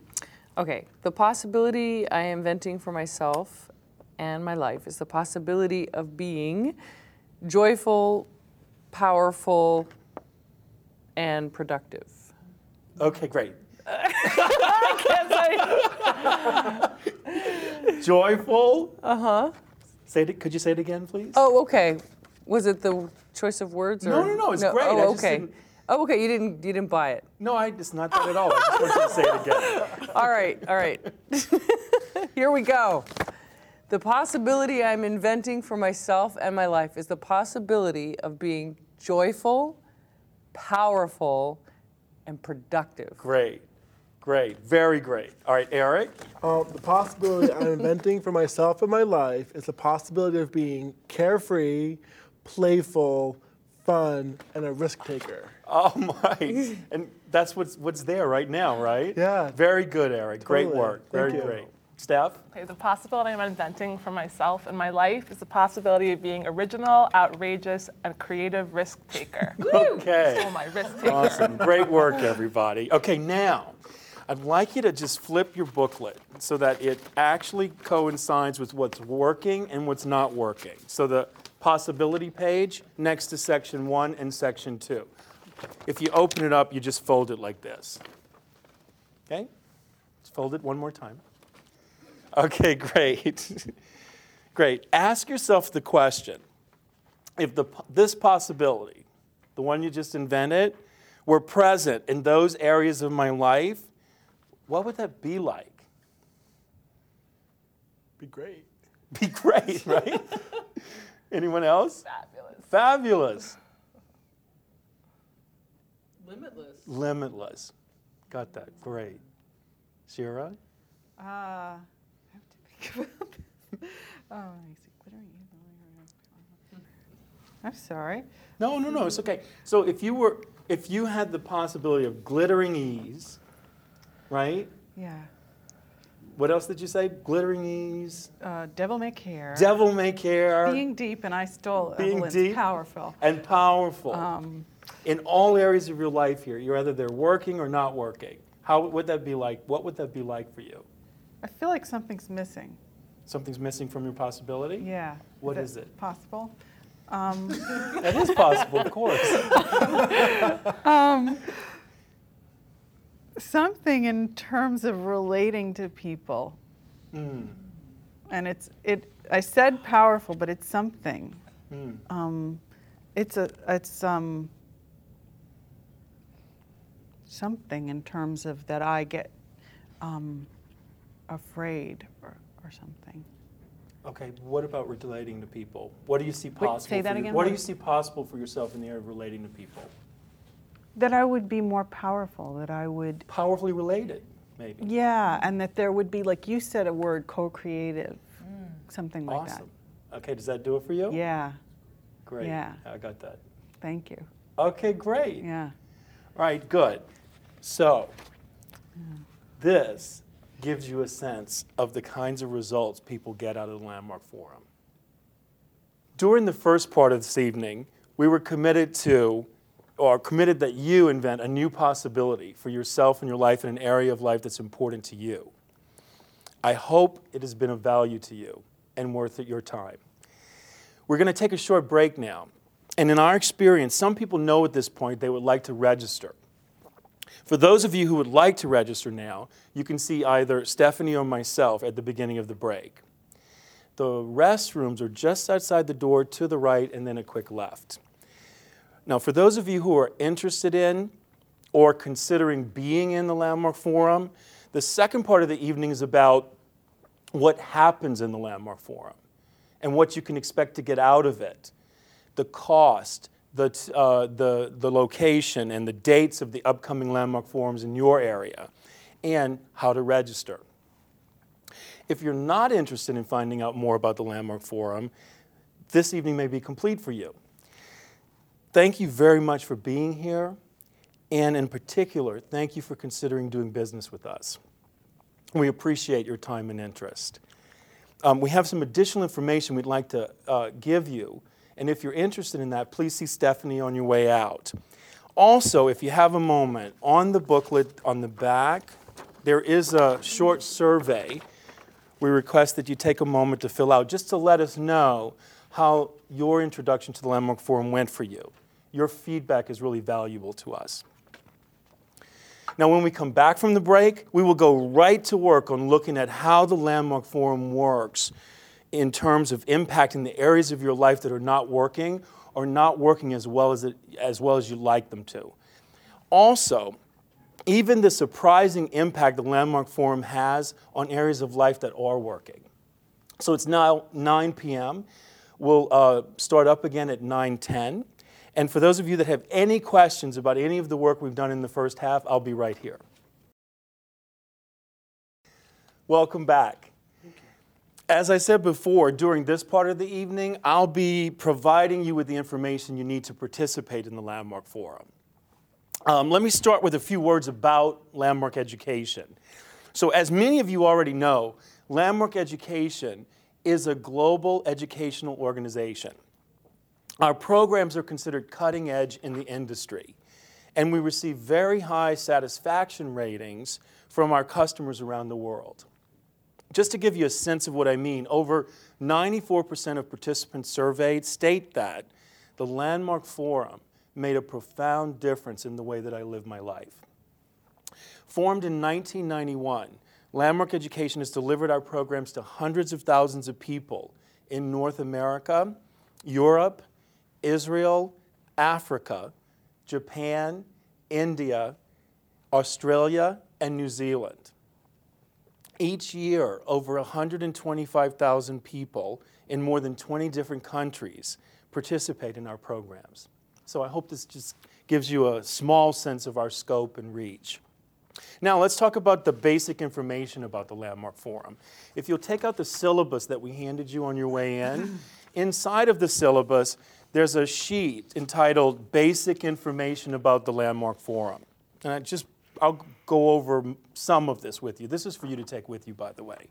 Okay, 0.58 0.86
the 1.04 1.12
possibility 1.12 2.10
I 2.10 2.22
am 2.22 2.40
inventing 2.40 2.80
for 2.80 2.92
myself 2.94 3.70
and 4.18 4.44
my 4.44 4.54
life 4.56 4.88
is 4.88 4.98
the 4.98 5.06
possibility 5.06 5.90
of 5.90 6.16
being 6.16 6.74
joyful, 7.48 8.28
powerful, 8.92 9.88
and 11.18 11.52
productive. 11.52 12.08
Okay, 13.00 13.28
great. 13.28 13.54
Joyful. 18.04 18.96
Uh 19.04 19.18
huh. 19.18 19.52
Say 20.06 20.24
it. 20.24 20.40
Could 20.40 20.54
you 20.54 20.60
say 20.60 20.72
it 20.72 20.80
again, 20.80 21.08
please? 21.08 21.34
Oh, 21.36 21.62
okay. 21.62 21.98
Was 22.46 22.66
it 22.66 22.82
the 22.82 23.10
choice 23.34 23.62
of 23.62 23.74
words? 23.74 24.06
Or? 24.06 24.10
No, 24.12 24.24
no, 24.26 24.36
no, 24.36 24.52
it's 24.52 24.64
great. 24.64 24.84
I 24.86 24.90
Oh, 24.90 25.12
just 25.14 25.24
okay. 25.24 25.38
didn't- 25.40 25.54
Oh, 25.92 26.04
okay. 26.04 26.22
You 26.22 26.28
didn't. 26.28 26.64
You 26.64 26.72
didn't 26.74 26.90
buy 26.90 27.12
it. 27.14 27.24
No, 27.40 27.56
I, 27.56 27.68
it's 27.68 27.94
not 27.96 28.12
that 28.12 28.30
at 28.30 28.36
all. 28.38 28.54
I 28.54 28.60
just 28.60 28.82
want 28.82 28.96
you 28.96 29.02
to 29.02 29.10
say 29.10 29.22
it 29.24 29.42
again. 29.42 30.10
All 30.16 30.30
right, 30.30 30.64
all 30.68 30.76
right. 30.76 31.02
Here 32.36 32.52
we 32.52 32.62
go. 32.62 33.04
The 33.90 33.98
possibility 34.00 34.84
I'm 34.84 35.04
inventing 35.04 35.64
for 35.64 35.78
myself 35.78 36.38
and 36.40 36.56
my 36.56 36.68
life 36.68 36.96
is 36.98 37.08
the 37.08 37.18
possibility 37.18 38.20
of 38.20 38.38
being 38.38 38.78
joyful, 39.00 39.80
powerful, 40.54 41.60
and 42.28 42.42
productive. 42.42 43.16
Great. 43.18 43.62
Great. 44.22 44.60
Very 44.60 45.00
great. 45.00 45.32
All 45.48 45.56
right, 45.56 45.68
Eric. 45.72 46.12
Um, 46.44 46.66
the 46.72 46.82
possibility 46.82 47.52
I'm 47.52 47.66
inventing 47.66 48.22
for 48.22 48.32
myself 48.32 48.84
in 48.84 48.90
my 48.90 49.04
life 49.04 49.52
is 49.56 49.66
the 49.66 49.74
possibility 49.74 50.38
of 50.40 50.52
being 50.52 50.94
carefree, 51.08 51.98
playful, 52.50 53.38
fun, 53.86 54.38
and 54.56 54.66
a 54.66 54.74
risk 54.74 55.04
taker. 55.06 55.50
Oh 55.68 55.94
my! 56.24 56.76
and 56.92 57.10
that's 57.30 57.56
what's 57.56 57.78
what's 57.78 58.04
there 58.04 58.28
right 58.28 58.50
now, 58.50 58.82
right? 58.82 59.14
Yeah. 59.16 59.52
Very 59.52 59.86
good, 59.86 60.12
Eric. 60.12 60.44
Great 60.44 60.64
Totally. 60.64 60.80
work. 60.80 61.12
Very 61.12 61.32
Thank 61.32 61.44
you. 61.44 61.50
great. 61.50 61.66
Steph? 61.98 62.40
Okay, 62.52 62.64
the 62.64 62.74
possibility 62.74 63.30
I'm 63.32 63.42
inventing 63.42 63.98
for 63.98 64.10
myself 64.10 64.68
in 64.68 64.76
my 64.76 64.90
life 64.90 65.32
is 65.32 65.38
the 65.40 65.46
possibility 65.46 66.14
of 66.14 66.22
being 66.22 66.48
original, 66.48 67.10
outrageous, 67.14 67.90
and 68.06 68.18
creative 68.18 68.74
risk 68.74 69.00
taker. 69.10 69.54
Okay. 69.74 70.42
oh, 70.46 70.50
my 70.52 70.66
risk 70.66 70.96
taker. 71.02 71.12
Awesome. 71.12 71.58
Great 71.58 71.90
work, 71.90 72.16
everybody. 72.16 72.90
Okay, 72.94 73.18
now 73.18 73.74
I'd 74.30 74.44
like 74.44 74.76
you 74.76 74.84
to 74.84 74.92
just 74.92 75.22
flip 75.22 75.56
your 75.58 75.66
booklet 75.66 76.16
so 76.38 76.56
that 76.58 76.84
it 76.84 77.00
actually 77.18 77.70
coincides 77.84 78.60
with 78.60 78.76
what's 78.76 79.00
working 79.00 79.72
and 79.72 79.88
what's 79.88 80.06
not 80.06 80.36
working. 80.36 80.78
So 80.86 81.08
the 81.08 81.28
possibility 81.60 82.30
page 82.30 82.84
next 82.96 83.28
to 83.28 83.38
section 83.38 83.88
one 83.88 84.14
and 84.20 84.32
section 84.32 84.78
two. 84.78 85.08
If 85.88 86.00
you 86.00 86.10
open 86.12 86.46
it 86.46 86.54
up, 86.54 86.72
you 86.72 86.80
just 86.80 87.04
fold 87.04 87.32
it 87.32 87.40
like 87.40 87.62
this. 87.62 87.98
Okay? 89.26 89.48
Let's 90.20 90.30
fold 90.32 90.54
it 90.54 90.64
one 90.64 90.78
more 90.78 90.92
time. 90.92 91.20
Okay, 92.38 92.76
great. 92.94 93.68
great. 94.54 94.86
Ask 94.94 95.28
yourself 95.28 95.72
the 95.72 95.82
question 95.82 96.40
if 97.40 97.56
the, 97.56 97.66
this 97.90 98.14
possibility, 98.14 99.08
the 99.56 99.64
one 99.64 99.82
you 99.82 99.90
just 99.90 100.14
invented, 100.14 100.76
were 101.26 101.40
present 101.40 102.04
in 102.08 102.22
those 102.22 102.56
areas 102.58 103.02
of 103.02 103.12
my 103.12 103.32
life, 103.32 103.89
what 104.70 104.86
would 104.86 104.96
that 104.98 105.22
be 105.22 105.40
like? 105.40 105.84
Be 108.20 108.28
great. 108.28 108.66
Be 109.20 109.28
great, 109.28 109.84
right? 109.86 110.22
Anyone 111.32 111.64
else? 111.64 112.04
Fabulous. 112.04 112.66
Fabulous. 112.70 113.58
Limitless. 116.28 116.82
Limitless. 116.86 117.74
Got 118.30 118.54
that. 118.54 118.80
Great. 118.80 119.20
Shira? 120.08 120.54
Uh, 121.20 121.24
I 121.24 121.78
have 122.34 122.42
to 122.44 122.94
think 122.94 123.10
about 123.10 123.32
this. 123.32 123.90
Oh, 124.30 124.36
let 124.36 124.68
me 124.68 124.76
see. 124.76 124.92
Glittering 125.04 125.30
eagle. 125.34 126.84
I'm 127.64 127.74
sorry. 127.74 128.24
No, 128.60 128.78
no, 128.78 128.92
no, 128.92 129.08
it's 129.08 129.18
okay. 129.20 129.42
So 129.64 129.82
if 129.84 130.04
you 130.04 130.14
were 130.14 130.38
if 130.68 130.92
you 130.92 131.08
had 131.08 131.32
the 131.32 131.40
possibility 131.40 132.06
of 132.06 132.24
glittering 132.24 132.76
ease, 132.76 133.39
right? 134.30 134.68
Yeah. 134.96 135.18
What 136.38 136.52
else 136.52 136.68
did 136.68 136.80
you 136.80 136.88
say? 136.88 137.10
Glittering 137.10 137.66
ease, 137.66 138.30
Uh, 138.42 138.68
devil 138.76 138.98
may 138.98 139.12
care. 139.12 139.56
devil 139.60 139.92
may 139.94 140.12
care, 140.14 140.72
Being 140.72 140.94
deep, 140.96 141.24
and 141.26 141.36
I 141.36 141.44
stole 141.46 141.94
Being 141.98 142.18
Evelyn's 142.18 142.34
deep. 142.34 142.56
powerful. 142.56 143.14
and 143.22 143.44
powerful. 143.44 144.14
Um, 144.14 144.66
in 145.06 145.20
all 145.20 145.58
areas 145.58 145.90
of 145.90 146.00
your 146.00 146.10
life 146.10 146.44
here, 146.44 146.58
you're 146.58 146.78
either 146.78 146.94
they're 146.94 147.10
working 147.10 147.60
or 147.60 147.68
not 147.68 147.94
working. 147.96 148.38
How 148.62 148.80
would 148.88 149.08
that 149.08 149.26
be 149.26 149.36
like? 149.36 149.62
What 149.68 149.84
would 149.84 149.98
that 149.98 150.14
be 150.14 150.22
like 150.22 150.54
for 150.56 150.62
you? 150.62 150.84
I 151.44 151.48
feel 151.48 151.70
like 151.70 151.86
something's 151.86 152.30
missing. 152.30 152.76
Something's 153.26 153.60
missing 153.60 153.88
from 153.90 154.04
your 154.04 154.14
possibility? 154.14 154.78
Yeah. 154.78 155.16
What 155.42 155.56
that 155.56 155.64
is 155.64 155.76
it? 155.78 155.96
Possible. 155.98 156.56
Um, 157.10 157.48
That 158.02 158.16
is 158.16 158.32
possible, 158.32 158.80
of 158.80 158.92
course. 158.92 159.20
um, 160.86 161.38
something 163.40 164.06
in 164.06 164.30
terms 164.36 164.84
of 164.86 165.06
relating 165.06 165.74
to 165.76 165.90
people, 165.90 166.56
Mm, 167.14 167.48
and 168.30 168.48
it's 168.48 168.70
it. 168.84 169.12
I 169.32 169.40
said 169.40 169.84
powerful, 169.84 170.36
but 170.36 170.48
it's 170.50 170.68
something. 170.68 171.34
mm. 171.74 171.98
Um, 172.12 172.60
it's 173.16 173.38
a 173.38 173.50
it's 173.68 174.04
um 174.04 174.48
something 177.26 177.90
in 177.90 178.02
terms 178.04 178.46
of 178.46 178.66
that 178.68 178.82
I 178.82 179.04
get 179.04 179.30
um, 180.02 180.46
afraid 181.30 182.08
or, 182.22 182.36
or 182.64 182.72
something. 182.72 183.24
Okay, 184.06 184.32
what 184.44 184.64
about 184.64 184.88
relating 184.90 185.42
to 185.42 185.48
people? 185.48 185.92
What 186.06 186.20
do 186.20 186.26
you 186.26 186.32
see 186.32 186.50
possible? 186.50 186.80
say 186.80 187.02
that 187.02 187.18
again, 187.18 187.34
What 187.34 187.46
do 187.46 187.52
you 187.52 187.58
see 187.58 187.74
possible 187.76 188.24
for 188.24 188.38
yourself 188.38 188.74
in 188.74 188.82
the 188.82 188.88
area 188.88 189.00
of 189.00 189.08
relating 189.08 189.44
to 189.44 189.50
people? 189.50 189.84
That 191.00 191.14
I 191.14 191.24
would 191.26 191.48
be 191.50 191.62
more 191.62 191.86
powerful. 191.86 192.56
That 192.56 192.70
I 192.70 192.88
would 192.88 193.26
Powerfully 193.28 193.72
related, 193.72 194.24
maybe. 194.58 194.86
yeah, 194.86 195.40
and 195.42 195.60
that 195.60 195.76
there 195.76 195.92
would 195.92 196.12
be 196.12 196.24
like 196.24 196.48
you 196.48 196.60
said 196.60 196.88
a 196.88 196.94
word 196.94 197.26
co-creative, 197.28 198.18
mm. 198.44 198.68
something 198.90 199.26
like 199.26 199.48
that. 199.48 199.54
awesome. 199.54 199.70
Okay, 200.14 200.36
does 200.36 200.46
that 200.48 200.64
do 200.64 200.76
it 200.76 200.84
for 200.84 200.94
you? 200.94 201.12
Yeah. 201.14 201.54
Great. 202.26 202.48
yeah. 202.48 202.74
I 202.86 202.98
got 202.98 203.20
that. 203.22 203.40
Thank 203.82 204.12
you. 204.12 204.24
Okay, 204.58 204.94
great. 204.94 205.44
Yeah. 205.44 205.72
All 206.36 206.46
right, 206.46 206.68
good. 206.70 207.02
So, 207.62 208.10
mm. 208.98 209.20
this 209.62 210.22
gives 210.62 210.90
you 210.90 211.02
a 211.02 211.08
sense 211.08 211.66
of 211.78 211.94
the 211.94 212.02
kinds 212.02 212.42
of 212.42 212.52
results 212.52 213.00
people 213.00 213.34
get 213.34 213.56
out 213.58 213.70
of 213.70 213.80
the 213.80 213.86
Landmark 213.86 214.26
Forum. 214.26 214.62
During 216.18 216.46
the 216.46 216.54
first 216.54 216.92
part 216.92 217.14
of 217.14 217.20
this 217.20 217.38
evening, 217.38 217.88
we 218.18 218.28
were 218.28 218.40
committed 218.40 218.94
to, 218.96 219.46
or 220.00 220.18
committed 220.18 220.60
that 220.62 220.74
you 220.74 221.10
invent 221.10 221.42
a 221.42 221.48
new 221.48 221.70
possibility 221.70 222.54
for 222.54 222.70
yourself 222.70 223.22
and 223.22 223.28
your 223.28 223.38
life 223.38 223.64
in 223.64 223.70
an 223.70 223.78
area 223.78 224.12
of 224.12 224.22
life 224.22 224.42
that's 224.42 224.60
important 224.60 225.04
to 225.06 225.16
you. 225.16 225.52
I 226.64 226.74
hope 226.74 227.26
it 227.34 227.42
has 227.42 227.54
been 227.54 227.70
of 227.70 227.82
value 227.82 228.20
to 228.20 228.36
you 228.36 228.64
and 228.98 229.14
worth 229.14 229.40
your 229.40 229.62
time. 229.62 229.98
We're 231.08 231.18
going 231.18 231.28
to 231.28 231.34
take 231.34 231.54
a 231.54 231.58
short 231.58 231.88
break 231.88 232.18
now. 232.18 232.48
And 232.98 233.10
in 233.10 233.18
our 233.18 233.36
experience, 233.36 233.96
some 233.96 234.14
people 234.14 234.38
know 234.38 234.66
at 234.66 234.74
this 234.74 234.90
point 234.90 235.20
they 235.20 235.30
would 235.30 235.44
like 235.44 235.64
to 235.64 235.74
register. 235.74 236.36
For 237.46 237.58
those 237.58 237.84
of 237.86 237.96
you 237.96 238.08
who 238.08 238.16
would 238.16 238.28
like 238.28 238.58
to 238.58 238.68
register 238.68 239.10
now, 239.10 239.50
you 239.74 239.84
can 239.84 239.98
see 239.98 240.24
either 240.24 240.66
Stephanie 240.66 241.16
or 241.16 241.26
myself 241.26 241.82
at 241.82 241.96
the 241.96 242.02
beginning 242.02 242.38
of 242.38 242.48
the 242.48 242.56
break. 242.56 243.00
The 243.96 244.06
restrooms 244.06 245.02
are 245.02 245.10
just 245.10 245.50
outside 245.50 245.88
the 245.88 245.94
door 245.94 246.24
to 246.24 246.48
the 246.48 246.58
right 246.58 246.94
and 246.94 247.08
then 247.08 247.18
a 247.18 247.24
quick 247.24 247.52
left. 247.52 248.00
Now, 249.10 249.18
for 249.18 249.32
those 249.32 249.58
of 249.58 249.68
you 249.68 249.82
who 249.82 249.98
are 249.98 250.12
interested 250.20 250.76
in 250.76 251.10
or 251.74 251.96
considering 251.96 252.64
being 252.64 253.14
in 253.14 253.26
the 253.26 253.34
Landmark 253.34 253.76
Forum, 253.76 254.30
the 254.72 254.84
second 254.84 255.24
part 255.24 255.42
of 255.42 255.50
the 255.50 255.60
evening 255.66 255.90
is 255.90 256.04
about 256.04 256.54
what 257.32 257.60
happens 257.60 258.22
in 258.22 258.32
the 258.32 258.38
Landmark 258.38 258.80
Forum 258.80 259.16
and 259.82 259.96
what 259.96 260.16
you 260.16 260.22
can 260.22 260.38
expect 260.38 260.76
to 260.76 260.84
get 260.84 261.00
out 261.00 261.26
of 261.26 261.42
it, 261.42 261.72
the 262.36 262.46
cost, 262.46 263.32
the, 263.56 263.72
uh, 263.96 264.28
the, 264.28 264.72
the 264.78 264.92
location, 264.92 265.72
and 265.72 265.88
the 265.88 265.94
dates 265.94 266.40
of 266.44 266.52
the 266.52 266.64
upcoming 266.64 267.12
Landmark 267.12 267.48
Forums 267.48 267.84
in 267.84 267.96
your 267.96 268.22
area, 268.22 268.70
and 269.24 269.58
how 269.74 269.92
to 269.92 270.04
register. 270.04 270.60
If 272.08 272.22
you're 272.22 272.36
not 272.36 272.72
interested 272.72 273.18
in 273.18 273.24
finding 273.24 273.64
out 273.64 273.76
more 273.76 273.96
about 273.96 274.18
the 274.18 274.24
Landmark 274.24 274.62
Forum, 274.62 275.10
this 275.92 276.14
evening 276.14 276.38
may 276.38 276.46
be 276.46 276.60
complete 276.60 277.02
for 277.02 277.12
you. 277.12 277.34
Thank 278.72 279.00
you 279.00 279.08
very 279.08 279.42
much 279.42 279.66
for 279.66 279.76
being 279.76 280.14
here, 280.14 280.56
and 281.32 281.58
in 281.58 281.68
particular, 281.68 282.40
thank 282.40 282.76
you 282.76 282.84
for 282.84 282.96
considering 282.96 283.50
doing 283.50 283.72
business 283.72 284.12
with 284.12 284.28
us. 284.28 284.60
We 285.56 285.68
appreciate 285.68 286.28
your 286.28 286.38
time 286.38 286.70
and 286.70 286.80
interest. 286.80 287.40
Um, 288.24 288.40
we 288.40 288.52
have 288.52 288.68
some 288.68 288.84
additional 288.84 289.24
information 289.24 289.76
we'd 289.76 289.88
like 289.88 290.10
to 290.10 290.30
uh, 290.48 290.70
give 290.80 291.10
you, 291.10 291.42
and 291.78 291.90
if 291.90 292.04
you're 292.04 292.14
interested 292.14 292.62
in 292.62 292.70
that, 292.70 292.92
please 292.92 293.16
see 293.16 293.26
Stephanie 293.26 293.82
on 293.82 293.96
your 293.96 294.04
way 294.04 294.30
out. 294.30 294.72
Also, 295.34 295.88
if 295.88 296.04
you 296.04 296.12
have 296.12 296.36
a 296.36 296.40
moment, 296.40 296.94
on 297.02 297.32
the 297.32 297.40
booklet 297.40 298.00
on 298.06 298.22
the 298.22 298.28
back, 298.28 298.92
there 299.46 299.62
is 299.62 299.96
a 299.96 300.22
short 300.22 300.62
survey 300.62 301.42
we 302.20 302.30
request 302.30 302.76
that 302.76 302.88
you 302.88 302.94
take 302.94 303.20
a 303.20 303.26
moment 303.26 303.64
to 303.64 303.70
fill 303.70 303.92
out 303.92 304.10
just 304.10 304.30
to 304.30 304.38
let 304.38 304.62
us 304.62 304.78
know 304.78 305.34
how 305.72 306.12
your 306.30 306.62
introduction 306.62 307.16
to 307.16 307.22
the 307.24 307.30
Landmark 307.30 307.60
Forum 307.60 307.92
went 307.92 308.12
for 308.12 308.24
you. 308.24 308.52
Your 308.92 309.08
feedback 309.08 309.70
is 309.70 309.82
really 309.82 310.00
valuable 310.00 310.54
to 310.54 310.74
us. 310.74 311.04
Now, 312.78 312.88
when 312.88 313.04
we 313.04 313.12
come 313.12 313.32
back 313.32 313.58
from 313.58 313.74
the 313.74 313.82
break, 313.82 314.26
we 314.32 314.42
will 314.42 314.56
go 314.56 314.88
right 314.88 315.24
to 315.26 315.38
work 315.38 315.70
on 315.70 315.90
looking 315.90 316.18
at 316.18 316.30
how 316.30 316.66
the 316.66 316.76
Landmark 316.76 317.26
Forum 317.26 317.74
works 317.74 318.32
in 318.92 319.12
terms 319.12 319.52
of 319.52 319.66
impacting 319.66 320.24
the 320.24 320.38
areas 320.38 320.72
of 320.72 320.82
your 320.82 320.94
life 320.94 321.22
that 321.22 321.32
are 321.32 321.40
not 321.40 321.70
working 321.70 322.24
or 322.54 322.66
not 322.66 322.98
working 322.98 323.34
as 323.34 323.48
well 323.48 323.72
as, 323.72 323.84
it, 323.84 323.96
as, 324.20 324.42
well 324.42 324.58
as 324.58 324.70
you'd 324.70 324.80
like 324.80 325.10
them 325.10 325.24
to. 325.26 325.52
Also, 326.30 326.96
even 327.66 328.02
the 328.02 328.10
surprising 328.10 328.88
impact 328.90 329.38
the 329.38 329.44
Landmark 329.44 329.88
Forum 329.88 330.24
has 330.24 330.74
on 330.96 331.10
areas 331.10 331.42
of 331.42 331.56
life 331.56 331.80
that 331.82 331.94
are 331.94 332.18
working. 332.18 332.62
So 333.40 333.54
it's 333.54 333.68
now 333.68 334.06
9 334.14 334.54
p.m. 334.54 335.06
We'll 335.58 335.88
uh, 335.92 336.24
start 336.38 336.68
up 336.68 336.86
again 336.86 337.10
at 337.10 337.22
9:10. 337.22 338.06
And 338.56 338.70
for 338.70 338.80
those 338.80 339.00
of 339.00 339.08
you 339.08 339.16
that 339.18 339.28
have 339.28 339.44
any 339.52 339.80
questions 339.80 340.38
about 340.38 340.58
any 340.58 340.78
of 340.78 340.90
the 340.90 340.98
work 340.98 341.22
we've 341.22 341.36
done 341.36 341.52
in 341.52 341.62
the 341.62 341.68
first 341.68 342.00
half, 342.00 342.24
I'll 342.28 342.40
be 342.40 342.54
right 342.54 342.78
here. 342.78 343.00
Welcome 346.08 346.46
back. 346.46 346.92
As 348.10 348.32
I 348.32 348.40
said 348.40 348.64
before, 348.64 349.12
during 349.12 349.44
this 349.44 349.64
part 349.64 349.88
of 349.88 350.00
the 350.00 350.08
evening, 350.08 350.58
I'll 350.64 350.88
be 350.88 351.30
providing 351.30 352.04
you 352.04 352.16
with 352.16 352.26
the 352.26 352.36
information 352.36 352.98
you 352.98 353.04
need 353.04 353.24
to 353.26 353.36
participate 353.36 354.08
in 354.08 354.16
the 354.16 354.22
Landmark 354.22 354.66
Forum. 354.66 355.06
Um, 356.08 356.32
let 356.32 356.42
me 356.42 356.50
start 356.50 356.82
with 356.82 356.96
a 356.96 357.00
few 357.00 357.20
words 357.20 357.48
about 357.48 358.02
Landmark 358.14 358.58
Education. 358.58 359.38
So, 359.94 360.10
as 360.10 360.32
many 360.32 360.60
of 360.60 360.70
you 360.70 360.88
already 360.88 361.14
know, 361.14 361.58
Landmark 361.90 362.36
Education 362.36 363.28
is 363.64 363.86
a 363.86 363.94
global 363.94 364.64
educational 364.66 365.36
organization. 365.36 366.14
Our 367.20 367.34
programs 367.34 367.98
are 367.98 368.04
considered 368.04 368.50
cutting 368.50 368.90
edge 368.90 369.18
in 369.18 369.34
the 369.34 369.44
industry, 369.44 370.16
and 370.76 370.92
we 370.92 371.00
receive 371.00 371.36
very 371.36 371.82
high 371.82 372.16
satisfaction 372.16 373.14
ratings 373.14 373.80
from 374.08 374.32
our 374.32 374.46
customers 374.46 375.02
around 375.02 375.28
the 375.28 375.36
world. 375.36 375.86
Just 376.72 376.92
to 376.92 376.98
give 376.98 377.18
you 377.18 377.26
a 377.26 377.30
sense 377.30 377.68
of 377.68 377.74
what 377.74 377.88
I 377.88 377.98
mean, 377.98 378.26
over 378.30 378.68
94% 379.02 379.98
of 379.98 380.10
participants 380.10 380.70
surveyed 380.70 381.26
state 381.26 381.74
that 381.74 382.06
the 382.58 382.66
Landmark 382.66 383.26
Forum 383.26 383.82
made 384.16 384.36
a 384.36 384.42
profound 384.42 385.20
difference 385.20 385.66
in 385.66 385.76
the 385.76 385.84
way 385.84 386.00
that 386.00 386.14
I 386.14 386.24
live 386.24 386.46
my 386.46 386.60
life. 386.60 386.94
Formed 388.28 388.64
in 388.64 388.80
1991, 388.80 389.90
Landmark 390.32 390.74
Education 390.74 391.22
has 391.22 391.32
delivered 391.32 391.72
our 391.72 391.82
programs 391.82 392.32
to 392.34 392.42
hundreds 392.42 392.94
of 392.94 393.02
thousands 393.02 393.48
of 393.48 393.60
people 393.60 394.14
in 394.50 394.72
North 394.72 395.00
America, 395.00 395.76
Europe, 396.24 396.84
Israel, 397.44 398.16
Africa, 398.58 399.34
Japan, 399.86 400.66
India, 401.10 401.76
Australia, 402.54 403.40
and 403.60 403.76
New 403.78 403.90
Zealand. 403.90 404.52
Each 405.80 406.14
year, 406.14 406.62
over 406.68 406.96
125,000 406.96 408.64
people 408.64 409.22
in 409.48 409.62
more 409.62 409.80
than 409.80 409.96
20 409.96 410.30
different 410.30 410.64
countries 410.64 411.38
participate 411.72 412.38
in 412.38 412.48
our 412.48 412.58
programs. 412.58 413.30
So 413.66 413.82
I 413.82 413.88
hope 413.88 414.10
this 414.10 414.26
just 414.26 414.56
gives 414.88 415.12
you 415.12 415.36
a 415.36 415.44
small 415.44 415.94
sense 415.94 416.28
of 416.28 416.38
our 416.38 416.50
scope 416.50 416.98
and 416.98 417.14
reach. 417.14 417.62
Now, 418.42 418.60
let's 418.60 418.76
talk 418.76 418.96
about 418.96 419.26
the 419.26 419.34
basic 419.34 419.82
information 419.82 420.44
about 420.44 420.68
the 420.68 420.76
Landmark 420.76 421.18
Forum. 421.18 421.58
If 421.96 422.10
you'll 422.10 422.18
take 422.18 422.44
out 422.44 422.58
the 422.58 422.66
syllabus 422.66 423.28
that 423.28 423.40
we 423.40 423.54
handed 423.54 423.92
you 423.92 424.06
on 424.06 424.18
your 424.18 424.28
way 424.28 424.60
in, 424.60 425.00
inside 425.34 425.90
of 425.90 426.00
the 426.00 426.08
syllabus, 426.08 426.78
there's 427.12 427.36
a 427.36 427.46
sheet 427.46 428.14
entitled 428.16 428.92
Basic 428.92 429.44
Information 429.44 430.14
About 430.14 430.46
the 430.46 430.54
Landmark 430.54 431.00
Forum. 431.00 431.44
And 431.84 431.94
I 431.94 432.00
just, 432.00 432.26
I'll 432.62 432.86
go 433.06 433.32
over 433.32 433.64
some 433.94 434.30
of 434.30 434.42
this 434.42 434.62
with 434.62 434.80
you. 434.80 434.88
This 434.88 435.06
is 435.06 435.16
for 435.16 435.28
you 435.28 435.36
to 435.36 435.44
take 435.44 435.68
with 435.68 435.88
you, 435.88 435.94
by 435.94 436.12
the 436.12 436.24
way. 436.24 436.48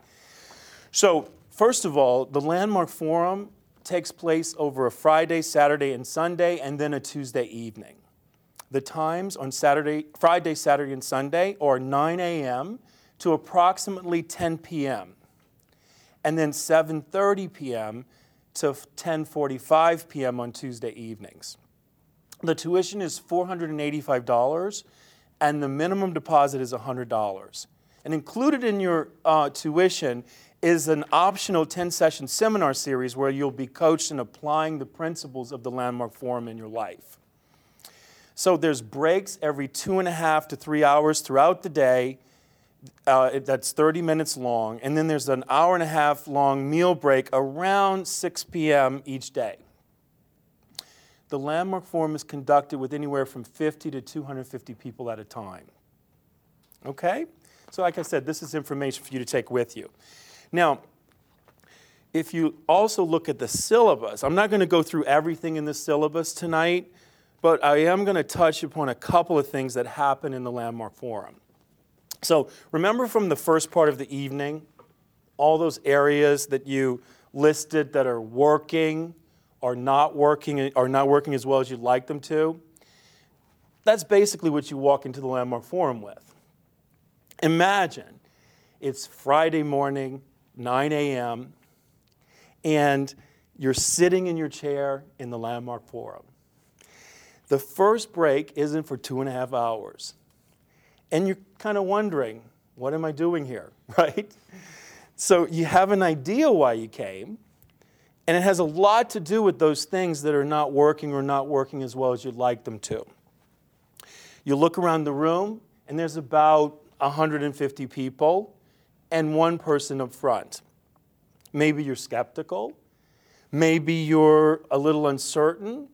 So, 0.91 1.31
first 1.51 1.85
of 1.85 1.97
all, 1.97 2.25
the 2.25 2.41
Landmark 2.41 2.89
Forum 2.89 3.51
takes 3.85 4.11
place 4.11 4.55
over 4.59 4.87
a 4.87 4.91
Friday, 4.91 5.43
Saturday, 5.43 5.93
and 5.93 6.07
Sunday, 6.07 6.59
and 6.59 6.79
then 6.79 6.95
a 6.95 7.01
Tuesday 7.01 7.45
evening. 7.45 7.97
The 8.71 8.81
times 8.81 9.37
on 9.37 9.51
Saturday, 9.51 10.07
Friday, 10.19 10.55
Saturday, 10.55 10.93
and 10.93 11.03
Sunday 11.03 11.57
are 11.61 11.79
9 11.79 12.21
a.m. 12.21 12.81
to 13.21 13.33
approximately 13.33 14.23
10 14.23 14.59
p.m. 14.59 15.15
and 16.25 16.39
then 16.39 16.51
7:30 16.51 17.53
p.m. 17.53 18.05
to 18.55 18.73
10:45 18.97 20.09
p.m. 20.09 20.41
on 20.41 20.53
Tuesday 20.53 20.91
evenings. 20.91 21.57
The 22.43 22.55
tuition 22.55 23.03
is 23.03 23.21
$485 23.21 24.85
and 25.41 25.63
the 25.63 25.69
minimum 25.69 26.13
deposit 26.13 26.61
is 26.61 26.73
$100. 26.73 27.67
And 28.05 28.15
included 28.15 28.65
in 28.65 28.81
your 28.81 29.09
uh, 29.25 29.51
tuition 29.51 30.25
is 30.63 30.89
an 30.89 31.05
optional 31.13 31.67
10 31.67 31.91
session 31.91 32.27
seminar 32.27 32.75
series 32.75 33.17
where 33.17 33.31
you'll 33.31 33.51
be 33.51 33.67
coached 33.67 34.11
in 34.11 34.19
applying 34.19 34.79
the 34.79 34.87
principles 34.87 35.53
of 35.53 35.63
the 35.63 35.71
Landmark 35.71 36.15
Forum 36.15 36.49
in 36.49 36.57
your 36.57 36.69
life. 36.69 37.19
So 38.35 38.57
there's 38.57 38.83
breaks 38.83 39.39
every 39.43 39.69
two 39.69 39.99
and 39.99 40.07
a 40.07 40.13
half 40.13 40.47
to 40.49 40.57
three 40.57 40.85
hours 40.85 41.21
throughout 41.21 41.63
the 41.63 41.69
day. 41.69 42.19
Uh, 43.07 43.41
that's 43.41 43.73
30 43.73 44.03
minutes 44.03 44.37
long. 44.37 44.79
And 44.81 44.97
then 44.97 45.09
there's 45.09 45.29
an 45.29 45.45
hour 45.49 45.75
and 45.75 45.83
a 45.83 45.87
half 45.87 46.29
long 46.29 46.71
meal 46.71 46.95
break 46.95 47.29
around 47.33 48.07
6 48.07 48.45
p.m. 48.45 49.03
each 49.05 49.33
day. 49.33 49.57
The 51.29 51.39
Landmark 51.39 51.85
Forum 51.85 52.15
is 52.15 52.23
conducted 52.23 52.79
with 52.79 52.95
anywhere 52.95 53.27
from 53.27 53.45
50 53.45 53.91
to 53.91 54.01
250 54.01 54.75
people 54.75 55.11
at 55.11 55.19
a 55.19 55.25
time. 55.25 55.65
Okay? 56.87 57.27
So, 57.71 57.83
like 57.83 57.99
I 57.99 58.03
said, 58.03 58.25
this 58.25 58.43
is 58.43 58.55
information 58.55 59.05
for 59.05 59.13
you 59.13 59.19
to 59.19 59.25
take 59.25 59.51
with 59.51 59.77
you. 59.77 59.91
Now, 60.53 60.81
if 62.15 62.33
you 62.33 62.57
also 62.67 63.05
look 63.05 63.29
at 63.29 63.39
the 63.39 63.49
syllabus, 63.49 64.23
I'm 64.23 64.35
not 64.35 64.49
going 64.49 64.61
to 64.61 64.67
go 64.67 64.83
through 64.83 65.05
everything 65.05 65.57
in 65.57 65.67
the 65.67 65.75
syllabus 65.75 66.33
tonight, 66.33 66.91
but 67.43 67.63
I 67.63 67.79
am 67.79 68.05
going 68.05 68.17
to 68.17 68.23
touch 68.23 68.63
upon 68.63 68.89
a 68.89 68.95
couple 68.95 69.39
of 69.39 69.49
things 69.49 69.75
that 69.75 69.87
happen 69.87 70.33
in 70.33 70.45
the 70.45 70.51
Landmark 70.51 70.95
Forum. 70.95 71.37
So, 72.23 72.49
remember 72.73 73.07
from 73.07 73.29
the 73.29 73.37
first 73.37 73.71
part 73.71 73.89
of 73.89 73.99
the 73.99 74.15
evening, 74.15 74.67
all 75.37 75.57
those 75.59 75.79
areas 75.85 76.47
that 76.49 76.67
you 76.67 77.03
listed 77.33 77.93
that 77.93 78.07
are 78.07 78.21
working 78.21 79.15
are 79.63 79.77
not 79.77 80.17
working 80.17 80.73
or 80.75 80.89
not 80.89 81.09
working 81.09 81.35
as 81.35 81.47
well 81.47 81.61
as 81.61 81.71
you'd 81.71 81.81
like 81.81 82.07
them 82.07 82.21
to? 82.21 82.61
That's 83.85 84.05
basically 84.05 84.51
what 84.51 84.71
you 84.71 84.77
walk 84.77 85.07
into 85.07 85.21
the 85.21 85.27
Landmark 85.27 85.65
Forum 85.65 86.03
with. 86.03 86.35
Imagine 87.43 88.21
it's 88.81 89.07
Friday 89.07 89.63
morning, 89.63 90.23
9 90.57 90.93
a.m., 90.93 91.53
and 92.65 93.15
you're 93.57 93.75
sitting 93.75 94.27
in 94.27 94.37
your 94.37 94.49
chair 94.49 95.05
in 95.19 95.31
the 95.31 95.39
Landmark 95.39 95.87
Forum. 95.87 96.25
The 97.49 97.59
first 97.59 98.13
break 98.13 98.53
isn't 98.57 98.85
for 98.85 98.97
two 98.97 99.21
and 99.21 99.29
a 99.29 99.33
half 99.33 99.53
hours. 99.53 100.15
And 101.11 101.27
you're 101.27 101.39
kind 101.59 101.77
of 101.77 101.85
wondering, 101.85 102.43
what 102.77 102.95
am 102.95 103.05
I 103.05 103.13
doing 103.13 103.45
here, 103.45 103.71
right? 103.99 104.31
So 105.17 105.47
you 105.47 105.65
have 105.65 105.91
an 105.91 106.03
idea 106.03 106.51
why 106.51 106.75
you 106.75 106.89
came, 106.89 107.39
and 108.27 108.37
it 108.37 108.43
has 108.43 108.59
a 108.59 108.65
lot 108.65 109.11
to 109.11 109.21
do 109.21 109.43
with 109.43 109.59
those 109.59 109.85
things 109.85 110.23
that 110.23 110.35
are 110.35 110.45
not 110.45 110.73
working 110.73 111.13
or 111.13 111.23
not 111.23 111.49
working 111.49 111.83
as 111.83 111.97
well 111.97 112.13
as 112.13 112.25
you'd 112.25 112.37
like 112.37 112.65
them 112.65 112.79
to. 112.81 113.05
You 114.45 114.55
look 114.55 114.79
around 114.79 115.05
the 115.05 115.13
room, 115.13 115.61
and 115.89 115.99
there's 115.99 116.17
about 116.17 116.79
150 116.99 117.87
people 117.87 118.55
and 119.11 119.35
one 119.35 119.59
person 119.59 120.01
up 120.01 120.13
front. 120.13 120.63
Maybe 121.53 121.83
you're 121.83 121.97
skeptical. 121.97 122.77
Maybe 123.51 123.95
you're 123.95 124.61
a 124.71 124.77
little 124.77 125.09
uncertain, 125.09 125.89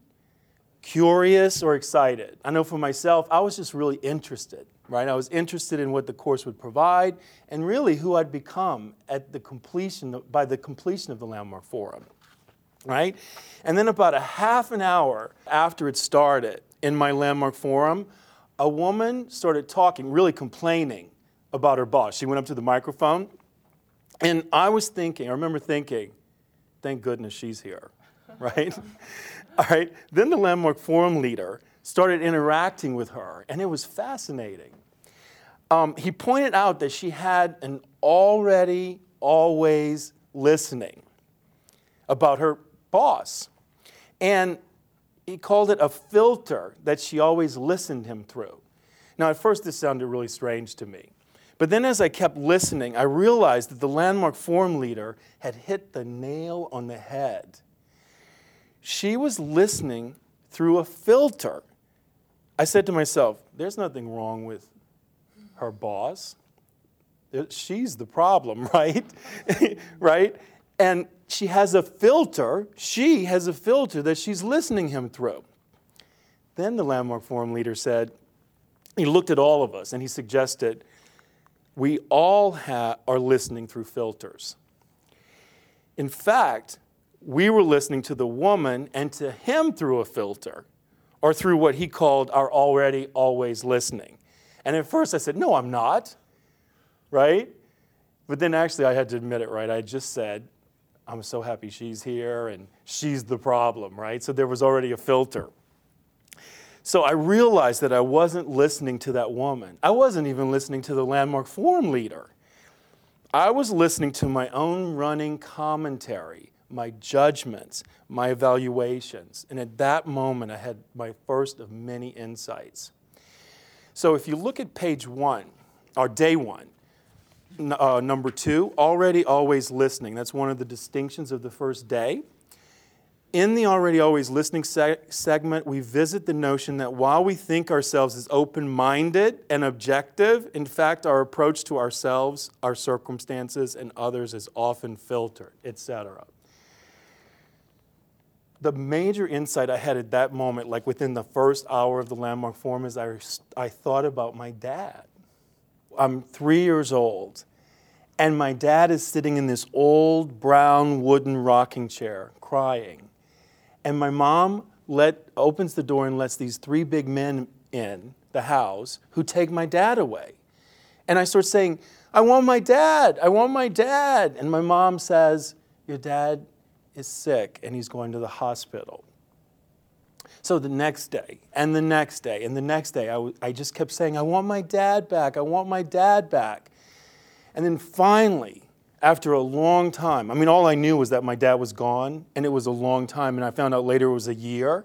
curious, 0.82 1.62
or 1.62 1.76
excited. 1.76 2.38
I 2.44 2.50
know 2.50 2.64
for 2.64 2.78
myself, 2.78 3.28
I 3.30 3.40
was 3.40 3.56
just 3.56 3.74
really 3.74 3.96
interested, 3.96 4.66
right? 4.88 5.08
I 5.08 5.14
was 5.14 5.28
interested 5.28 5.80
in 5.80 5.92
what 5.92 6.06
the 6.06 6.12
course 6.12 6.44
would 6.46 6.58
provide 6.58 7.16
and 7.48 7.66
really 7.66 7.96
who 7.96 8.16
I'd 8.16 8.30
become 8.30 8.94
at 9.08 9.32
the 9.32 9.40
completion, 9.40 10.20
by 10.30 10.44
the 10.44 10.56
completion 10.56 11.12
of 11.12 11.18
the 11.18 11.26
Landmark 11.26 11.64
Forum, 11.64 12.04
right? 12.84 13.16
And 13.64 13.76
then 13.78 13.88
about 13.88 14.14
a 14.14 14.20
half 14.20 14.72
an 14.72 14.82
hour 14.82 15.34
after 15.46 15.88
it 15.88 15.96
started 15.96 16.62
in 16.82 16.94
my 16.94 17.12
Landmark 17.12 17.54
Forum, 17.54 18.06
a 18.58 18.68
woman 18.68 19.30
started 19.30 19.68
talking, 19.68 20.10
really 20.10 20.32
complaining 20.32 21.10
about 21.52 21.78
her 21.78 21.86
boss. 21.86 22.16
She 22.16 22.26
went 22.26 22.38
up 22.38 22.46
to 22.46 22.54
the 22.54 22.62
microphone, 22.62 23.28
and 24.20 24.46
I 24.52 24.68
was 24.68 24.88
thinking, 24.88 25.28
I 25.28 25.32
remember 25.32 25.58
thinking, 25.58 26.12
thank 26.82 27.02
goodness 27.02 27.32
she's 27.32 27.60
here, 27.60 27.90
right? 28.38 28.76
All 29.56 29.66
right. 29.70 29.92
Then 30.12 30.30
the 30.30 30.36
Landmark 30.36 30.78
Forum 30.78 31.22
leader 31.22 31.60
started 31.84 32.22
interacting 32.22 32.94
with 32.94 33.10
her, 33.10 33.44
and 33.46 33.60
it 33.60 33.66
was 33.66 33.84
fascinating. 33.84 34.72
Um, 35.70 35.94
he 35.96 36.10
pointed 36.10 36.54
out 36.54 36.80
that 36.80 36.90
she 36.90 37.10
had 37.10 37.56
an 37.62 37.82
already, 38.02 39.00
always 39.20 40.14
listening 40.32 41.02
about 42.08 42.38
her 42.38 42.58
boss. 42.90 43.50
And 44.18 44.58
he 45.26 45.36
called 45.36 45.70
it 45.70 45.78
a 45.78 45.90
filter 45.90 46.74
that 46.84 47.00
she 47.00 47.20
always 47.20 47.56
listened 47.56 48.06
him 48.06 48.24
through. 48.24 48.60
Now, 49.18 49.28
at 49.28 49.36
first, 49.36 49.62
this 49.62 49.76
sounded 49.76 50.06
really 50.06 50.28
strange 50.28 50.74
to 50.76 50.86
me. 50.86 51.10
But 51.58 51.68
then, 51.68 51.84
as 51.84 52.00
I 52.00 52.08
kept 52.08 52.36
listening, 52.38 52.96
I 52.96 53.02
realized 53.02 53.70
that 53.70 53.80
the 53.80 53.88
landmark 53.88 54.34
forum 54.34 54.80
leader 54.80 55.16
had 55.40 55.54
hit 55.54 55.92
the 55.92 56.04
nail 56.04 56.68
on 56.72 56.86
the 56.86 56.98
head. 56.98 57.60
She 58.80 59.18
was 59.18 59.38
listening 59.38 60.16
through 60.50 60.78
a 60.78 60.84
filter. 60.84 61.62
I 62.58 62.64
said 62.64 62.86
to 62.86 62.92
myself, 62.92 63.38
there's 63.56 63.76
nothing 63.76 64.08
wrong 64.08 64.44
with 64.44 64.68
her 65.56 65.70
boss. 65.70 66.36
She's 67.50 67.96
the 67.96 68.06
problem, 68.06 68.68
right? 68.74 69.04
right? 69.98 70.36
And 70.78 71.06
she 71.28 71.46
has 71.46 71.74
a 71.74 71.82
filter, 71.82 72.68
she 72.76 73.24
has 73.24 73.46
a 73.46 73.52
filter 73.52 74.02
that 74.02 74.18
she's 74.18 74.42
listening 74.42 74.88
him 74.88 75.08
through. 75.08 75.44
Then 76.56 76.76
the 76.76 76.84
Landmark 76.84 77.24
Forum 77.24 77.52
leader 77.52 77.74
said, 77.74 78.12
he 78.96 79.04
looked 79.04 79.30
at 79.30 79.38
all 79.38 79.62
of 79.64 79.74
us 79.74 79.92
and 79.92 80.00
he 80.00 80.08
suggested, 80.08 80.84
we 81.74 81.98
all 82.08 82.52
ha- 82.52 82.96
are 83.08 83.18
listening 83.18 83.66
through 83.66 83.84
filters. 83.84 84.56
In 85.96 86.08
fact, 86.08 86.78
we 87.20 87.50
were 87.50 87.62
listening 87.62 88.02
to 88.02 88.14
the 88.14 88.26
woman 88.26 88.88
and 88.94 89.12
to 89.12 89.32
him 89.32 89.72
through 89.72 90.00
a 90.00 90.04
filter. 90.04 90.64
Or 91.24 91.32
through 91.32 91.56
what 91.56 91.74
he 91.76 91.88
called 91.88 92.30
our 92.34 92.52
already 92.52 93.06
always 93.14 93.64
listening. 93.64 94.18
And 94.66 94.76
at 94.76 94.86
first 94.86 95.14
I 95.14 95.16
said, 95.16 95.38
No, 95.38 95.54
I'm 95.54 95.70
not, 95.70 96.14
right? 97.10 97.48
But 98.26 98.38
then 98.40 98.52
actually 98.52 98.84
I 98.84 98.92
had 98.92 99.08
to 99.08 99.16
admit 99.16 99.40
it, 99.40 99.48
right? 99.48 99.70
I 99.70 99.80
just 99.80 100.12
said, 100.12 100.46
I'm 101.08 101.22
so 101.22 101.40
happy 101.40 101.70
she's 101.70 102.02
here 102.02 102.48
and 102.48 102.68
she's 102.84 103.24
the 103.24 103.38
problem, 103.38 103.98
right? 103.98 104.22
So 104.22 104.34
there 104.34 104.46
was 104.46 104.62
already 104.62 104.92
a 104.92 104.98
filter. 104.98 105.48
So 106.82 107.04
I 107.04 107.12
realized 107.12 107.80
that 107.80 107.92
I 107.94 108.00
wasn't 108.00 108.50
listening 108.50 108.98
to 109.00 109.12
that 109.12 109.32
woman. 109.32 109.78
I 109.82 109.92
wasn't 109.92 110.26
even 110.26 110.50
listening 110.50 110.82
to 110.82 110.94
the 110.94 111.06
Landmark 111.06 111.46
Forum 111.46 111.90
leader. 111.90 112.28
I 113.32 113.50
was 113.50 113.70
listening 113.70 114.12
to 114.12 114.28
my 114.28 114.50
own 114.50 114.94
running 114.94 115.38
commentary, 115.38 116.52
my 116.70 116.90
judgments, 116.90 117.84
my 118.08 118.30
evaluations. 118.30 119.46
And 119.50 119.60
at 119.60 119.78
that 119.78 120.06
moment, 120.06 120.50
I 120.50 120.56
had 120.56 120.78
my 120.94 121.12
first 121.26 121.60
of 121.60 121.70
many 121.70 122.08
insights. 122.08 122.92
So 123.92 124.14
if 124.14 124.26
you 124.26 124.36
look 124.36 124.58
at 124.58 124.74
page 124.74 125.06
one, 125.06 125.44
or 125.96 126.08
day 126.08 126.36
one, 126.36 126.66
uh, 127.58 128.00
number 128.02 128.30
two, 128.30 128.72
already 128.76 129.24
always 129.24 129.70
listening. 129.70 130.14
That's 130.14 130.34
one 130.34 130.50
of 130.50 130.58
the 130.58 130.64
distinctions 130.64 131.30
of 131.30 131.42
the 131.42 131.50
first 131.50 131.86
day. 131.86 132.22
In 133.32 133.56
the 133.56 133.66
already 133.66 133.98
always 133.98 134.30
listening 134.30 134.62
se- 134.62 134.98
segment, 135.08 135.66
we 135.66 135.80
visit 135.80 136.24
the 136.24 136.32
notion 136.32 136.76
that 136.76 136.94
while 136.94 137.24
we 137.24 137.34
think 137.34 137.68
ourselves 137.68 138.16
as 138.16 138.28
open 138.30 138.68
minded 138.68 139.40
and 139.50 139.64
objective, 139.64 140.48
in 140.54 140.64
fact, 140.66 141.04
our 141.04 141.20
approach 141.20 141.64
to 141.64 141.76
ourselves, 141.76 142.50
our 142.62 142.76
circumstances, 142.76 143.74
and 143.74 143.90
others 143.96 144.34
is 144.34 144.48
often 144.54 144.96
filtered, 144.96 145.52
etc. 145.64 146.26
The 148.60 148.72
major 148.72 149.26
insight 149.26 149.68
I 149.68 149.76
had 149.76 149.96
at 149.96 150.10
that 150.12 150.32
moment, 150.32 150.68
like 150.68 150.86
within 150.86 151.14
the 151.14 151.24
first 151.24 151.66
hour 151.68 152.00
of 152.00 152.08
the 152.08 152.14
Landmark 152.14 152.54
Forum, 152.54 152.84
is 152.84 152.96
I, 152.96 153.18
I 153.56 153.68
thought 153.68 154.04
about 154.04 154.36
my 154.36 154.50
dad. 154.50 155.04
I'm 155.98 156.22
three 156.22 156.62
years 156.62 156.92
old, 156.92 157.44
and 158.18 158.38
my 158.38 158.52
dad 158.52 158.90
is 158.90 159.06
sitting 159.06 159.36
in 159.36 159.46
this 159.46 159.66
old 159.72 160.40
brown 160.40 161.02
wooden 161.02 161.36
rocking 161.36 161.88
chair 161.88 162.32
crying. 162.40 163.10
And 163.84 163.98
my 163.98 164.10
mom 164.10 164.66
let, 164.88 165.28
opens 165.36 165.74
the 165.74 165.82
door 165.82 166.06
and 166.06 166.16
lets 166.16 166.36
these 166.36 166.56
three 166.56 166.84
big 166.84 167.08
men 167.08 167.48
in 167.72 168.14
the 168.32 168.42
house 168.42 168.98
who 169.10 169.22
take 169.22 169.50
my 169.50 169.66
dad 169.66 169.98
away. 169.98 170.32
And 171.08 171.18
I 171.18 171.24
start 171.24 171.46
saying, 171.46 171.78
I 172.12 172.20
want 172.20 172.46
my 172.46 172.60
dad, 172.60 173.18
I 173.22 173.28
want 173.28 173.52
my 173.52 173.68
dad. 173.68 174.36
And 174.38 174.50
my 174.50 174.60
mom 174.60 174.98
says, 174.98 175.54
Your 175.86 175.98
dad 175.98 176.46
is 176.94 177.06
sick 177.06 177.58
and 177.62 177.74
he's 177.74 177.88
going 177.88 178.12
to 178.12 178.18
the 178.18 178.28
hospital. 178.28 179.04
So 180.42 180.58
the 180.58 180.68
next 180.68 181.08
day, 181.08 181.40
and 181.52 181.74
the 181.74 181.82
next 181.82 182.20
day, 182.20 182.44
and 182.44 182.56
the 182.56 182.60
next 182.60 182.90
day, 182.90 183.08
I, 183.08 183.14
w- 183.14 183.34
I 183.40 183.52
just 183.52 183.74
kept 183.74 183.90
saying, 183.92 184.18
I 184.18 184.22
want 184.22 184.46
my 184.46 184.60
dad 184.60 185.08
back, 185.08 185.36
I 185.36 185.40
want 185.40 185.68
my 185.68 185.82
dad 185.82 186.28
back. 186.28 186.70
And 187.54 187.64
then 187.64 187.78
finally, 187.78 188.62
after 189.00 189.32
a 189.32 189.40
long 189.40 189.90
time, 189.90 190.30
I 190.30 190.34
mean, 190.34 190.48
all 190.48 190.66
I 190.66 190.74
knew 190.74 190.96
was 190.96 191.10
that 191.10 191.24
my 191.24 191.34
dad 191.34 191.54
was 191.54 191.72
gone, 191.72 192.26
and 192.34 192.44
it 192.44 192.50
was 192.50 192.66
a 192.66 192.70
long 192.70 193.06
time, 193.06 193.36
and 193.36 193.44
I 193.44 193.50
found 193.50 193.74
out 193.74 193.84
later 193.84 194.08
it 194.08 194.14
was 194.14 194.28
a 194.28 194.34
year. 194.34 194.84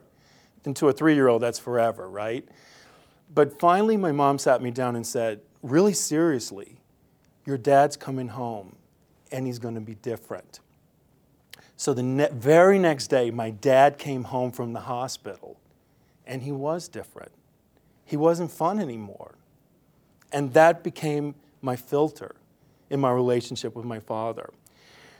And 0.65 0.75
to 0.77 0.89
a 0.89 0.93
three 0.93 1.15
year 1.15 1.27
old, 1.27 1.41
that's 1.41 1.59
forever, 1.59 2.09
right? 2.09 2.47
But 3.33 3.59
finally, 3.59 3.97
my 3.97 4.11
mom 4.11 4.37
sat 4.37 4.61
me 4.61 4.71
down 4.71 4.95
and 4.95 5.05
said, 5.05 5.41
Really 5.61 5.93
seriously, 5.93 6.79
your 7.45 7.57
dad's 7.57 7.97
coming 7.97 8.29
home, 8.29 8.75
and 9.31 9.45
he's 9.45 9.59
to 9.75 9.81
be 9.81 9.95
different. 9.95 10.59
So 11.79 11.93
the 11.93 12.03
ne- 12.03 12.27
very 12.33 12.77
next 12.77 13.07
day, 13.07 13.31
my 13.31 13.51
dad 13.51 13.97
came 13.97 14.25
home 14.25 14.51
from 14.51 14.73
the 14.73 14.81
hospital, 14.81 15.55
and 16.27 16.41
he 16.41 16.51
was 16.51 16.89
different. 16.89 17.31
He 18.03 18.17
wasn't 18.17 18.51
fun 18.51 18.81
anymore. 18.81 19.35
And 20.33 20.51
that 20.55 20.83
became 20.83 21.35
my 21.61 21.77
filter 21.77 22.35
in 22.89 22.99
my 22.99 23.11
relationship 23.11 23.77
with 23.77 23.85
my 23.85 24.01
father. 24.01 24.49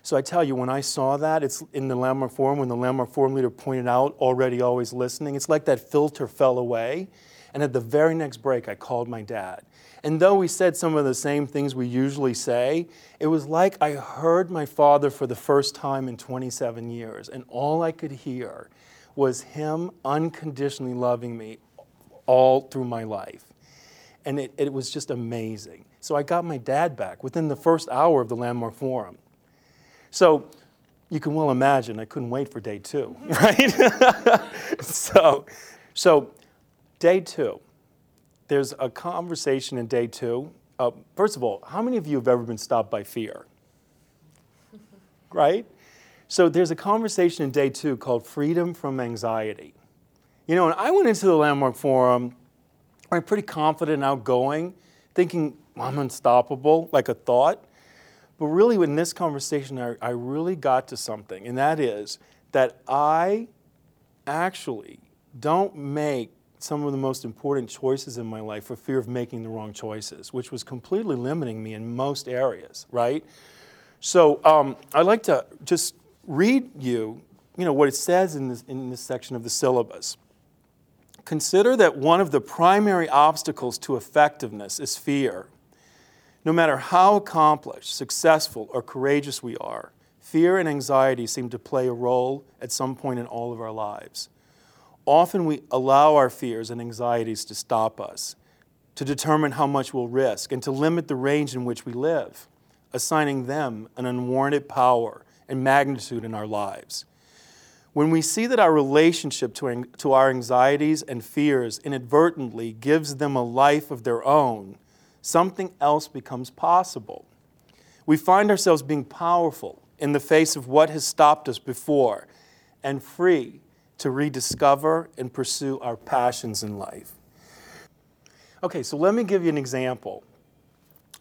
So 0.03 0.17
I 0.17 0.21
tell 0.21 0.43
you, 0.43 0.53
when 0.53 0.67
I 0.67 0.81
saw 0.81 1.15
that, 1.15 1.43
it's 1.43 1.63
in 1.71 1.87
the 1.87 1.95
Landmark 1.95 2.33
Forum, 2.33 2.59
when 2.59 2.67
the 2.67 2.75
Landmark 2.75 3.11
Forum 3.13 3.35
leader 3.35 3.49
pointed 3.49 3.87
out, 3.87 4.17
already 4.19 4.61
always 4.61 4.91
listening, 4.91 5.35
it's 5.35 5.47
like 5.47 5.63
that 5.63 5.79
filter 5.79 6.27
fell 6.27 6.57
away. 6.57 7.07
And 7.53 7.63
at 7.63 7.71
the 7.71 7.79
very 7.79 8.15
next 8.15 8.37
break, 8.37 8.67
I 8.67 8.75
called 8.75 9.07
my 9.07 9.21
dad. 9.21 9.61
And 10.03 10.19
though 10.19 10.35
we 10.35 10.47
said 10.47 10.77
some 10.77 10.95
of 10.95 11.05
the 11.05 11.13
same 11.13 11.45
things 11.45 11.75
we 11.75 11.87
usually 11.87 12.33
say, 12.33 12.87
it 13.19 13.27
was 13.27 13.45
like 13.45 13.77
I 13.81 13.91
heard 13.91 14.49
my 14.49 14.65
father 14.65 15.09
for 15.09 15.27
the 15.27 15.35
first 15.35 15.75
time 15.75 16.07
in 16.07 16.15
27 16.15 16.89
years. 16.89 17.27
And 17.27 17.43
all 17.49 17.81
I 17.81 17.91
could 17.91 18.11
hear 18.11 18.69
was 19.15 19.41
him 19.41 19.91
unconditionally 20.05 20.93
loving 20.93 21.37
me 21.37 21.57
all 22.25 22.61
through 22.61 22.85
my 22.85 23.03
life. 23.03 23.43
And 24.25 24.39
it, 24.39 24.53
it 24.57 24.71
was 24.71 24.89
just 24.89 25.11
amazing. 25.11 25.85
So 25.99 26.15
I 26.15 26.23
got 26.23 26.45
my 26.45 26.57
dad 26.57 26.95
back 26.95 27.23
within 27.23 27.47
the 27.47 27.55
first 27.55 27.89
hour 27.89 28.21
of 28.21 28.29
the 28.29 28.35
Landmark 28.35 28.75
Forum. 28.75 29.17
So 30.11 30.49
you 31.09 31.19
can 31.19 31.33
well 31.33 31.51
imagine 31.51 31.99
I 31.99 32.05
couldn't 32.05 32.29
wait 32.29 32.51
for 32.51 32.59
day 32.59 32.79
two, 32.79 33.15
right? 33.25 33.71
so, 34.79 35.45
so 35.93 36.31
day 36.99 37.19
two, 37.19 37.59
there's 38.49 38.73
a 38.79 38.89
conversation 38.89 39.77
in 39.77 39.87
day 39.87 40.07
two. 40.07 40.51
Uh, 40.77 40.91
first 41.15 41.37
of 41.37 41.43
all, 41.43 41.63
how 41.67 41.81
many 41.81 41.95
of 41.95 42.05
you 42.05 42.17
have 42.17 42.27
ever 42.27 42.43
been 42.43 42.57
stopped 42.57 42.91
by 42.91 43.03
fear? 43.03 43.45
Right? 45.31 45.65
So 46.27 46.49
there's 46.49 46.71
a 46.71 46.75
conversation 46.75 47.43
in 47.43 47.51
day 47.51 47.69
two 47.69 47.95
called 47.97 48.25
Freedom 48.25 48.73
from 48.73 48.99
Anxiety. 48.99 49.75
You 50.47 50.55
know, 50.55 50.65
and 50.65 50.73
I 50.79 50.89
went 50.89 51.07
into 51.07 51.27
the 51.27 51.35
Landmark 51.35 51.75
Forum, 51.75 52.35
I'm 53.11 53.23
pretty 53.23 53.43
confident 53.43 53.95
and 53.95 54.03
outgoing, 54.03 54.73
thinking 55.13 55.55
I'm 55.77 55.99
unstoppable, 55.99 56.89
like 56.91 57.09
a 57.09 57.13
thought. 57.13 57.63
But 58.39 58.47
really, 58.47 58.75
in 58.83 58.95
this 58.95 59.13
conversation, 59.13 59.79
I, 59.79 59.95
I 60.01 60.09
really 60.09 60.55
got 60.55 60.87
to 60.89 60.97
something, 60.97 61.45
and 61.47 61.57
that 61.57 61.79
is 61.79 62.17
that 62.51 62.79
I 62.87 63.47
actually 64.25 64.99
don't 65.39 65.75
make 65.75 66.31
some 66.59 66.83
of 66.83 66.91
the 66.91 66.97
most 66.97 67.23
important 67.23 67.69
choices 67.69 68.17
in 68.17 68.25
my 68.25 68.41
life 68.41 68.65
for 68.65 68.75
fear 68.75 68.99
of 68.99 69.07
making 69.07 69.43
the 69.43 69.49
wrong 69.49 69.71
choices, 69.71 70.33
which 70.33 70.51
was 70.51 70.63
completely 70.63 71.15
limiting 71.15 71.63
me 71.63 71.73
in 71.73 71.95
most 71.95 72.27
areas, 72.27 72.85
right? 72.91 73.23
So 74.01 74.41
um, 74.43 74.75
I'd 74.93 75.05
like 75.05 75.23
to 75.23 75.45
just 75.63 75.95
read 76.27 76.69
you, 76.77 77.21
you 77.57 77.65
know, 77.65 77.73
what 77.73 77.87
it 77.87 77.95
says 77.95 78.35
in 78.35 78.49
this, 78.49 78.63
in 78.67 78.89
this 78.89 79.01
section 79.01 79.35
of 79.35 79.43
the 79.43 79.49
syllabus. 79.49 80.17
Consider 81.23 81.77
that 81.77 81.97
one 81.97 82.19
of 82.19 82.31
the 82.31 82.41
primary 82.41 83.07
obstacles 83.07 83.77
to 83.79 83.95
effectiveness 83.95 84.79
is 84.79 84.97
fear. 84.97 85.47
No 86.43 86.51
matter 86.51 86.77
how 86.77 87.15
accomplished, 87.15 87.95
successful, 87.95 88.69
or 88.73 88.81
courageous 88.81 89.41
we 89.41 89.55
are, 89.57 89.91
fear 90.19 90.57
and 90.57 90.67
anxiety 90.67 91.25
seem 91.25 91.49
to 91.49 91.59
play 91.59 91.87
a 91.87 91.93
role 91.93 92.43
at 92.61 92.71
some 92.71 92.95
point 92.95 93.19
in 93.19 93.25
all 93.25 93.53
of 93.53 93.61
our 93.61 93.71
lives. 93.71 94.29
Often 95.09 95.45
we 95.45 95.63
allow 95.71 96.17
our 96.17 96.29
fears 96.29 96.69
and 96.69 96.79
anxieties 96.79 97.43
to 97.45 97.55
stop 97.55 97.99
us, 97.99 98.35
to 98.93 99.03
determine 99.03 99.53
how 99.53 99.65
much 99.65 99.91
we'll 99.91 100.07
risk, 100.07 100.51
and 100.51 100.61
to 100.61 100.69
limit 100.69 101.07
the 101.07 101.15
range 101.15 101.55
in 101.55 101.65
which 101.65 101.83
we 101.83 101.93
live, 101.93 102.47
assigning 102.93 103.47
them 103.47 103.89
an 103.97 104.05
unwarranted 104.05 104.69
power 104.69 105.25
and 105.47 105.63
magnitude 105.63 106.23
in 106.23 106.35
our 106.35 106.45
lives. 106.45 107.05
When 107.93 108.11
we 108.11 108.21
see 108.21 108.45
that 108.45 108.59
our 108.59 108.71
relationship 108.71 109.55
to, 109.55 109.85
to 109.97 110.11
our 110.11 110.29
anxieties 110.29 111.01
and 111.01 111.25
fears 111.25 111.79
inadvertently 111.79 112.73
gives 112.73 113.15
them 113.15 113.35
a 113.35 113.43
life 113.43 113.89
of 113.89 114.03
their 114.03 114.23
own, 114.23 114.77
something 115.23 115.73
else 115.81 116.07
becomes 116.07 116.51
possible. 116.51 117.25
We 118.05 118.15
find 118.15 118.51
ourselves 118.51 118.83
being 118.83 119.05
powerful 119.05 119.81
in 119.97 120.11
the 120.11 120.19
face 120.19 120.55
of 120.55 120.67
what 120.67 120.91
has 120.91 121.03
stopped 121.03 121.49
us 121.49 121.57
before 121.57 122.27
and 122.83 123.01
free 123.01 123.61
to 123.99 124.11
rediscover 124.11 125.09
and 125.17 125.31
pursue 125.31 125.79
our 125.79 125.95
passions 125.95 126.63
in 126.63 126.77
life. 126.77 127.13
Okay, 128.63 128.83
so 128.83 128.97
let 128.97 129.13
me 129.13 129.23
give 129.23 129.43
you 129.43 129.49
an 129.49 129.57
example. 129.57 130.23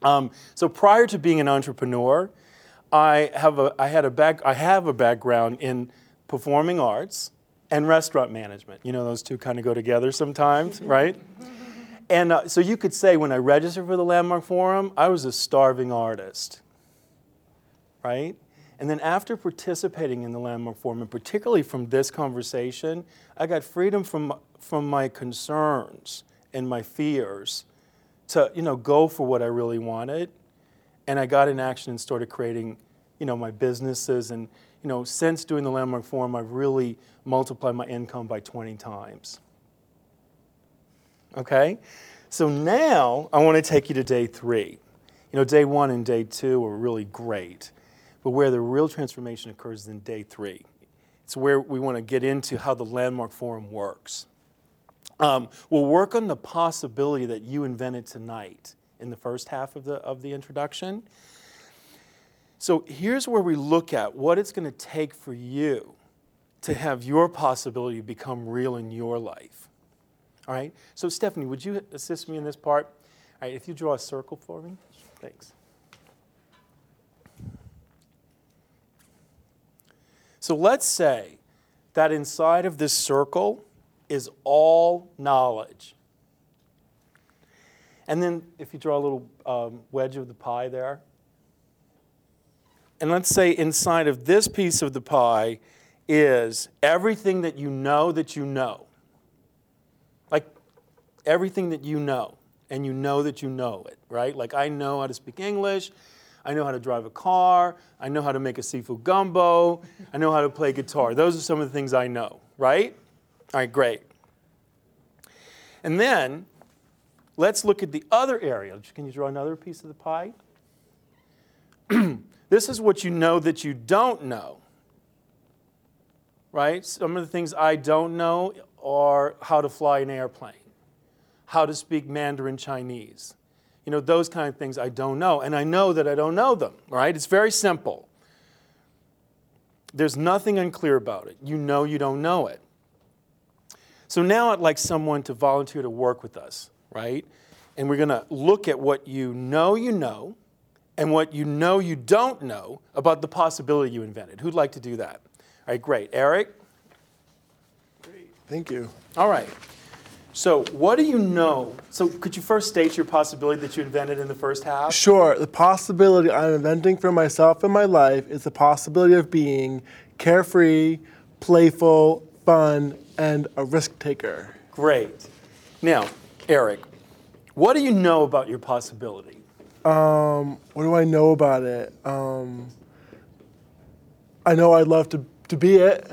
Um, 0.03 0.31
so 0.55 0.69
prior 0.69 1.07
to 1.07 1.19
being 1.19 1.41
an 1.41 1.49
entrepreneur, 1.49 2.31
I 2.93 3.31
have 3.35 3.59
a 3.59 3.75
I 3.79 3.89
had 3.89 4.05
a 4.05 4.11
back 4.11 4.41
I 4.45 4.55
have 4.55 4.87
a 4.87 4.93
background 4.93 5.59
in 5.61 5.93
performing 6.27 6.81
arts 6.81 7.33
and 7.71 7.87
restaurant 7.87 8.33
management. 8.33 8.81
You 8.85 8.93
know, 8.93 9.05
those 9.05 9.23
two 9.23 9.39
kind 9.39 9.59
of 9.59 9.65
go 9.65 9.75
together 9.75 10.11
sometimes, 10.11 10.81
right? 10.83 11.17
And 12.11 12.33
uh, 12.33 12.49
so 12.49 12.61
you 12.61 12.77
could 12.77 12.95
say 12.95 13.17
when 13.17 13.33
I 13.33 13.37
registered 13.37 13.87
for 13.87 13.97
the 13.97 14.05
Landmark 14.05 14.45
Forum, 14.45 14.93
I 14.97 15.09
was 15.09 15.25
a 15.25 15.33
starving 15.33 15.93
artist, 15.93 16.61
right? 18.03 18.35
And 18.79 18.89
then 18.89 19.01
after 19.01 19.37
participating 19.37 20.23
in 20.23 20.33
the 20.33 20.39
Landmark 20.39 20.79
Forum, 20.79 21.01
and 21.01 21.11
particularly 21.11 21.63
from 21.63 21.89
this 21.89 22.11
conversation, 22.11 23.05
I 23.37 23.47
got 23.47 23.65
freedom 23.65 24.05
from, 24.05 24.35
from 24.61 24.89
my 24.89 25.09
concerns 25.09 26.23
and 26.53 26.69
my 26.69 26.83
fears 26.83 27.65
to, 28.29 28.53
you 28.55 28.63
know, 28.63 28.77
go 28.77 29.09
for 29.09 29.27
what 29.27 29.43
I 29.43 29.47
really 29.47 29.79
wanted. 29.79 30.31
And 31.07 31.19
I 31.19 31.27
got 31.27 31.49
in 31.49 31.59
action 31.59 31.91
and 31.91 32.01
started 32.01 32.29
creating, 32.29 32.77
you 33.19 33.27
know, 33.27 33.37
my 33.37 33.51
businesses. 33.51 34.31
And, 34.31 34.49
you 34.83 34.89
know, 34.89 35.03
since 35.03 35.45
doing 35.45 35.65
the 35.65 35.71
Landmark 35.71 36.05
Forum, 36.05 36.37
I've 36.37 36.53
really 36.53 36.97
multiplied 37.25 37.75
my 37.75 37.85
income 37.87 38.27
by 38.27 38.41
20 38.41 38.77
times. 38.77 39.41
Okay? 41.37 41.79
So 42.31 42.49
now 42.49 43.29
I 43.33 43.43
want 43.43 43.57
to 43.57 43.63
take 43.63 43.89
you 43.89 43.95
to 43.95 44.05
day 44.05 44.27
three. 44.27 44.79
You 45.33 45.37
know, 45.37 45.45
day 45.45 45.65
one 45.65 45.91
and 45.91 46.05
day 46.05 46.25
two 46.25 46.65
are 46.65 46.77
really 46.77 47.05
great, 47.05 47.71
but 48.29 48.33
where 48.33 48.51
the 48.51 48.61
real 48.61 48.91
transformation 48.91 49.51
occurs 49.51 49.85
is 49.85 49.89
in 49.89 50.01
day 50.01 50.23
three. 50.23 50.61
It's 51.25 51.35
where 51.35 51.59
we 51.59 51.81
want 51.81 51.97
to 51.97 52.03
get 52.03 52.23
into 52.23 52.59
how 52.59 52.75
the 52.75 52.85
Landmark 52.85 53.33
Forum 53.33 53.71
works. 53.73 54.27
Um, 55.19 55.49
we'll 55.71 55.87
work 55.87 56.15
on 56.15 56.27
the 56.27 56.37
possibility 56.37 57.25
that 57.25 57.41
you 57.41 57.65
invented 57.65 58.05
tonight 58.05 58.75
in 59.01 59.09
the 59.09 59.17
first 59.17 59.49
half 59.49 59.77
of 59.77 59.87
the, 59.87 59.95
of 59.95 60.21
the 60.21 60.35
introduction. 60.35 61.05
So 62.59 62.85
here's 62.87 63.27
where 63.27 63.41
we 63.41 63.57
look 63.57 63.95
at 63.95 64.15
what 64.15 64.39
it's 64.39 64.53
going 64.53 64.71
to 64.71 64.77
take 64.77 65.15
for 65.15 65.33
you 65.33 65.95
to 66.61 66.75
have 66.75 67.05
your 67.05 67.31
possibility 67.31 68.03
become 68.03 68.47
real 68.47 68.77
in 68.77 68.91
your 68.91 69.19
life. 69.19 69.71
All 70.47 70.53
right? 70.53 70.75
So, 70.95 71.09
Stephanie, 71.09 71.47
would 71.47 71.65
you 71.65 71.83
assist 71.93 72.29
me 72.29 72.37
in 72.37 72.45
this 72.45 72.57
part? 72.57 72.89
All 73.41 73.49
right, 73.49 73.55
if 73.55 73.67
you 73.69 73.73
draw 73.73 73.95
a 73.95 73.99
circle 73.99 74.37
for 74.37 74.61
me. 74.61 74.77
Thanks. 75.19 75.55
So, 80.49 80.57
let's 80.57 80.87
say 80.87 81.37
that 81.93 82.11
inside 82.11 82.65
of 82.65 82.79
this 82.79 82.95
circle 82.95 83.67
is 84.09 84.31
all 84.45 85.13
knowledge. 85.19 85.95
And 88.07 88.23
then, 88.23 88.45
if 88.59 88.73
you 88.73 88.79
draw 88.79 88.97
a 88.97 88.99
little 88.99 89.29
um, 89.45 89.81
wedge 89.93 90.17
of 90.17 90.27
the 90.27 90.33
pie 90.33 90.69
there, 90.69 91.01
and 92.99 93.11
let's 93.11 93.29
say 93.29 93.51
inside 93.51 94.09
of 94.09 94.25
this 94.25 94.49
piece 94.49 94.81
of 94.81 94.95
the 94.95 95.03
pie 95.03 95.59
is 96.09 96.71
everything 96.83 97.43
that 97.43 97.59
you 97.59 97.69
know 97.69 98.11
that 98.11 98.35
you 98.35 98.47
know. 98.47 98.87
Like 100.31 100.47
everything 101.27 101.69
that 101.69 101.85
you 101.85 102.01
know, 102.01 102.39
and 102.71 102.87
you 102.87 102.95
know 102.95 103.23
that 103.23 103.43
you 103.43 103.51
know 103.51 103.85
it, 103.87 103.99
right? 104.09 104.35
Like 104.35 104.55
I 104.55 104.71
know 104.71 105.03
how 105.03 105.09
to 105.09 105.13
speak 105.13 105.41
English, 105.41 105.91
I 106.49 106.55
know 106.55 106.65
how 106.65 106.73
to 106.73 106.81
drive 106.81 107.05
a 107.05 107.11
car, 107.11 107.77
I 108.01 108.09
know 108.09 108.23
how 108.23 108.33
to 108.33 108.41
make 108.41 108.59
a 108.59 108.63
seafood 108.63 109.05
gumbo, 109.05 109.83
I 110.13 110.19
know 110.19 110.33
how 110.33 110.41
to 110.41 110.49
play 110.49 110.73
guitar. 110.73 111.15
Those 111.15 111.37
are 111.37 111.41
some 111.41 111.61
of 111.61 111.69
the 111.69 111.73
things 111.73 111.95
I 111.95 112.07
know, 112.07 112.41
right? 112.57 112.97
All 113.55 113.61
right, 113.61 113.71
great. 113.71 114.03
And 115.85 116.01
then 116.01 116.47
let's 117.37 117.65
look 117.65 117.83
at 117.83 117.93
the 117.93 118.03
other 118.11 118.41
area. 118.41 118.81
Can 118.95 119.07
you 119.07 119.13
draw 119.13 119.29
another 119.29 119.55
piece 119.55 119.83
of 119.83 119.89
the 119.89 119.95
pie? 119.95 120.33
this 122.49 122.69
is 122.69 122.81
what 122.81 123.05
you 123.05 123.11
know 123.11 123.39
that 123.39 123.63
you 123.63 123.75
don't 123.75 124.25
know 124.25 124.59
right? 126.53 126.85
Some 126.85 127.17
of 127.17 127.23
the 127.25 127.31
things 127.31 127.55
I 127.55 127.77
don't 127.77 128.17
know 128.17 128.53
are 128.83 129.37
how 129.43 129.61
to 129.61 129.69
fly 129.69 130.01
an 130.01 130.11
airplane, 130.11 130.55
how 131.47 131.67
to 131.67 131.75
speak 131.75 132.09
Mandarin 132.09 132.57
Chinese. 132.57 133.35
You 133.89 133.93
know, 133.93 134.01
those 134.01 134.29
kind 134.29 134.51
of 134.51 134.59
things 134.59 134.77
I 134.77 134.91
don't 134.91 135.19
know. 135.19 135.41
And 135.41 135.57
I 135.57 135.65
know 135.65 135.95
that 135.95 136.07
I 136.07 136.15
don't 136.15 136.35
know 136.35 136.55
them, 136.55 136.75
right? 136.91 137.17
It's 137.17 137.25
very 137.25 137.51
simple. 137.51 138.07
There's 139.95 140.15
nothing 140.15 140.59
unclear 140.59 140.97
about 140.97 141.27
it. 141.27 141.39
You 141.43 141.57
know 141.57 141.85
you 141.85 141.97
don't 141.97 142.21
know 142.21 142.49
it. 142.49 142.61
So 144.07 144.23
now 144.23 144.51
I'd 144.51 144.59
like 144.59 144.77
someone 144.77 145.23
to 145.23 145.33
volunteer 145.33 145.81
to 145.81 145.89
work 145.89 146.23
with 146.23 146.37
us, 146.37 146.69
right? 146.91 147.25
And 147.79 147.89
we're 147.89 147.97
going 147.97 148.11
to 148.11 148.27
look 148.29 148.69
at 148.69 148.79
what 148.79 149.09
you 149.09 149.33
know 149.33 149.75
you 149.75 149.93
know 149.93 150.37
and 150.99 151.11
what 151.11 151.33
you 151.33 151.47
know 151.47 151.79
you 151.79 151.97
don't 151.97 152.43
know 152.43 152.83
about 152.95 153.23
the 153.23 153.29
possibility 153.29 153.91
you 153.91 154.03
invented. 154.03 154.43
Who'd 154.43 154.53
like 154.53 154.73
to 154.73 154.81
do 154.81 154.97
that? 154.97 155.23
All 155.67 155.73
right, 155.73 155.81
great. 155.81 156.11
Eric? 156.13 156.55
Great. 158.03 158.29
Thank 158.49 158.71
you. 158.71 158.91
All 159.17 159.31
right. 159.31 159.49
So, 160.39 160.63
what 160.67 160.99
do 160.99 161.03
you 161.03 161.19
know? 161.19 161.75
So, 161.91 162.09
could 162.09 162.37
you 162.37 162.43
first 162.43 162.69
state 162.69 162.97
your 162.97 163.05
possibility 163.05 163.61
that 163.63 163.77
you 163.77 163.83
invented 163.83 164.21
in 164.21 164.29
the 164.29 164.37
first 164.37 164.63
half? 164.63 164.95
Sure, 164.95 165.37
the 165.37 165.49
possibility 165.49 166.31
I'm 166.31 166.55
inventing 166.55 166.99
for 166.99 167.11
myself 167.11 167.65
in 167.65 167.73
my 167.73 167.87
life 167.87 168.31
is 168.31 168.45
the 168.45 168.53
possibility 168.53 169.15
of 169.15 169.33
being 169.33 169.83
carefree, 170.17 171.01
playful, 171.41 172.25
fun, 172.47 172.97
and 173.19 173.49
a 173.57 173.65
risk 173.65 173.99
taker. 173.99 174.55
Great. 174.71 175.29
Now, 175.83 176.09
Eric, 176.49 176.83
what 177.55 177.75
do 177.75 177.83
you 177.83 177.91
know 177.91 178.23
about 178.23 178.49
your 178.49 178.61
possibility? 178.61 179.39
Um, 179.85 180.59
what 180.73 180.85
do 180.85 180.95
I 180.95 181.03
know 181.03 181.33
about 181.33 181.65
it? 181.65 181.93
Um, 182.05 182.69
I 184.47 184.55
know 184.55 184.75
I'd 184.75 184.87
love 184.87 185.09
to, 185.09 185.27
to 185.49 185.57
be 185.57 185.79
it. 185.79 186.09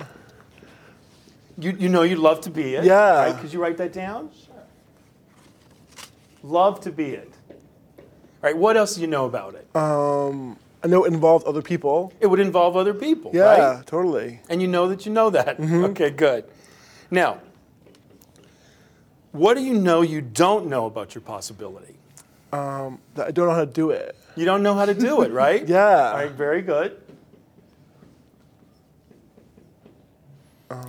You, 1.58 1.72
you 1.80 1.90
know 1.90 2.02
you'd 2.04 2.20
love 2.20 2.42
to 2.42 2.50
be 2.50 2.76
it. 2.76 2.84
Yeah. 2.84 3.32
Right? 3.32 3.38
Could 3.40 3.54
you 3.54 3.62
write 3.62 3.78
that 3.78 3.94
down? 3.94 4.30
Sure. 4.46 4.56
Love 6.44 6.82
to 6.82 6.92
be 6.92 7.12
it. 7.12 7.32
All 7.98 8.52
right, 8.52 8.58
what 8.58 8.78
else 8.78 8.96
do 8.96 9.02
you 9.02 9.08
know 9.08 9.26
about 9.26 9.56
it? 9.56 9.68
Um, 9.76 10.58
I 10.84 10.88
know 10.88 11.04
it 11.06 11.14
involves 11.14 11.46
other 11.46 11.62
people. 11.64 12.14
it 12.20 12.28
would 12.28 12.40
involve 12.40 12.78
other 12.78 12.94
people, 12.94 13.32
Yeah, 13.34 13.44
right? 13.78 13.88
totally. 13.88 14.42
And 14.50 14.62
you 14.62 14.68
know 14.68 14.88
that 14.90 15.06
you 15.06 15.12
know 15.12 15.32
that. 15.32 15.60
Okay, 15.60 16.12
good. 16.12 16.46
Now, 17.10 17.40
what 19.32 19.56
do 19.56 19.64
you 19.64 19.74
know 19.74 20.02
you 20.02 20.22
don't 20.22 20.68
know 20.68 20.86
about 20.86 21.16
your 21.16 21.22
possibility? 21.24 21.96
Um, 22.54 23.00
that 23.16 23.28
I 23.28 23.32
don't 23.32 23.48
know 23.48 23.54
how 23.54 23.66
to 23.66 23.72
do 23.72 23.90
it. 23.90 24.16
You 24.36 24.46
don't 24.46 24.62
know 24.62 24.76
how 24.76 24.86
to 24.86 24.94
do 24.94 25.22
it, 25.24 25.32
right? 25.32 25.68
Yeah. 25.68 26.10
All 26.12 26.14
right, 26.18 26.32
very 26.32 26.62
good. 26.62 27.02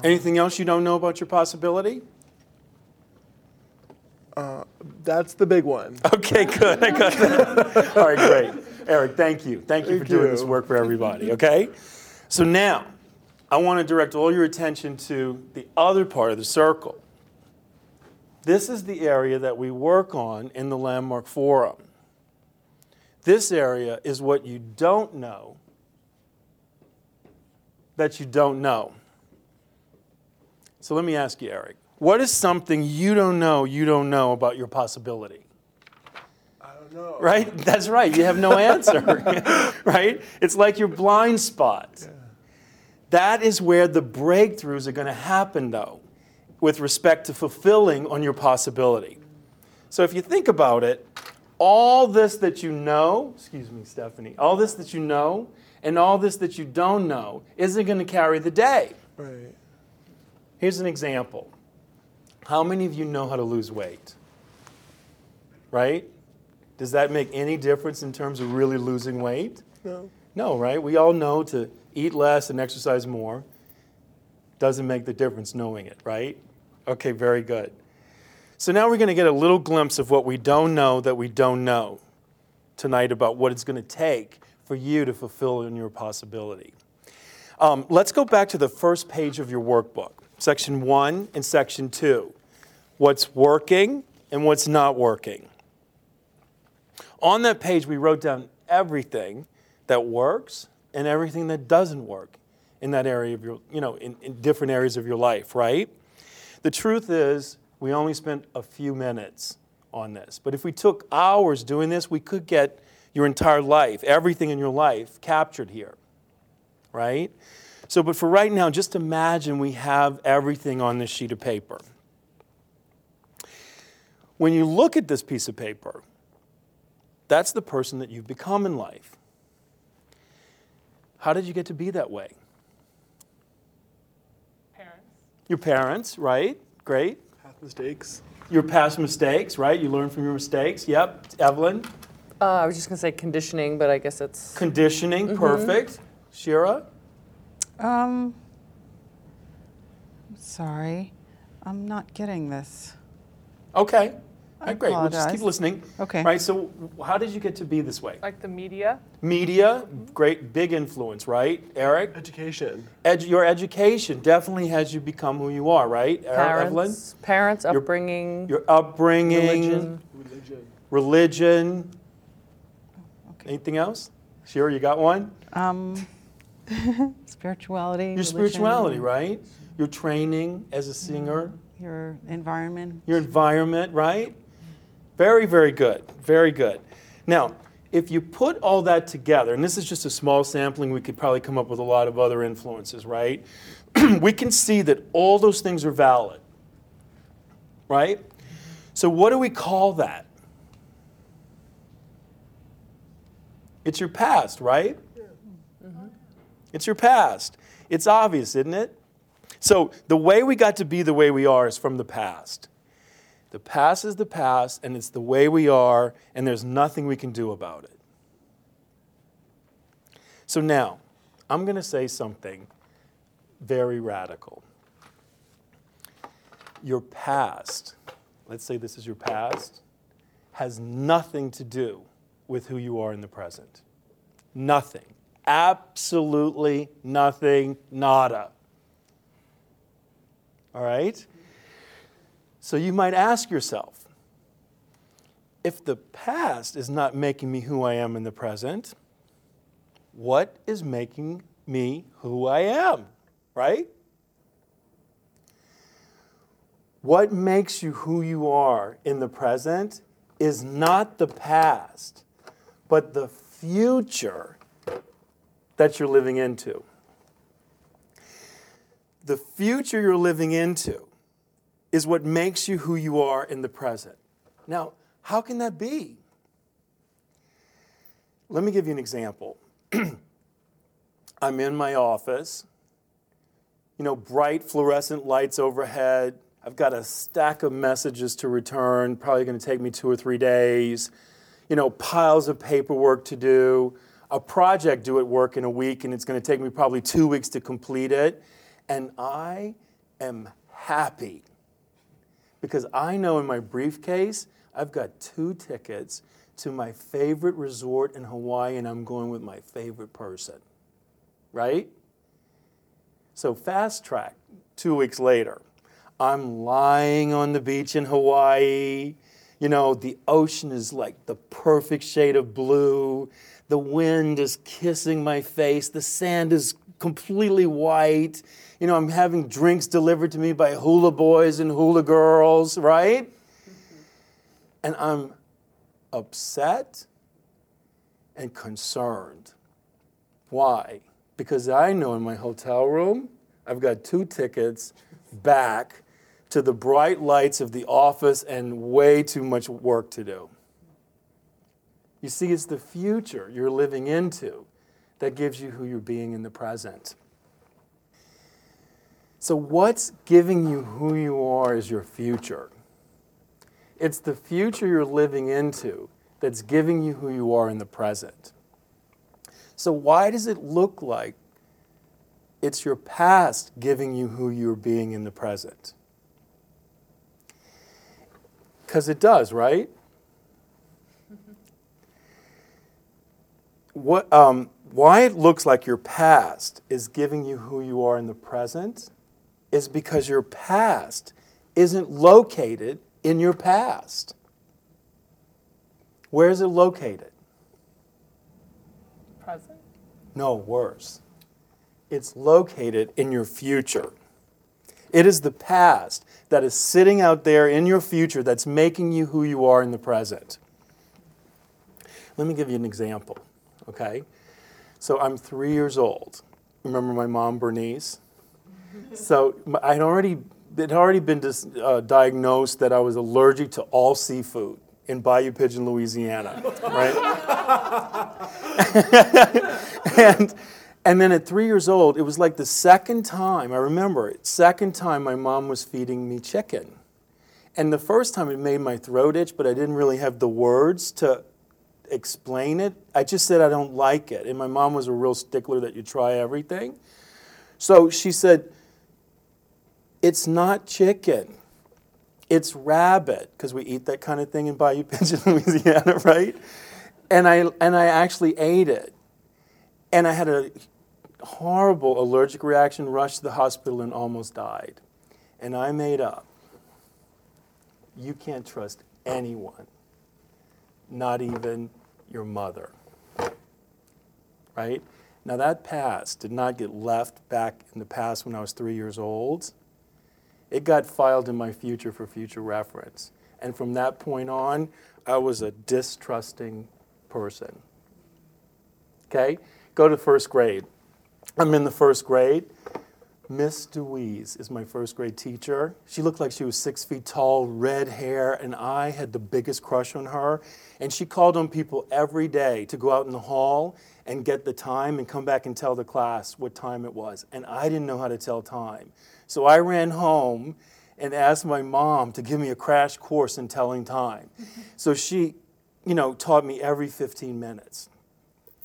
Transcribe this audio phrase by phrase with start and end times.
[0.03, 2.03] Anything else you don't know about your possibility?
[4.37, 4.64] Uh,
[5.05, 5.97] that's the big one.
[6.14, 6.83] Okay, good.
[6.83, 7.97] I got that.
[7.97, 8.64] All right, great.
[8.89, 9.62] Eric, thank you.
[9.66, 10.31] Thank you for Thank doing you.
[10.31, 11.68] this work for everybody, okay?
[12.29, 12.87] So now,
[13.51, 17.01] I want to direct all your attention to the other part of the circle.
[18.43, 21.77] This is the area that we work on in the Landmark Forum.
[23.22, 25.57] This area is what you don't know
[27.97, 28.93] that you don't know.
[30.87, 34.30] So let me ask you, Eric, what is something you don't know you don't know
[34.30, 35.45] about your possibility?
[36.61, 37.16] I don't know.
[37.18, 37.53] Right?
[37.59, 38.16] That's right.
[38.16, 39.01] You have no answer.
[39.84, 40.22] right?
[40.41, 42.07] It's like your blind spot.
[43.11, 45.99] That is where the breakthroughs are going to happen, though,
[46.61, 49.18] with respect to fulfilling on your possibility.
[49.91, 51.05] So if you think about it,
[51.59, 55.49] all this that you know, excuse me, Stephanie, all this that you know
[55.82, 58.93] and all this that you don't know isn't going to carry the day.
[59.16, 59.53] Right.
[60.59, 61.50] Here's an example.
[62.46, 64.14] How many of you know how to lose weight?
[65.70, 66.04] Right?
[66.78, 69.62] Does that make any difference in terms of really losing weight?
[69.84, 70.11] No.
[70.34, 70.82] No, right?
[70.82, 73.42] We all know to eat less and exercise more.
[74.59, 76.36] Doesn't make the difference knowing it, right?
[76.86, 77.72] Okay, very good.
[78.59, 81.14] So now we're going to get a little glimpse of what we don't know that
[81.16, 82.00] we don't know
[82.76, 86.72] tonight about what it's going to take for you to fulfill in your possibility.
[87.61, 91.89] Um, let's go back to the first page of your workbook, section one and section
[91.89, 92.32] two.
[92.99, 95.49] What's working and what's not working.
[97.20, 99.47] On that page, we wrote down everything
[99.87, 102.37] that works and everything that doesn't work
[102.80, 105.89] in that area of your, you know, in, in different areas of your life, right?
[106.62, 109.59] The truth is, we only spent a few minutes
[109.93, 110.41] on this.
[110.43, 112.78] But if we took hours doing this, we could get
[113.14, 115.95] your entire life, everything in your life, captured here,
[116.93, 117.30] right?
[117.89, 121.78] So, but for right now, just imagine we have everything on this sheet of paper.
[124.39, 126.03] when you look at this piece of paper,
[127.28, 129.12] that's the person that you've become in life.
[131.18, 132.28] How did you get to be that way?
[134.76, 135.01] Parents.
[135.49, 136.59] Your parents, right?
[136.84, 137.18] Great.
[137.43, 138.22] Past mistakes.
[138.51, 139.80] Your past mistakes, right?
[139.80, 140.87] You learn from your mistakes.
[140.87, 141.26] Yep.
[141.39, 141.82] Evelyn,
[142.41, 144.55] Uh, I was just going to say conditioning, but I guess it's.
[144.57, 145.99] conditioning, perfect.
[146.32, 146.84] Shira,
[147.79, 148.35] Um,
[150.37, 151.12] sorry,
[151.62, 152.95] I'm not getting this.
[153.74, 154.14] okay.
[154.59, 154.93] I Right, great.
[154.93, 155.43] We'll just keep apologize.
[155.43, 155.83] listening.
[156.01, 156.22] Okay.
[156.22, 156.41] Right.
[156.41, 156.70] So,
[157.05, 158.18] how did you get to be this way?
[158.22, 158.99] Like the media.
[159.20, 161.62] Media, great, big influence, right?
[161.77, 162.89] Eric, Education.
[163.05, 166.24] Edu- your education definitely has you become who you are, right?
[166.24, 170.03] Er- Evelyn, Parents, parents, Your- upbringing, your upbringing, religion.
[170.14, 170.66] Religion.
[170.91, 171.91] religion.
[173.33, 173.51] Okay.
[173.51, 174.11] Anything else?
[174.47, 175.31] Sure, you got one?
[175.53, 176.07] Um,
[177.26, 178.04] spirituality.
[178.04, 179.40] Your religion, spirituality, right?
[179.78, 181.84] Your training as a singer, mm-hmm.
[181.84, 183.02] Your environment.
[183.06, 184.34] your environment, right?
[185.18, 186.04] Very, very good.
[186.22, 186.80] Very good.
[187.26, 187.54] Now,
[187.92, 191.16] if you put all that together, and this is just a small sampling, we could
[191.16, 193.44] probably come up with a lot of other influences, right?
[194.20, 196.40] we can see that all those things are valid,
[197.88, 198.20] right?
[198.94, 200.26] So, what do we call that?
[203.84, 204.98] It's your past, right?
[206.72, 207.56] It's your past.
[207.88, 208.96] It's obvious, isn't it?
[209.60, 212.68] So, the way we got to be the way we are is from the past.
[213.50, 217.16] The past is the past, and it's the way we are, and there's nothing we
[217.16, 217.98] can do about it.
[220.46, 220.98] So, now,
[221.48, 222.66] I'm going to say something
[223.60, 224.62] very radical.
[226.82, 227.94] Your past,
[228.48, 229.80] let's say this is your past,
[230.52, 232.02] has nothing to do
[232.48, 233.82] with who you are in the present.
[234.54, 235.15] Nothing.
[235.47, 238.51] Absolutely nothing, nada.
[240.74, 241.24] All right?
[242.61, 244.07] So you might ask yourself
[245.62, 248.94] if the past is not making me who I am in the present,
[250.12, 253.07] what is making me who I am?
[253.55, 253.88] Right?
[257.03, 260.01] What makes you who you are in the present
[260.38, 262.24] is not the past,
[262.88, 264.55] but the future
[265.77, 266.83] that you're living into.
[269.24, 271.07] The future you're living into
[271.93, 274.16] is what makes you who you are in the present.
[274.66, 276.16] Now, how can that be?
[278.49, 279.57] Let me give you an example.
[281.43, 282.64] I'm in my office,
[283.99, 286.39] you know, bright fluorescent lights overhead.
[286.64, 290.16] I've got a stack of messages to return, probably going to take me two or
[290.16, 291.11] three days.
[291.68, 293.97] You know, piles of paperwork to do,
[294.31, 297.01] a project due at work in a week, and it's going to take me probably
[297.01, 298.43] two weeks to complete it.
[298.89, 299.74] And I
[300.20, 301.43] am happy
[302.61, 306.22] because I know in my briefcase I've got two tickets
[306.59, 310.57] to my favorite resort in Hawaii, and I'm going with my favorite person.
[311.53, 311.89] Right?
[313.35, 314.35] So, fast track,
[314.77, 315.61] two weeks later,
[316.18, 319.14] I'm lying on the beach in Hawaii.
[319.59, 323.31] You know, the ocean is like the perfect shade of blue.
[323.68, 325.88] The wind is kissing my face.
[325.88, 328.42] The sand is completely white.
[328.80, 333.30] You know, I'm having drinks delivered to me by hula boys and hula girls, right?
[334.82, 335.32] And I'm
[336.12, 337.06] upset
[338.36, 339.52] and concerned.
[340.50, 341.00] Why?
[341.36, 343.28] Because I know in my hotel room,
[343.66, 344.92] I've got two tickets
[345.32, 346.02] back
[346.50, 350.48] to the bright lights of the office and way too much work to do.
[352.27, 354.66] You see, it's the future you're living into
[355.20, 357.14] that gives you who you're being in the present.
[359.39, 362.70] So, what's giving you who you are is your future.
[363.97, 366.09] It's the future you're living into
[366.41, 368.53] that's giving you who you are in the present.
[369.77, 371.37] So, why does it look like
[372.61, 375.95] it's your past giving you who you're being in the present?
[378.85, 379.89] Because it does, right?
[383.97, 388.26] What, um, why it looks like your past is giving you who you are in
[388.26, 389.09] the present
[389.72, 391.32] is because your past
[391.74, 394.34] isn't located in your past.
[396.28, 397.30] Where is it located?
[399.42, 399.78] Present.
[400.34, 401.22] No, worse.
[402.11, 404.12] It's located in your future.
[405.11, 409.24] It is the past that is sitting out there in your future that's making you
[409.24, 410.59] who you are in the present.
[412.36, 413.38] Let me give you an example,
[413.89, 414.22] okay?
[414.99, 416.43] So I'm three years old.
[416.82, 418.20] Remember my mom, Bernice?
[419.12, 420.39] So I'd already
[420.76, 425.20] it had already been dis, uh, diagnosed that I was allergic to all seafood in
[425.20, 427.14] Bayou Pigeon, Louisiana, right?
[430.18, 430.55] and,
[431.05, 434.47] and then at three years old, it was like the second time, I remember it,
[434.47, 436.93] second time my mom was feeding me chicken.
[437.76, 440.49] And the first time it made my throat itch, but I didn't really have the
[440.49, 441.45] words to
[442.11, 442.94] explain it.
[443.14, 444.46] I just said I don't like it.
[444.46, 446.98] And my mom was a real stickler that you try everything.
[447.78, 448.70] So she said,
[450.22, 451.54] It's not chicken,
[452.48, 456.57] it's rabbit, because we eat that kind of thing in Bayou Pigeon, Louisiana, right?
[457.30, 459.12] And I, and I actually ate it.
[460.12, 460.70] And I had a
[461.42, 465.00] horrible allergic reaction, rushed to the hospital, and almost died.
[465.61, 466.46] And I made up
[468.16, 469.86] you can't trust anyone,
[471.11, 471.90] not even
[472.30, 472.90] your mother.
[474.76, 475.02] Right?
[475.44, 478.94] Now, that past did not get left back in the past when I was three
[478.94, 479.72] years old.
[480.70, 483.30] It got filed in my future for future reference.
[483.61, 484.88] And from that point on,
[485.26, 486.88] I was a distrusting
[487.28, 487.78] person.
[489.28, 489.59] Okay?
[489.94, 490.84] Go to first grade.
[491.57, 492.64] I'm in the first grade.
[493.49, 495.94] Miss DeWeese is my first grade teacher.
[496.07, 499.82] She looked like she was six feet tall, red hair, and I had the biggest
[499.82, 500.61] crush on her.
[500.99, 504.64] And she called on people every day to go out in the hall and get
[504.64, 507.47] the time and come back and tell the class what time it was.
[507.53, 509.12] And I didn't know how to tell time.
[509.47, 510.74] So I ran home
[511.16, 514.51] and asked my mom to give me a crash course in telling time.
[514.99, 515.55] So she,
[516.07, 518.09] you know, taught me every 15 minutes.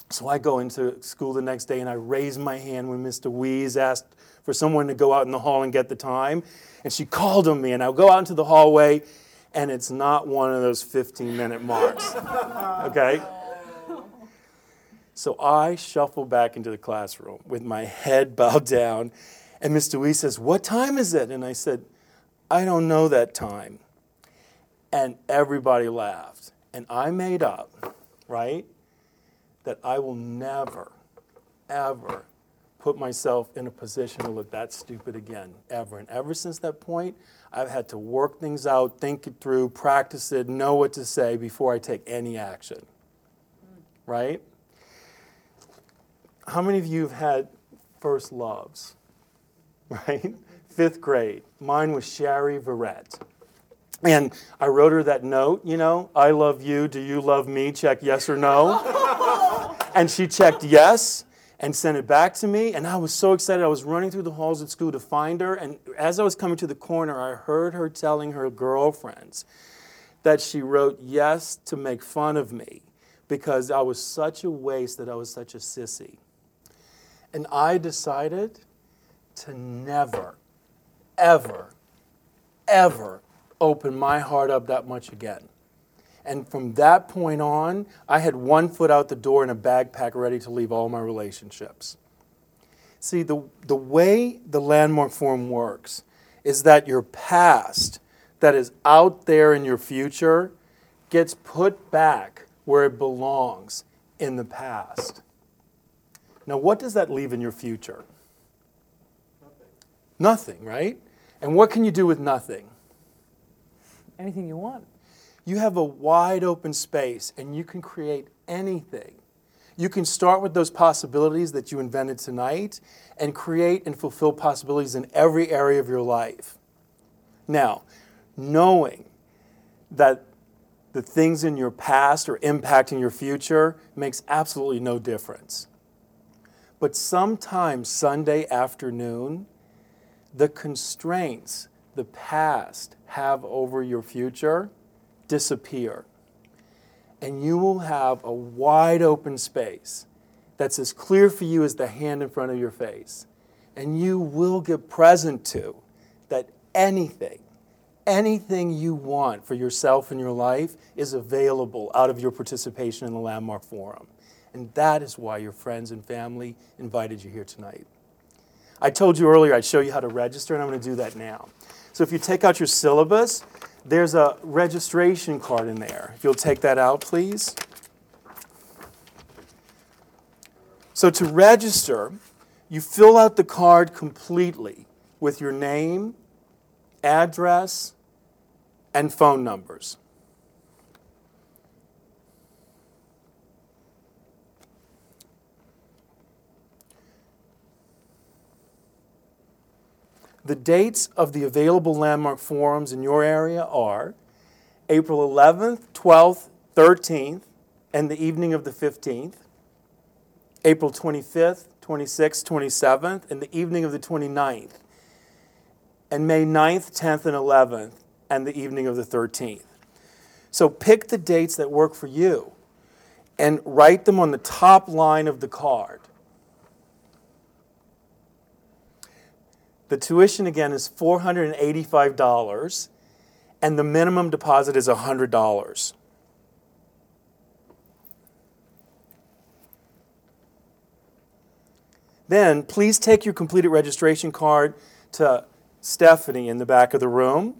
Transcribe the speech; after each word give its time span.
So 0.09 0.27
I 0.27 0.39
go 0.39 0.59
into 0.59 1.01
school 1.01 1.31
the 1.31 1.41
next 1.41 1.65
day 1.65 1.79
and 1.79 1.89
I 1.89 1.93
raise 1.93 2.37
my 2.37 2.57
hand 2.57 2.89
when 2.89 3.01
Mr. 3.01 3.31
Wees 3.31 3.77
asked 3.77 4.13
for 4.43 4.53
someone 4.53 4.87
to 4.87 4.93
go 4.93 5.13
out 5.13 5.25
in 5.25 5.31
the 5.31 5.39
hall 5.39 5.63
and 5.63 5.71
get 5.71 5.89
the 5.89 5.95
time. 5.95 6.43
And 6.83 6.91
she 6.91 7.05
called 7.05 7.47
on 7.47 7.61
me, 7.61 7.71
and 7.71 7.83
I'll 7.83 7.93
go 7.93 8.11
out 8.11 8.19
into 8.19 8.33
the 8.33 8.45
hallway, 8.45 9.03
and 9.53 9.69
it's 9.69 9.91
not 9.91 10.27
one 10.27 10.53
of 10.53 10.61
those 10.61 10.81
15 10.81 11.35
minute 11.35 11.63
marks. 11.63 12.15
Okay? 12.81 13.21
So 15.13 15.39
I 15.39 15.75
shuffle 15.75 16.25
back 16.25 16.57
into 16.57 16.71
the 16.71 16.79
classroom 16.79 17.41
with 17.45 17.61
my 17.61 17.85
head 17.85 18.35
bowed 18.35 18.65
down, 18.65 19.11
and 19.61 19.75
Mr. 19.75 19.99
Wee 19.99 20.13
says, 20.13 20.39
What 20.39 20.63
time 20.63 20.97
is 20.97 21.13
it? 21.13 21.29
And 21.29 21.45
I 21.45 21.53
said, 21.53 21.85
I 22.49 22.65
don't 22.65 22.87
know 22.87 23.07
that 23.07 23.35
time. 23.35 23.79
And 24.91 25.17
everybody 25.29 25.89
laughed. 25.89 26.51
And 26.73 26.85
I 26.89 27.11
made 27.11 27.43
up, 27.43 27.95
right, 28.27 28.65
that 29.63 29.77
I 29.83 29.99
will 29.99 30.15
never, 30.15 30.91
ever 31.69 32.25
put 32.81 32.97
myself 32.97 33.55
in 33.55 33.67
a 33.67 33.71
position 33.71 34.23
to 34.23 34.29
look 34.29 34.49
that 34.49 34.73
stupid 34.73 35.15
again, 35.15 35.53
ever. 35.69 35.99
And 35.99 36.09
ever 36.09 36.33
since 36.33 36.57
that 36.59 36.81
point, 36.81 37.15
I've 37.53 37.69
had 37.69 37.87
to 37.89 37.97
work 37.97 38.39
things 38.39 38.65
out, 38.65 38.99
think 38.99 39.27
it 39.27 39.35
through, 39.39 39.69
practice 39.69 40.31
it, 40.31 40.49
know 40.49 40.73
what 40.73 40.91
to 40.93 41.05
say 41.05 41.37
before 41.37 41.73
I 41.73 41.77
take 41.77 42.01
any 42.07 42.39
action. 42.39 42.83
Right? 44.07 44.41
How 46.47 46.63
many 46.63 46.79
of 46.79 46.87
you 46.87 47.03
have 47.03 47.11
had 47.11 47.47
first 47.99 48.31
loves? 48.31 48.95
Right? 50.07 50.33
Fifth 50.69 51.01
grade. 51.01 51.43
Mine 51.59 51.91
was 51.91 52.09
Sherry 52.09 52.57
Verrett. 52.57 53.19
And 54.03 54.31
I 54.57 54.67
wrote 54.67 54.93
her 54.93 55.03
that 55.03 55.21
note, 55.21 55.65
you 55.65 55.75
know, 55.75 56.09
I 56.15 56.31
love 56.31 56.61
you, 56.61 56.87
do 56.87 57.01
you 57.01 57.19
love 57.19 57.49
me? 57.49 57.73
Check 57.73 57.99
yes 58.01 58.29
or 58.29 58.37
no. 58.37 58.79
and 59.95 60.09
she 60.09 60.27
checked 60.27 60.63
yes 60.63 61.25
and 61.61 61.75
sent 61.75 61.95
it 61.95 62.07
back 62.07 62.33
to 62.33 62.47
me. 62.47 62.73
And 62.73 62.87
I 62.87 62.97
was 62.97 63.13
so 63.13 63.33
excited. 63.33 63.63
I 63.63 63.67
was 63.67 63.83
running 63.83 64.09
through 64.09 64.23
the 64.23 64.31
halls 64.31 64.63
at 64.63 64.69
school 64.69 64.91
to 64.91 64.99
find 64.99 65.39
her. 65.39 65.53
And 65.53 65.77
as 65.97 66.19
I 66.19 66.23
was 66.23 66.35
coming 66.35 66.57
to 66.57 66.67
the 66.67 66.75
corner, 66.75 67.21
I 67.21 67.35
heard 67.35 67.75
her 67.75 67.87
telling 67.87 68.31
her 68.31 68.49
girlfriends 68.49 69.45
that 70.23 70.41
she 70.41 70.61
wrote 70.61 70.99
yes 71.01 71.55
to 71.65 71.77
make 71.77 72.03
fun 72.03 72.35
of 72.35 72.51
me 72.51 72.81
because 73.27 73.69
I 73.69 73.81
was 73.81 74.03
such 74.03 74.43
a 74.43 74.49
waste, 74.49 74.97
that 74.97 75.07
I 75.07 75.15
was 75.15 75.31
such 75.31 75.53
a 75.53 75.59
sissy. 75.59 76.17
And 77.31 77.45
I 77.51 77.77
decided 77.77 78.59
to 79.35 79.53
never, 79.53 80.35
ever, 81.17 81.69
ever 82.67 83.21
open 83.61 83.95
my 83.95 84.19
heart 84.19 84.49
up 84.49 84.67
that 84.67 84.87
much 84.87 85.11
again. 85.11 85.47
And 86.31 86.47
from 86.47 86.75
that 86.75 87.09
point 87.09 87.41
on, 87.41 87.87
I 88.07 88.19
had 88.19 88.37
one 88.37 88.69
foot 88.69 88.89
out 88.89 89.09
the 89.09 89.17
door 89.17 89.43
and 89.43 89.51
a 89.51 89.53
backpack 89.53 90.15
ready 90.15 90.39
to 90.39 90.49
leave 90.49 90.71
all 90.71 90.87
my 90.87 91.01
relationships. 91.01 91.97
See, 93.01 93.21
the, 93.21 93.43
the 93.67 93.75
way 93.75 94.39
the 94.45 94.61
landmark 94.61 95.11
forum 95.11 95.49
works 95.49 96.05
is 96.45 96.63
that 96.63 96.87
your 96.87 97.01
past 97.01 97.99
that 98.39 98.55
is 98.55 98.71
out 98.85 99.25
there 99.25 99.53
in 99.53 99.65
your 99.65 99.77
future 99.77 100.53
gets 101.09 101.33
put 101.33 101.91
back 101.91 102.45
where 102.63 102.85
it 102.85 102.97
belongs 102.97 103.83
in 104.17 104.37
the 104.37 104.45
past. 104.45 105.23
Now, 106.47 106.55
what 106.55 106.79
does 106.79 106.93
that 106.93 107.11
leave 107.11 107.33
in 107.33 107.41
your 107.41 107.51
future? 107.51 108.05
Nothing. 109.41 109.67
Nothing, 110.17 110.63
right? 110.63 110.97
And 111.41 111.55
what 111.55 111.71
can 111.71 111.83
you 111.83 111.91
do 111.91 112.05
with 112.05 112.21
nothing? 112.21 112.69
Anything 114.17 114.47
you 114.47 114.55
want 114.55 114.85
you 115.45 115.57
have 115.57 115.77
a 115.77 115.83
wide 115.83 116.43
open 116.43 116.73
space 116.73 117.33
and 117.37 117.55
you 117.55 117.63
can 117.63 117.81
create 117.81 118.27
anything. 118.47 119.15
You 119.77 119.89
can 119.89 120.05
start 120.05 120.41
with 120.41 120.53
those 120.53 120.69
possibilities 120.69 121.53
that 121.53 121.71
you 121.71 121.79
invented 121.79 122.19
tonight 122.19 122.79
and 123.17 123.33
create 123.33 123.83
and 123.85 123.97
fulfill 123.97 124.33
possibilities 124.33 124.95
in 124.95 125.07
every 125.13 125.49
area 125.49 125.79
of 125.79 125.87
your 125.87 126.01
life. 126.01 126.57
Now, 127.47 127.83
knowing 128.37 129.05
that 129.89 130.25
the 130.93 131.01
things 131.01 131.43
in 131.43 131.57
your 131.57 131.71
past 131.71 132.27
are 132.29 132.37
impacting 132.37 132.99
your 132.99 133.11
future 133.11 133.77
makes 133.95 134.23
absolutely 134.27 134.79
no 134.79 134.99
difference. 134.99 135.67
But 136.79 136.95
sometimes 136.95 137.89
Sunday 137.89 138.47
afternoon, 138.49 139.45
the 140.33 140.49
constraints 140.49 141.67
the 141.95 142.05
past 142.05 142.95
have 143.07 143.43
over 143.45 143.83
your 143.83 144.01
future 144.01 144.69
disappear. 145.31 146.03
And 147.21 147.41
you 147.41 147.57
will 147.57 147.79
have 147.79 148.21
a 148.25 148.33
wide 148.33 149.01
open 149.01 149.37
space 149.37 150.05
that's 150.57 150.77
as 150.77 150.91
clear 150.91 151.29
for 151.29 151.45
you 151.45 151.63
as 151.63 151.75
the 151.75 151.87
hand 151.87 152.21
in 152.21 152.29
front 152.29 152.51
of 152.51 152.59
your 152.59 152.69
face. 152.69 153.27
And 153.77 153.97
you 153.97 154.19
will 154.19 154.59
get 154.59 154.89
present 154.89 155.45
to 155.45 155.77
that 156.27 156.49
anything, 156.75 157.39
anything 158.05 158.73
you 158.73 158.93
want 158.93 159.47
for 159.47 159.53
yourself 159.53 160.11
and 160.11 160.19
your 160.19 160.33
life 160.33 160.75
is 160.97 161.13
available 161.13 161.91
out 161.95 162.09
of 162.09 162.19
your 162.19 162.31
participation 162.31 163.07
in 163.07 163.13
the 163.13 163.19
Landmark 163.21 163.63
Forum. 163.63 164.07
And 164.53 164.73
that 164.73 165.01
is 165.01 165.17
why 165.17 165.37
your 165.37 165.53
friends 165.53 165.91
and 165.91 166.03
family 166.03 166.57
invited 166.77 167.23
you 167.23 167.31
here 167.31 167.45
tonight. 167.45 167.87
I 168.81 168.89
told 168.89 169.17
you 169.17 169.29
earlier 169.29 169.53
I'd 169.53 169.63
show 169.63 169.79
you 169.79 169.93
how 169.93 170.01
to 170.01 170.09
register, 170.09 170.55
and 170.55 170.61
I'm 170.61 170.67
going 170.67 170.81
to 170.81 170.89
do 170.89 170.95
that 170.95 171.15
now. 171.15 171.47
So 171.93 172.03
if 172.03 172.11
you 172.11 172.17
take 172.17 172.43
out 172.43 172.59
your 172.59 172.67
syllabus, 172.67 173.45
there's 173.85 174.15
a 174.15 174.37
registration 174.43 175.39
card 175.39 175.67
in 175.67 175.75
there. 175.75 176.13
If 176.15 176.23
you'll 176.23 176.33
take 176.33 176.61
that 176.61 176.77
out, 176.77 177.01
please. 177.01 177.55
So 180.93 181.09
to 181.09 181.25
register, 181.25 182.11
you 182.69 182.79
fill 182.79 183.17
out 183.17 183.35
the 183.35 183.43
card 183.43 183.93
completely 183.93 184.85
with 185.19 185.41
your 185.41 185.51
name, 185.51 186.15
address, 187.03 187.93
and 188.93 189.13
phone 189.13 189.43
numbers. 189.43 189.97
The 200.43 200.55
dates 200.55 201.07
of 201.17 201.33
the 201.33 201.43
available 201.43 201.93
landmark 201.93 202.39
forums 202.39 202.91
in 202.91 203.03
your 203.03 203.23
area 203.23 203.63
are 203.63 204.15
April 204.89 205.27
11th, 205.29 205.87
12th, 205.93 206.49
13th, 206.75 207.43
and 207.93 208.09
the 208.09 208.23
evening 208.23 208.53
of 208.53 208.63
the 208.63 208.71
15th, 208.71 209.35
April 210.65 210.91
25th, 210.91 211.65
26th, 211.81 212.43
27th, 212.43 213.29
and 213.29 213.41
the 213.41 213.55
evening 213.57 213.83
of 213.83 213.91
the 213.91 213.99
29th, 213.99 214.79
and 216.09 216.27
May 216.27 216.45
9th, 216.45 216.91
10th, 216.91 217.25
and 217.25 217.35
11th, 217.35 217.93
and 218.29 218.47
the 218.47 218.57
evening 218.57 218.87
of 218.87 218.95
the 218.95 219.03
13th. 219.03 219.63
So 220.51 220.69
pick 220.69 221.07
the 221.07 221.17
dates 221.17 221.55
that 221.55 221.71
work 221.71 221.95
for 221.95 222.07
you 222.07 222.51
and 223.39 223.59
write 223.65 224.05
them 224.05 224.19
on 224.19 224.31
the 224.31 224.37
top 224.37 224.87
line 224.87 225.27
of 225.27 225.39
the 225.39 225.47
card. 225.47 226.01
The 229.91 229.97
tuition 229.97 230.47
again 230.47 230.71
is 230.71 230.87
$485 230.87 232.87
and 233.61 233.77
the 233.77 233.83
minimum 233.83 234.29
deposit 234.29 234.77
is 234.77 234.87
$100. 234.87 235.93
Then 242.29 242.63
please 242.63 242.99
take 242.99 243.25
your 243.25 243.33
completed 243.33 243.67
registration 243.67 244.31
card 244.31 244.75
to 245.11 245.43
Stephanie 245.81 246.47
in 246.47 246.57
the 246.57 246.65
back 246.65 246.93
of 246.93 247.01
the 247.01 247.09
room 247.09 247.55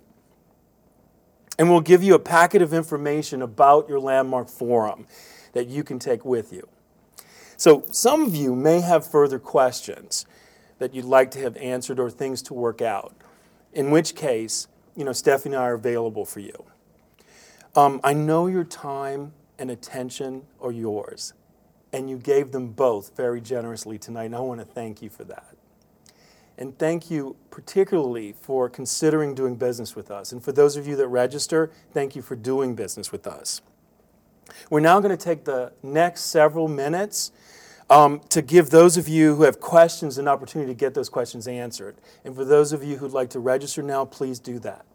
and 1.59 1.69
we'll 1.69 1.81
give 1.81 2.01
you 2.01 2.15
a 2.15 2.19
packet 2.19 2.61
of 2.61 2.73
information 2.73 3.41
about 3.41 3.89
your 3.89 3.99
landmark 3.99 4.47
forum 4.47 5.05
that 5.51 5.67
you 5.67 5.83
can 5.83 5.99
take 5.99 6.23
with 6.23 6.53
you. 6.53 6.69
So, 7.57 7.83
some 7.91 8.23
of 8.23 8.33
you 8.33 8.55
may 8.55 8.79
have 8.79 9.05
further 9.05 9.37
questions 9.37 10.25
that 10.81 10.95
you'd 10.95 11.05
like 11.05 11.29
to 11.29 11.39
have 11.39 11.55
answered 11.57 11.99
or 11.99 12.09
things 12.09 12.41
to 12.41 12.55
work 12.55 12.81
out, 12.81 13.13
in 13.71 13.91
which 13.91 14.15
case, 14.15 14.67
you 14.95 15.05
know, 15.05 15.13
Stephanie 15.13 15.53
and 15.53 15.63
I 15.63 15.67
are 15.67 15.73
available 15.75 16.25
for 16.25 16.39
you. 16.39 16.65
Um, 17.75 18.01
I 18.03 18.13
know 18.13 18.47
your 18.47 18.63
time 18.63 19.33
and 19.59 19.69
attention 19.69 20.41
are 20.59 20.71
yours, 20.71 21.33
and 21.93 22.09
you 22.09 22.17
gave 22.17 22.51
them 22.51 22.69
both 22.69 23.15
very 23.15 23.41
generously 23.41 23.99
tonight, 23.99 24.23
and 24.23 24.35
I 24.35 24.39
want 24.39 24.59
to 24.59 24.65
thank 24.65 25.03
you 25.03 25.11
for 25.11 25.23
that. 25.25 25.55
And 26.57 26.75
thank 26.79 27.11
you 27.11 27.35
particularly 27.51 28.33
for 28.41 28.67
considering 28.67 29.35
doing 29.35 29.57
business 29.57 29.95
with 29.95 30.09
us. 30.09 30.31
And 30.31 30.43
for 30.43 30.51
those 30.51 30.77
of 30.77 30.87
you 30.87 30.95
that 30.95 31.07
register, 31.09 31.69
thank 31.93 32.15
you 32.15 32.23
for 32.23 32.35
doing 32.35 32.73
business 32.73 33.11
with 33.11 33.27
us. 33.27 33.61
We're 34.71 34.79
now 34.79 34.99
going 34.99 35.15
to 35.15 35.23
take 35.23 35.45
the 35.45 35.73
next 35.83 36.21
several 36.21 36.67
minutes 36.67 37.31
um, 37.91 38.21
to 38.29 38.41
give 38.41 38.69
those 38.69 38.95
of 38.95 39.09
you 39.09 39.35
who 39.35 39.43
have 39.43 39.59
questions 39.59 40.17
an 40.17 40.25
opportunity 40.25 40.71
to 40.71 40.77
get 40.77 40.93
those 40.93 41.09
questions 41.09 41.45
answered. 41.45 41.97
And 42.23 42.33
for 42.33 42.45
those 42.45 42.71
of 42.71 42.83
you 42.83 42.97
who'd 42.97 43.11
like 43.11 43.29
to 43.31 43.39
register 43.39 43.83
now, 43.83 44.05
please 44.05 44.39
do 44.39 44.59
that. 44.59 44.85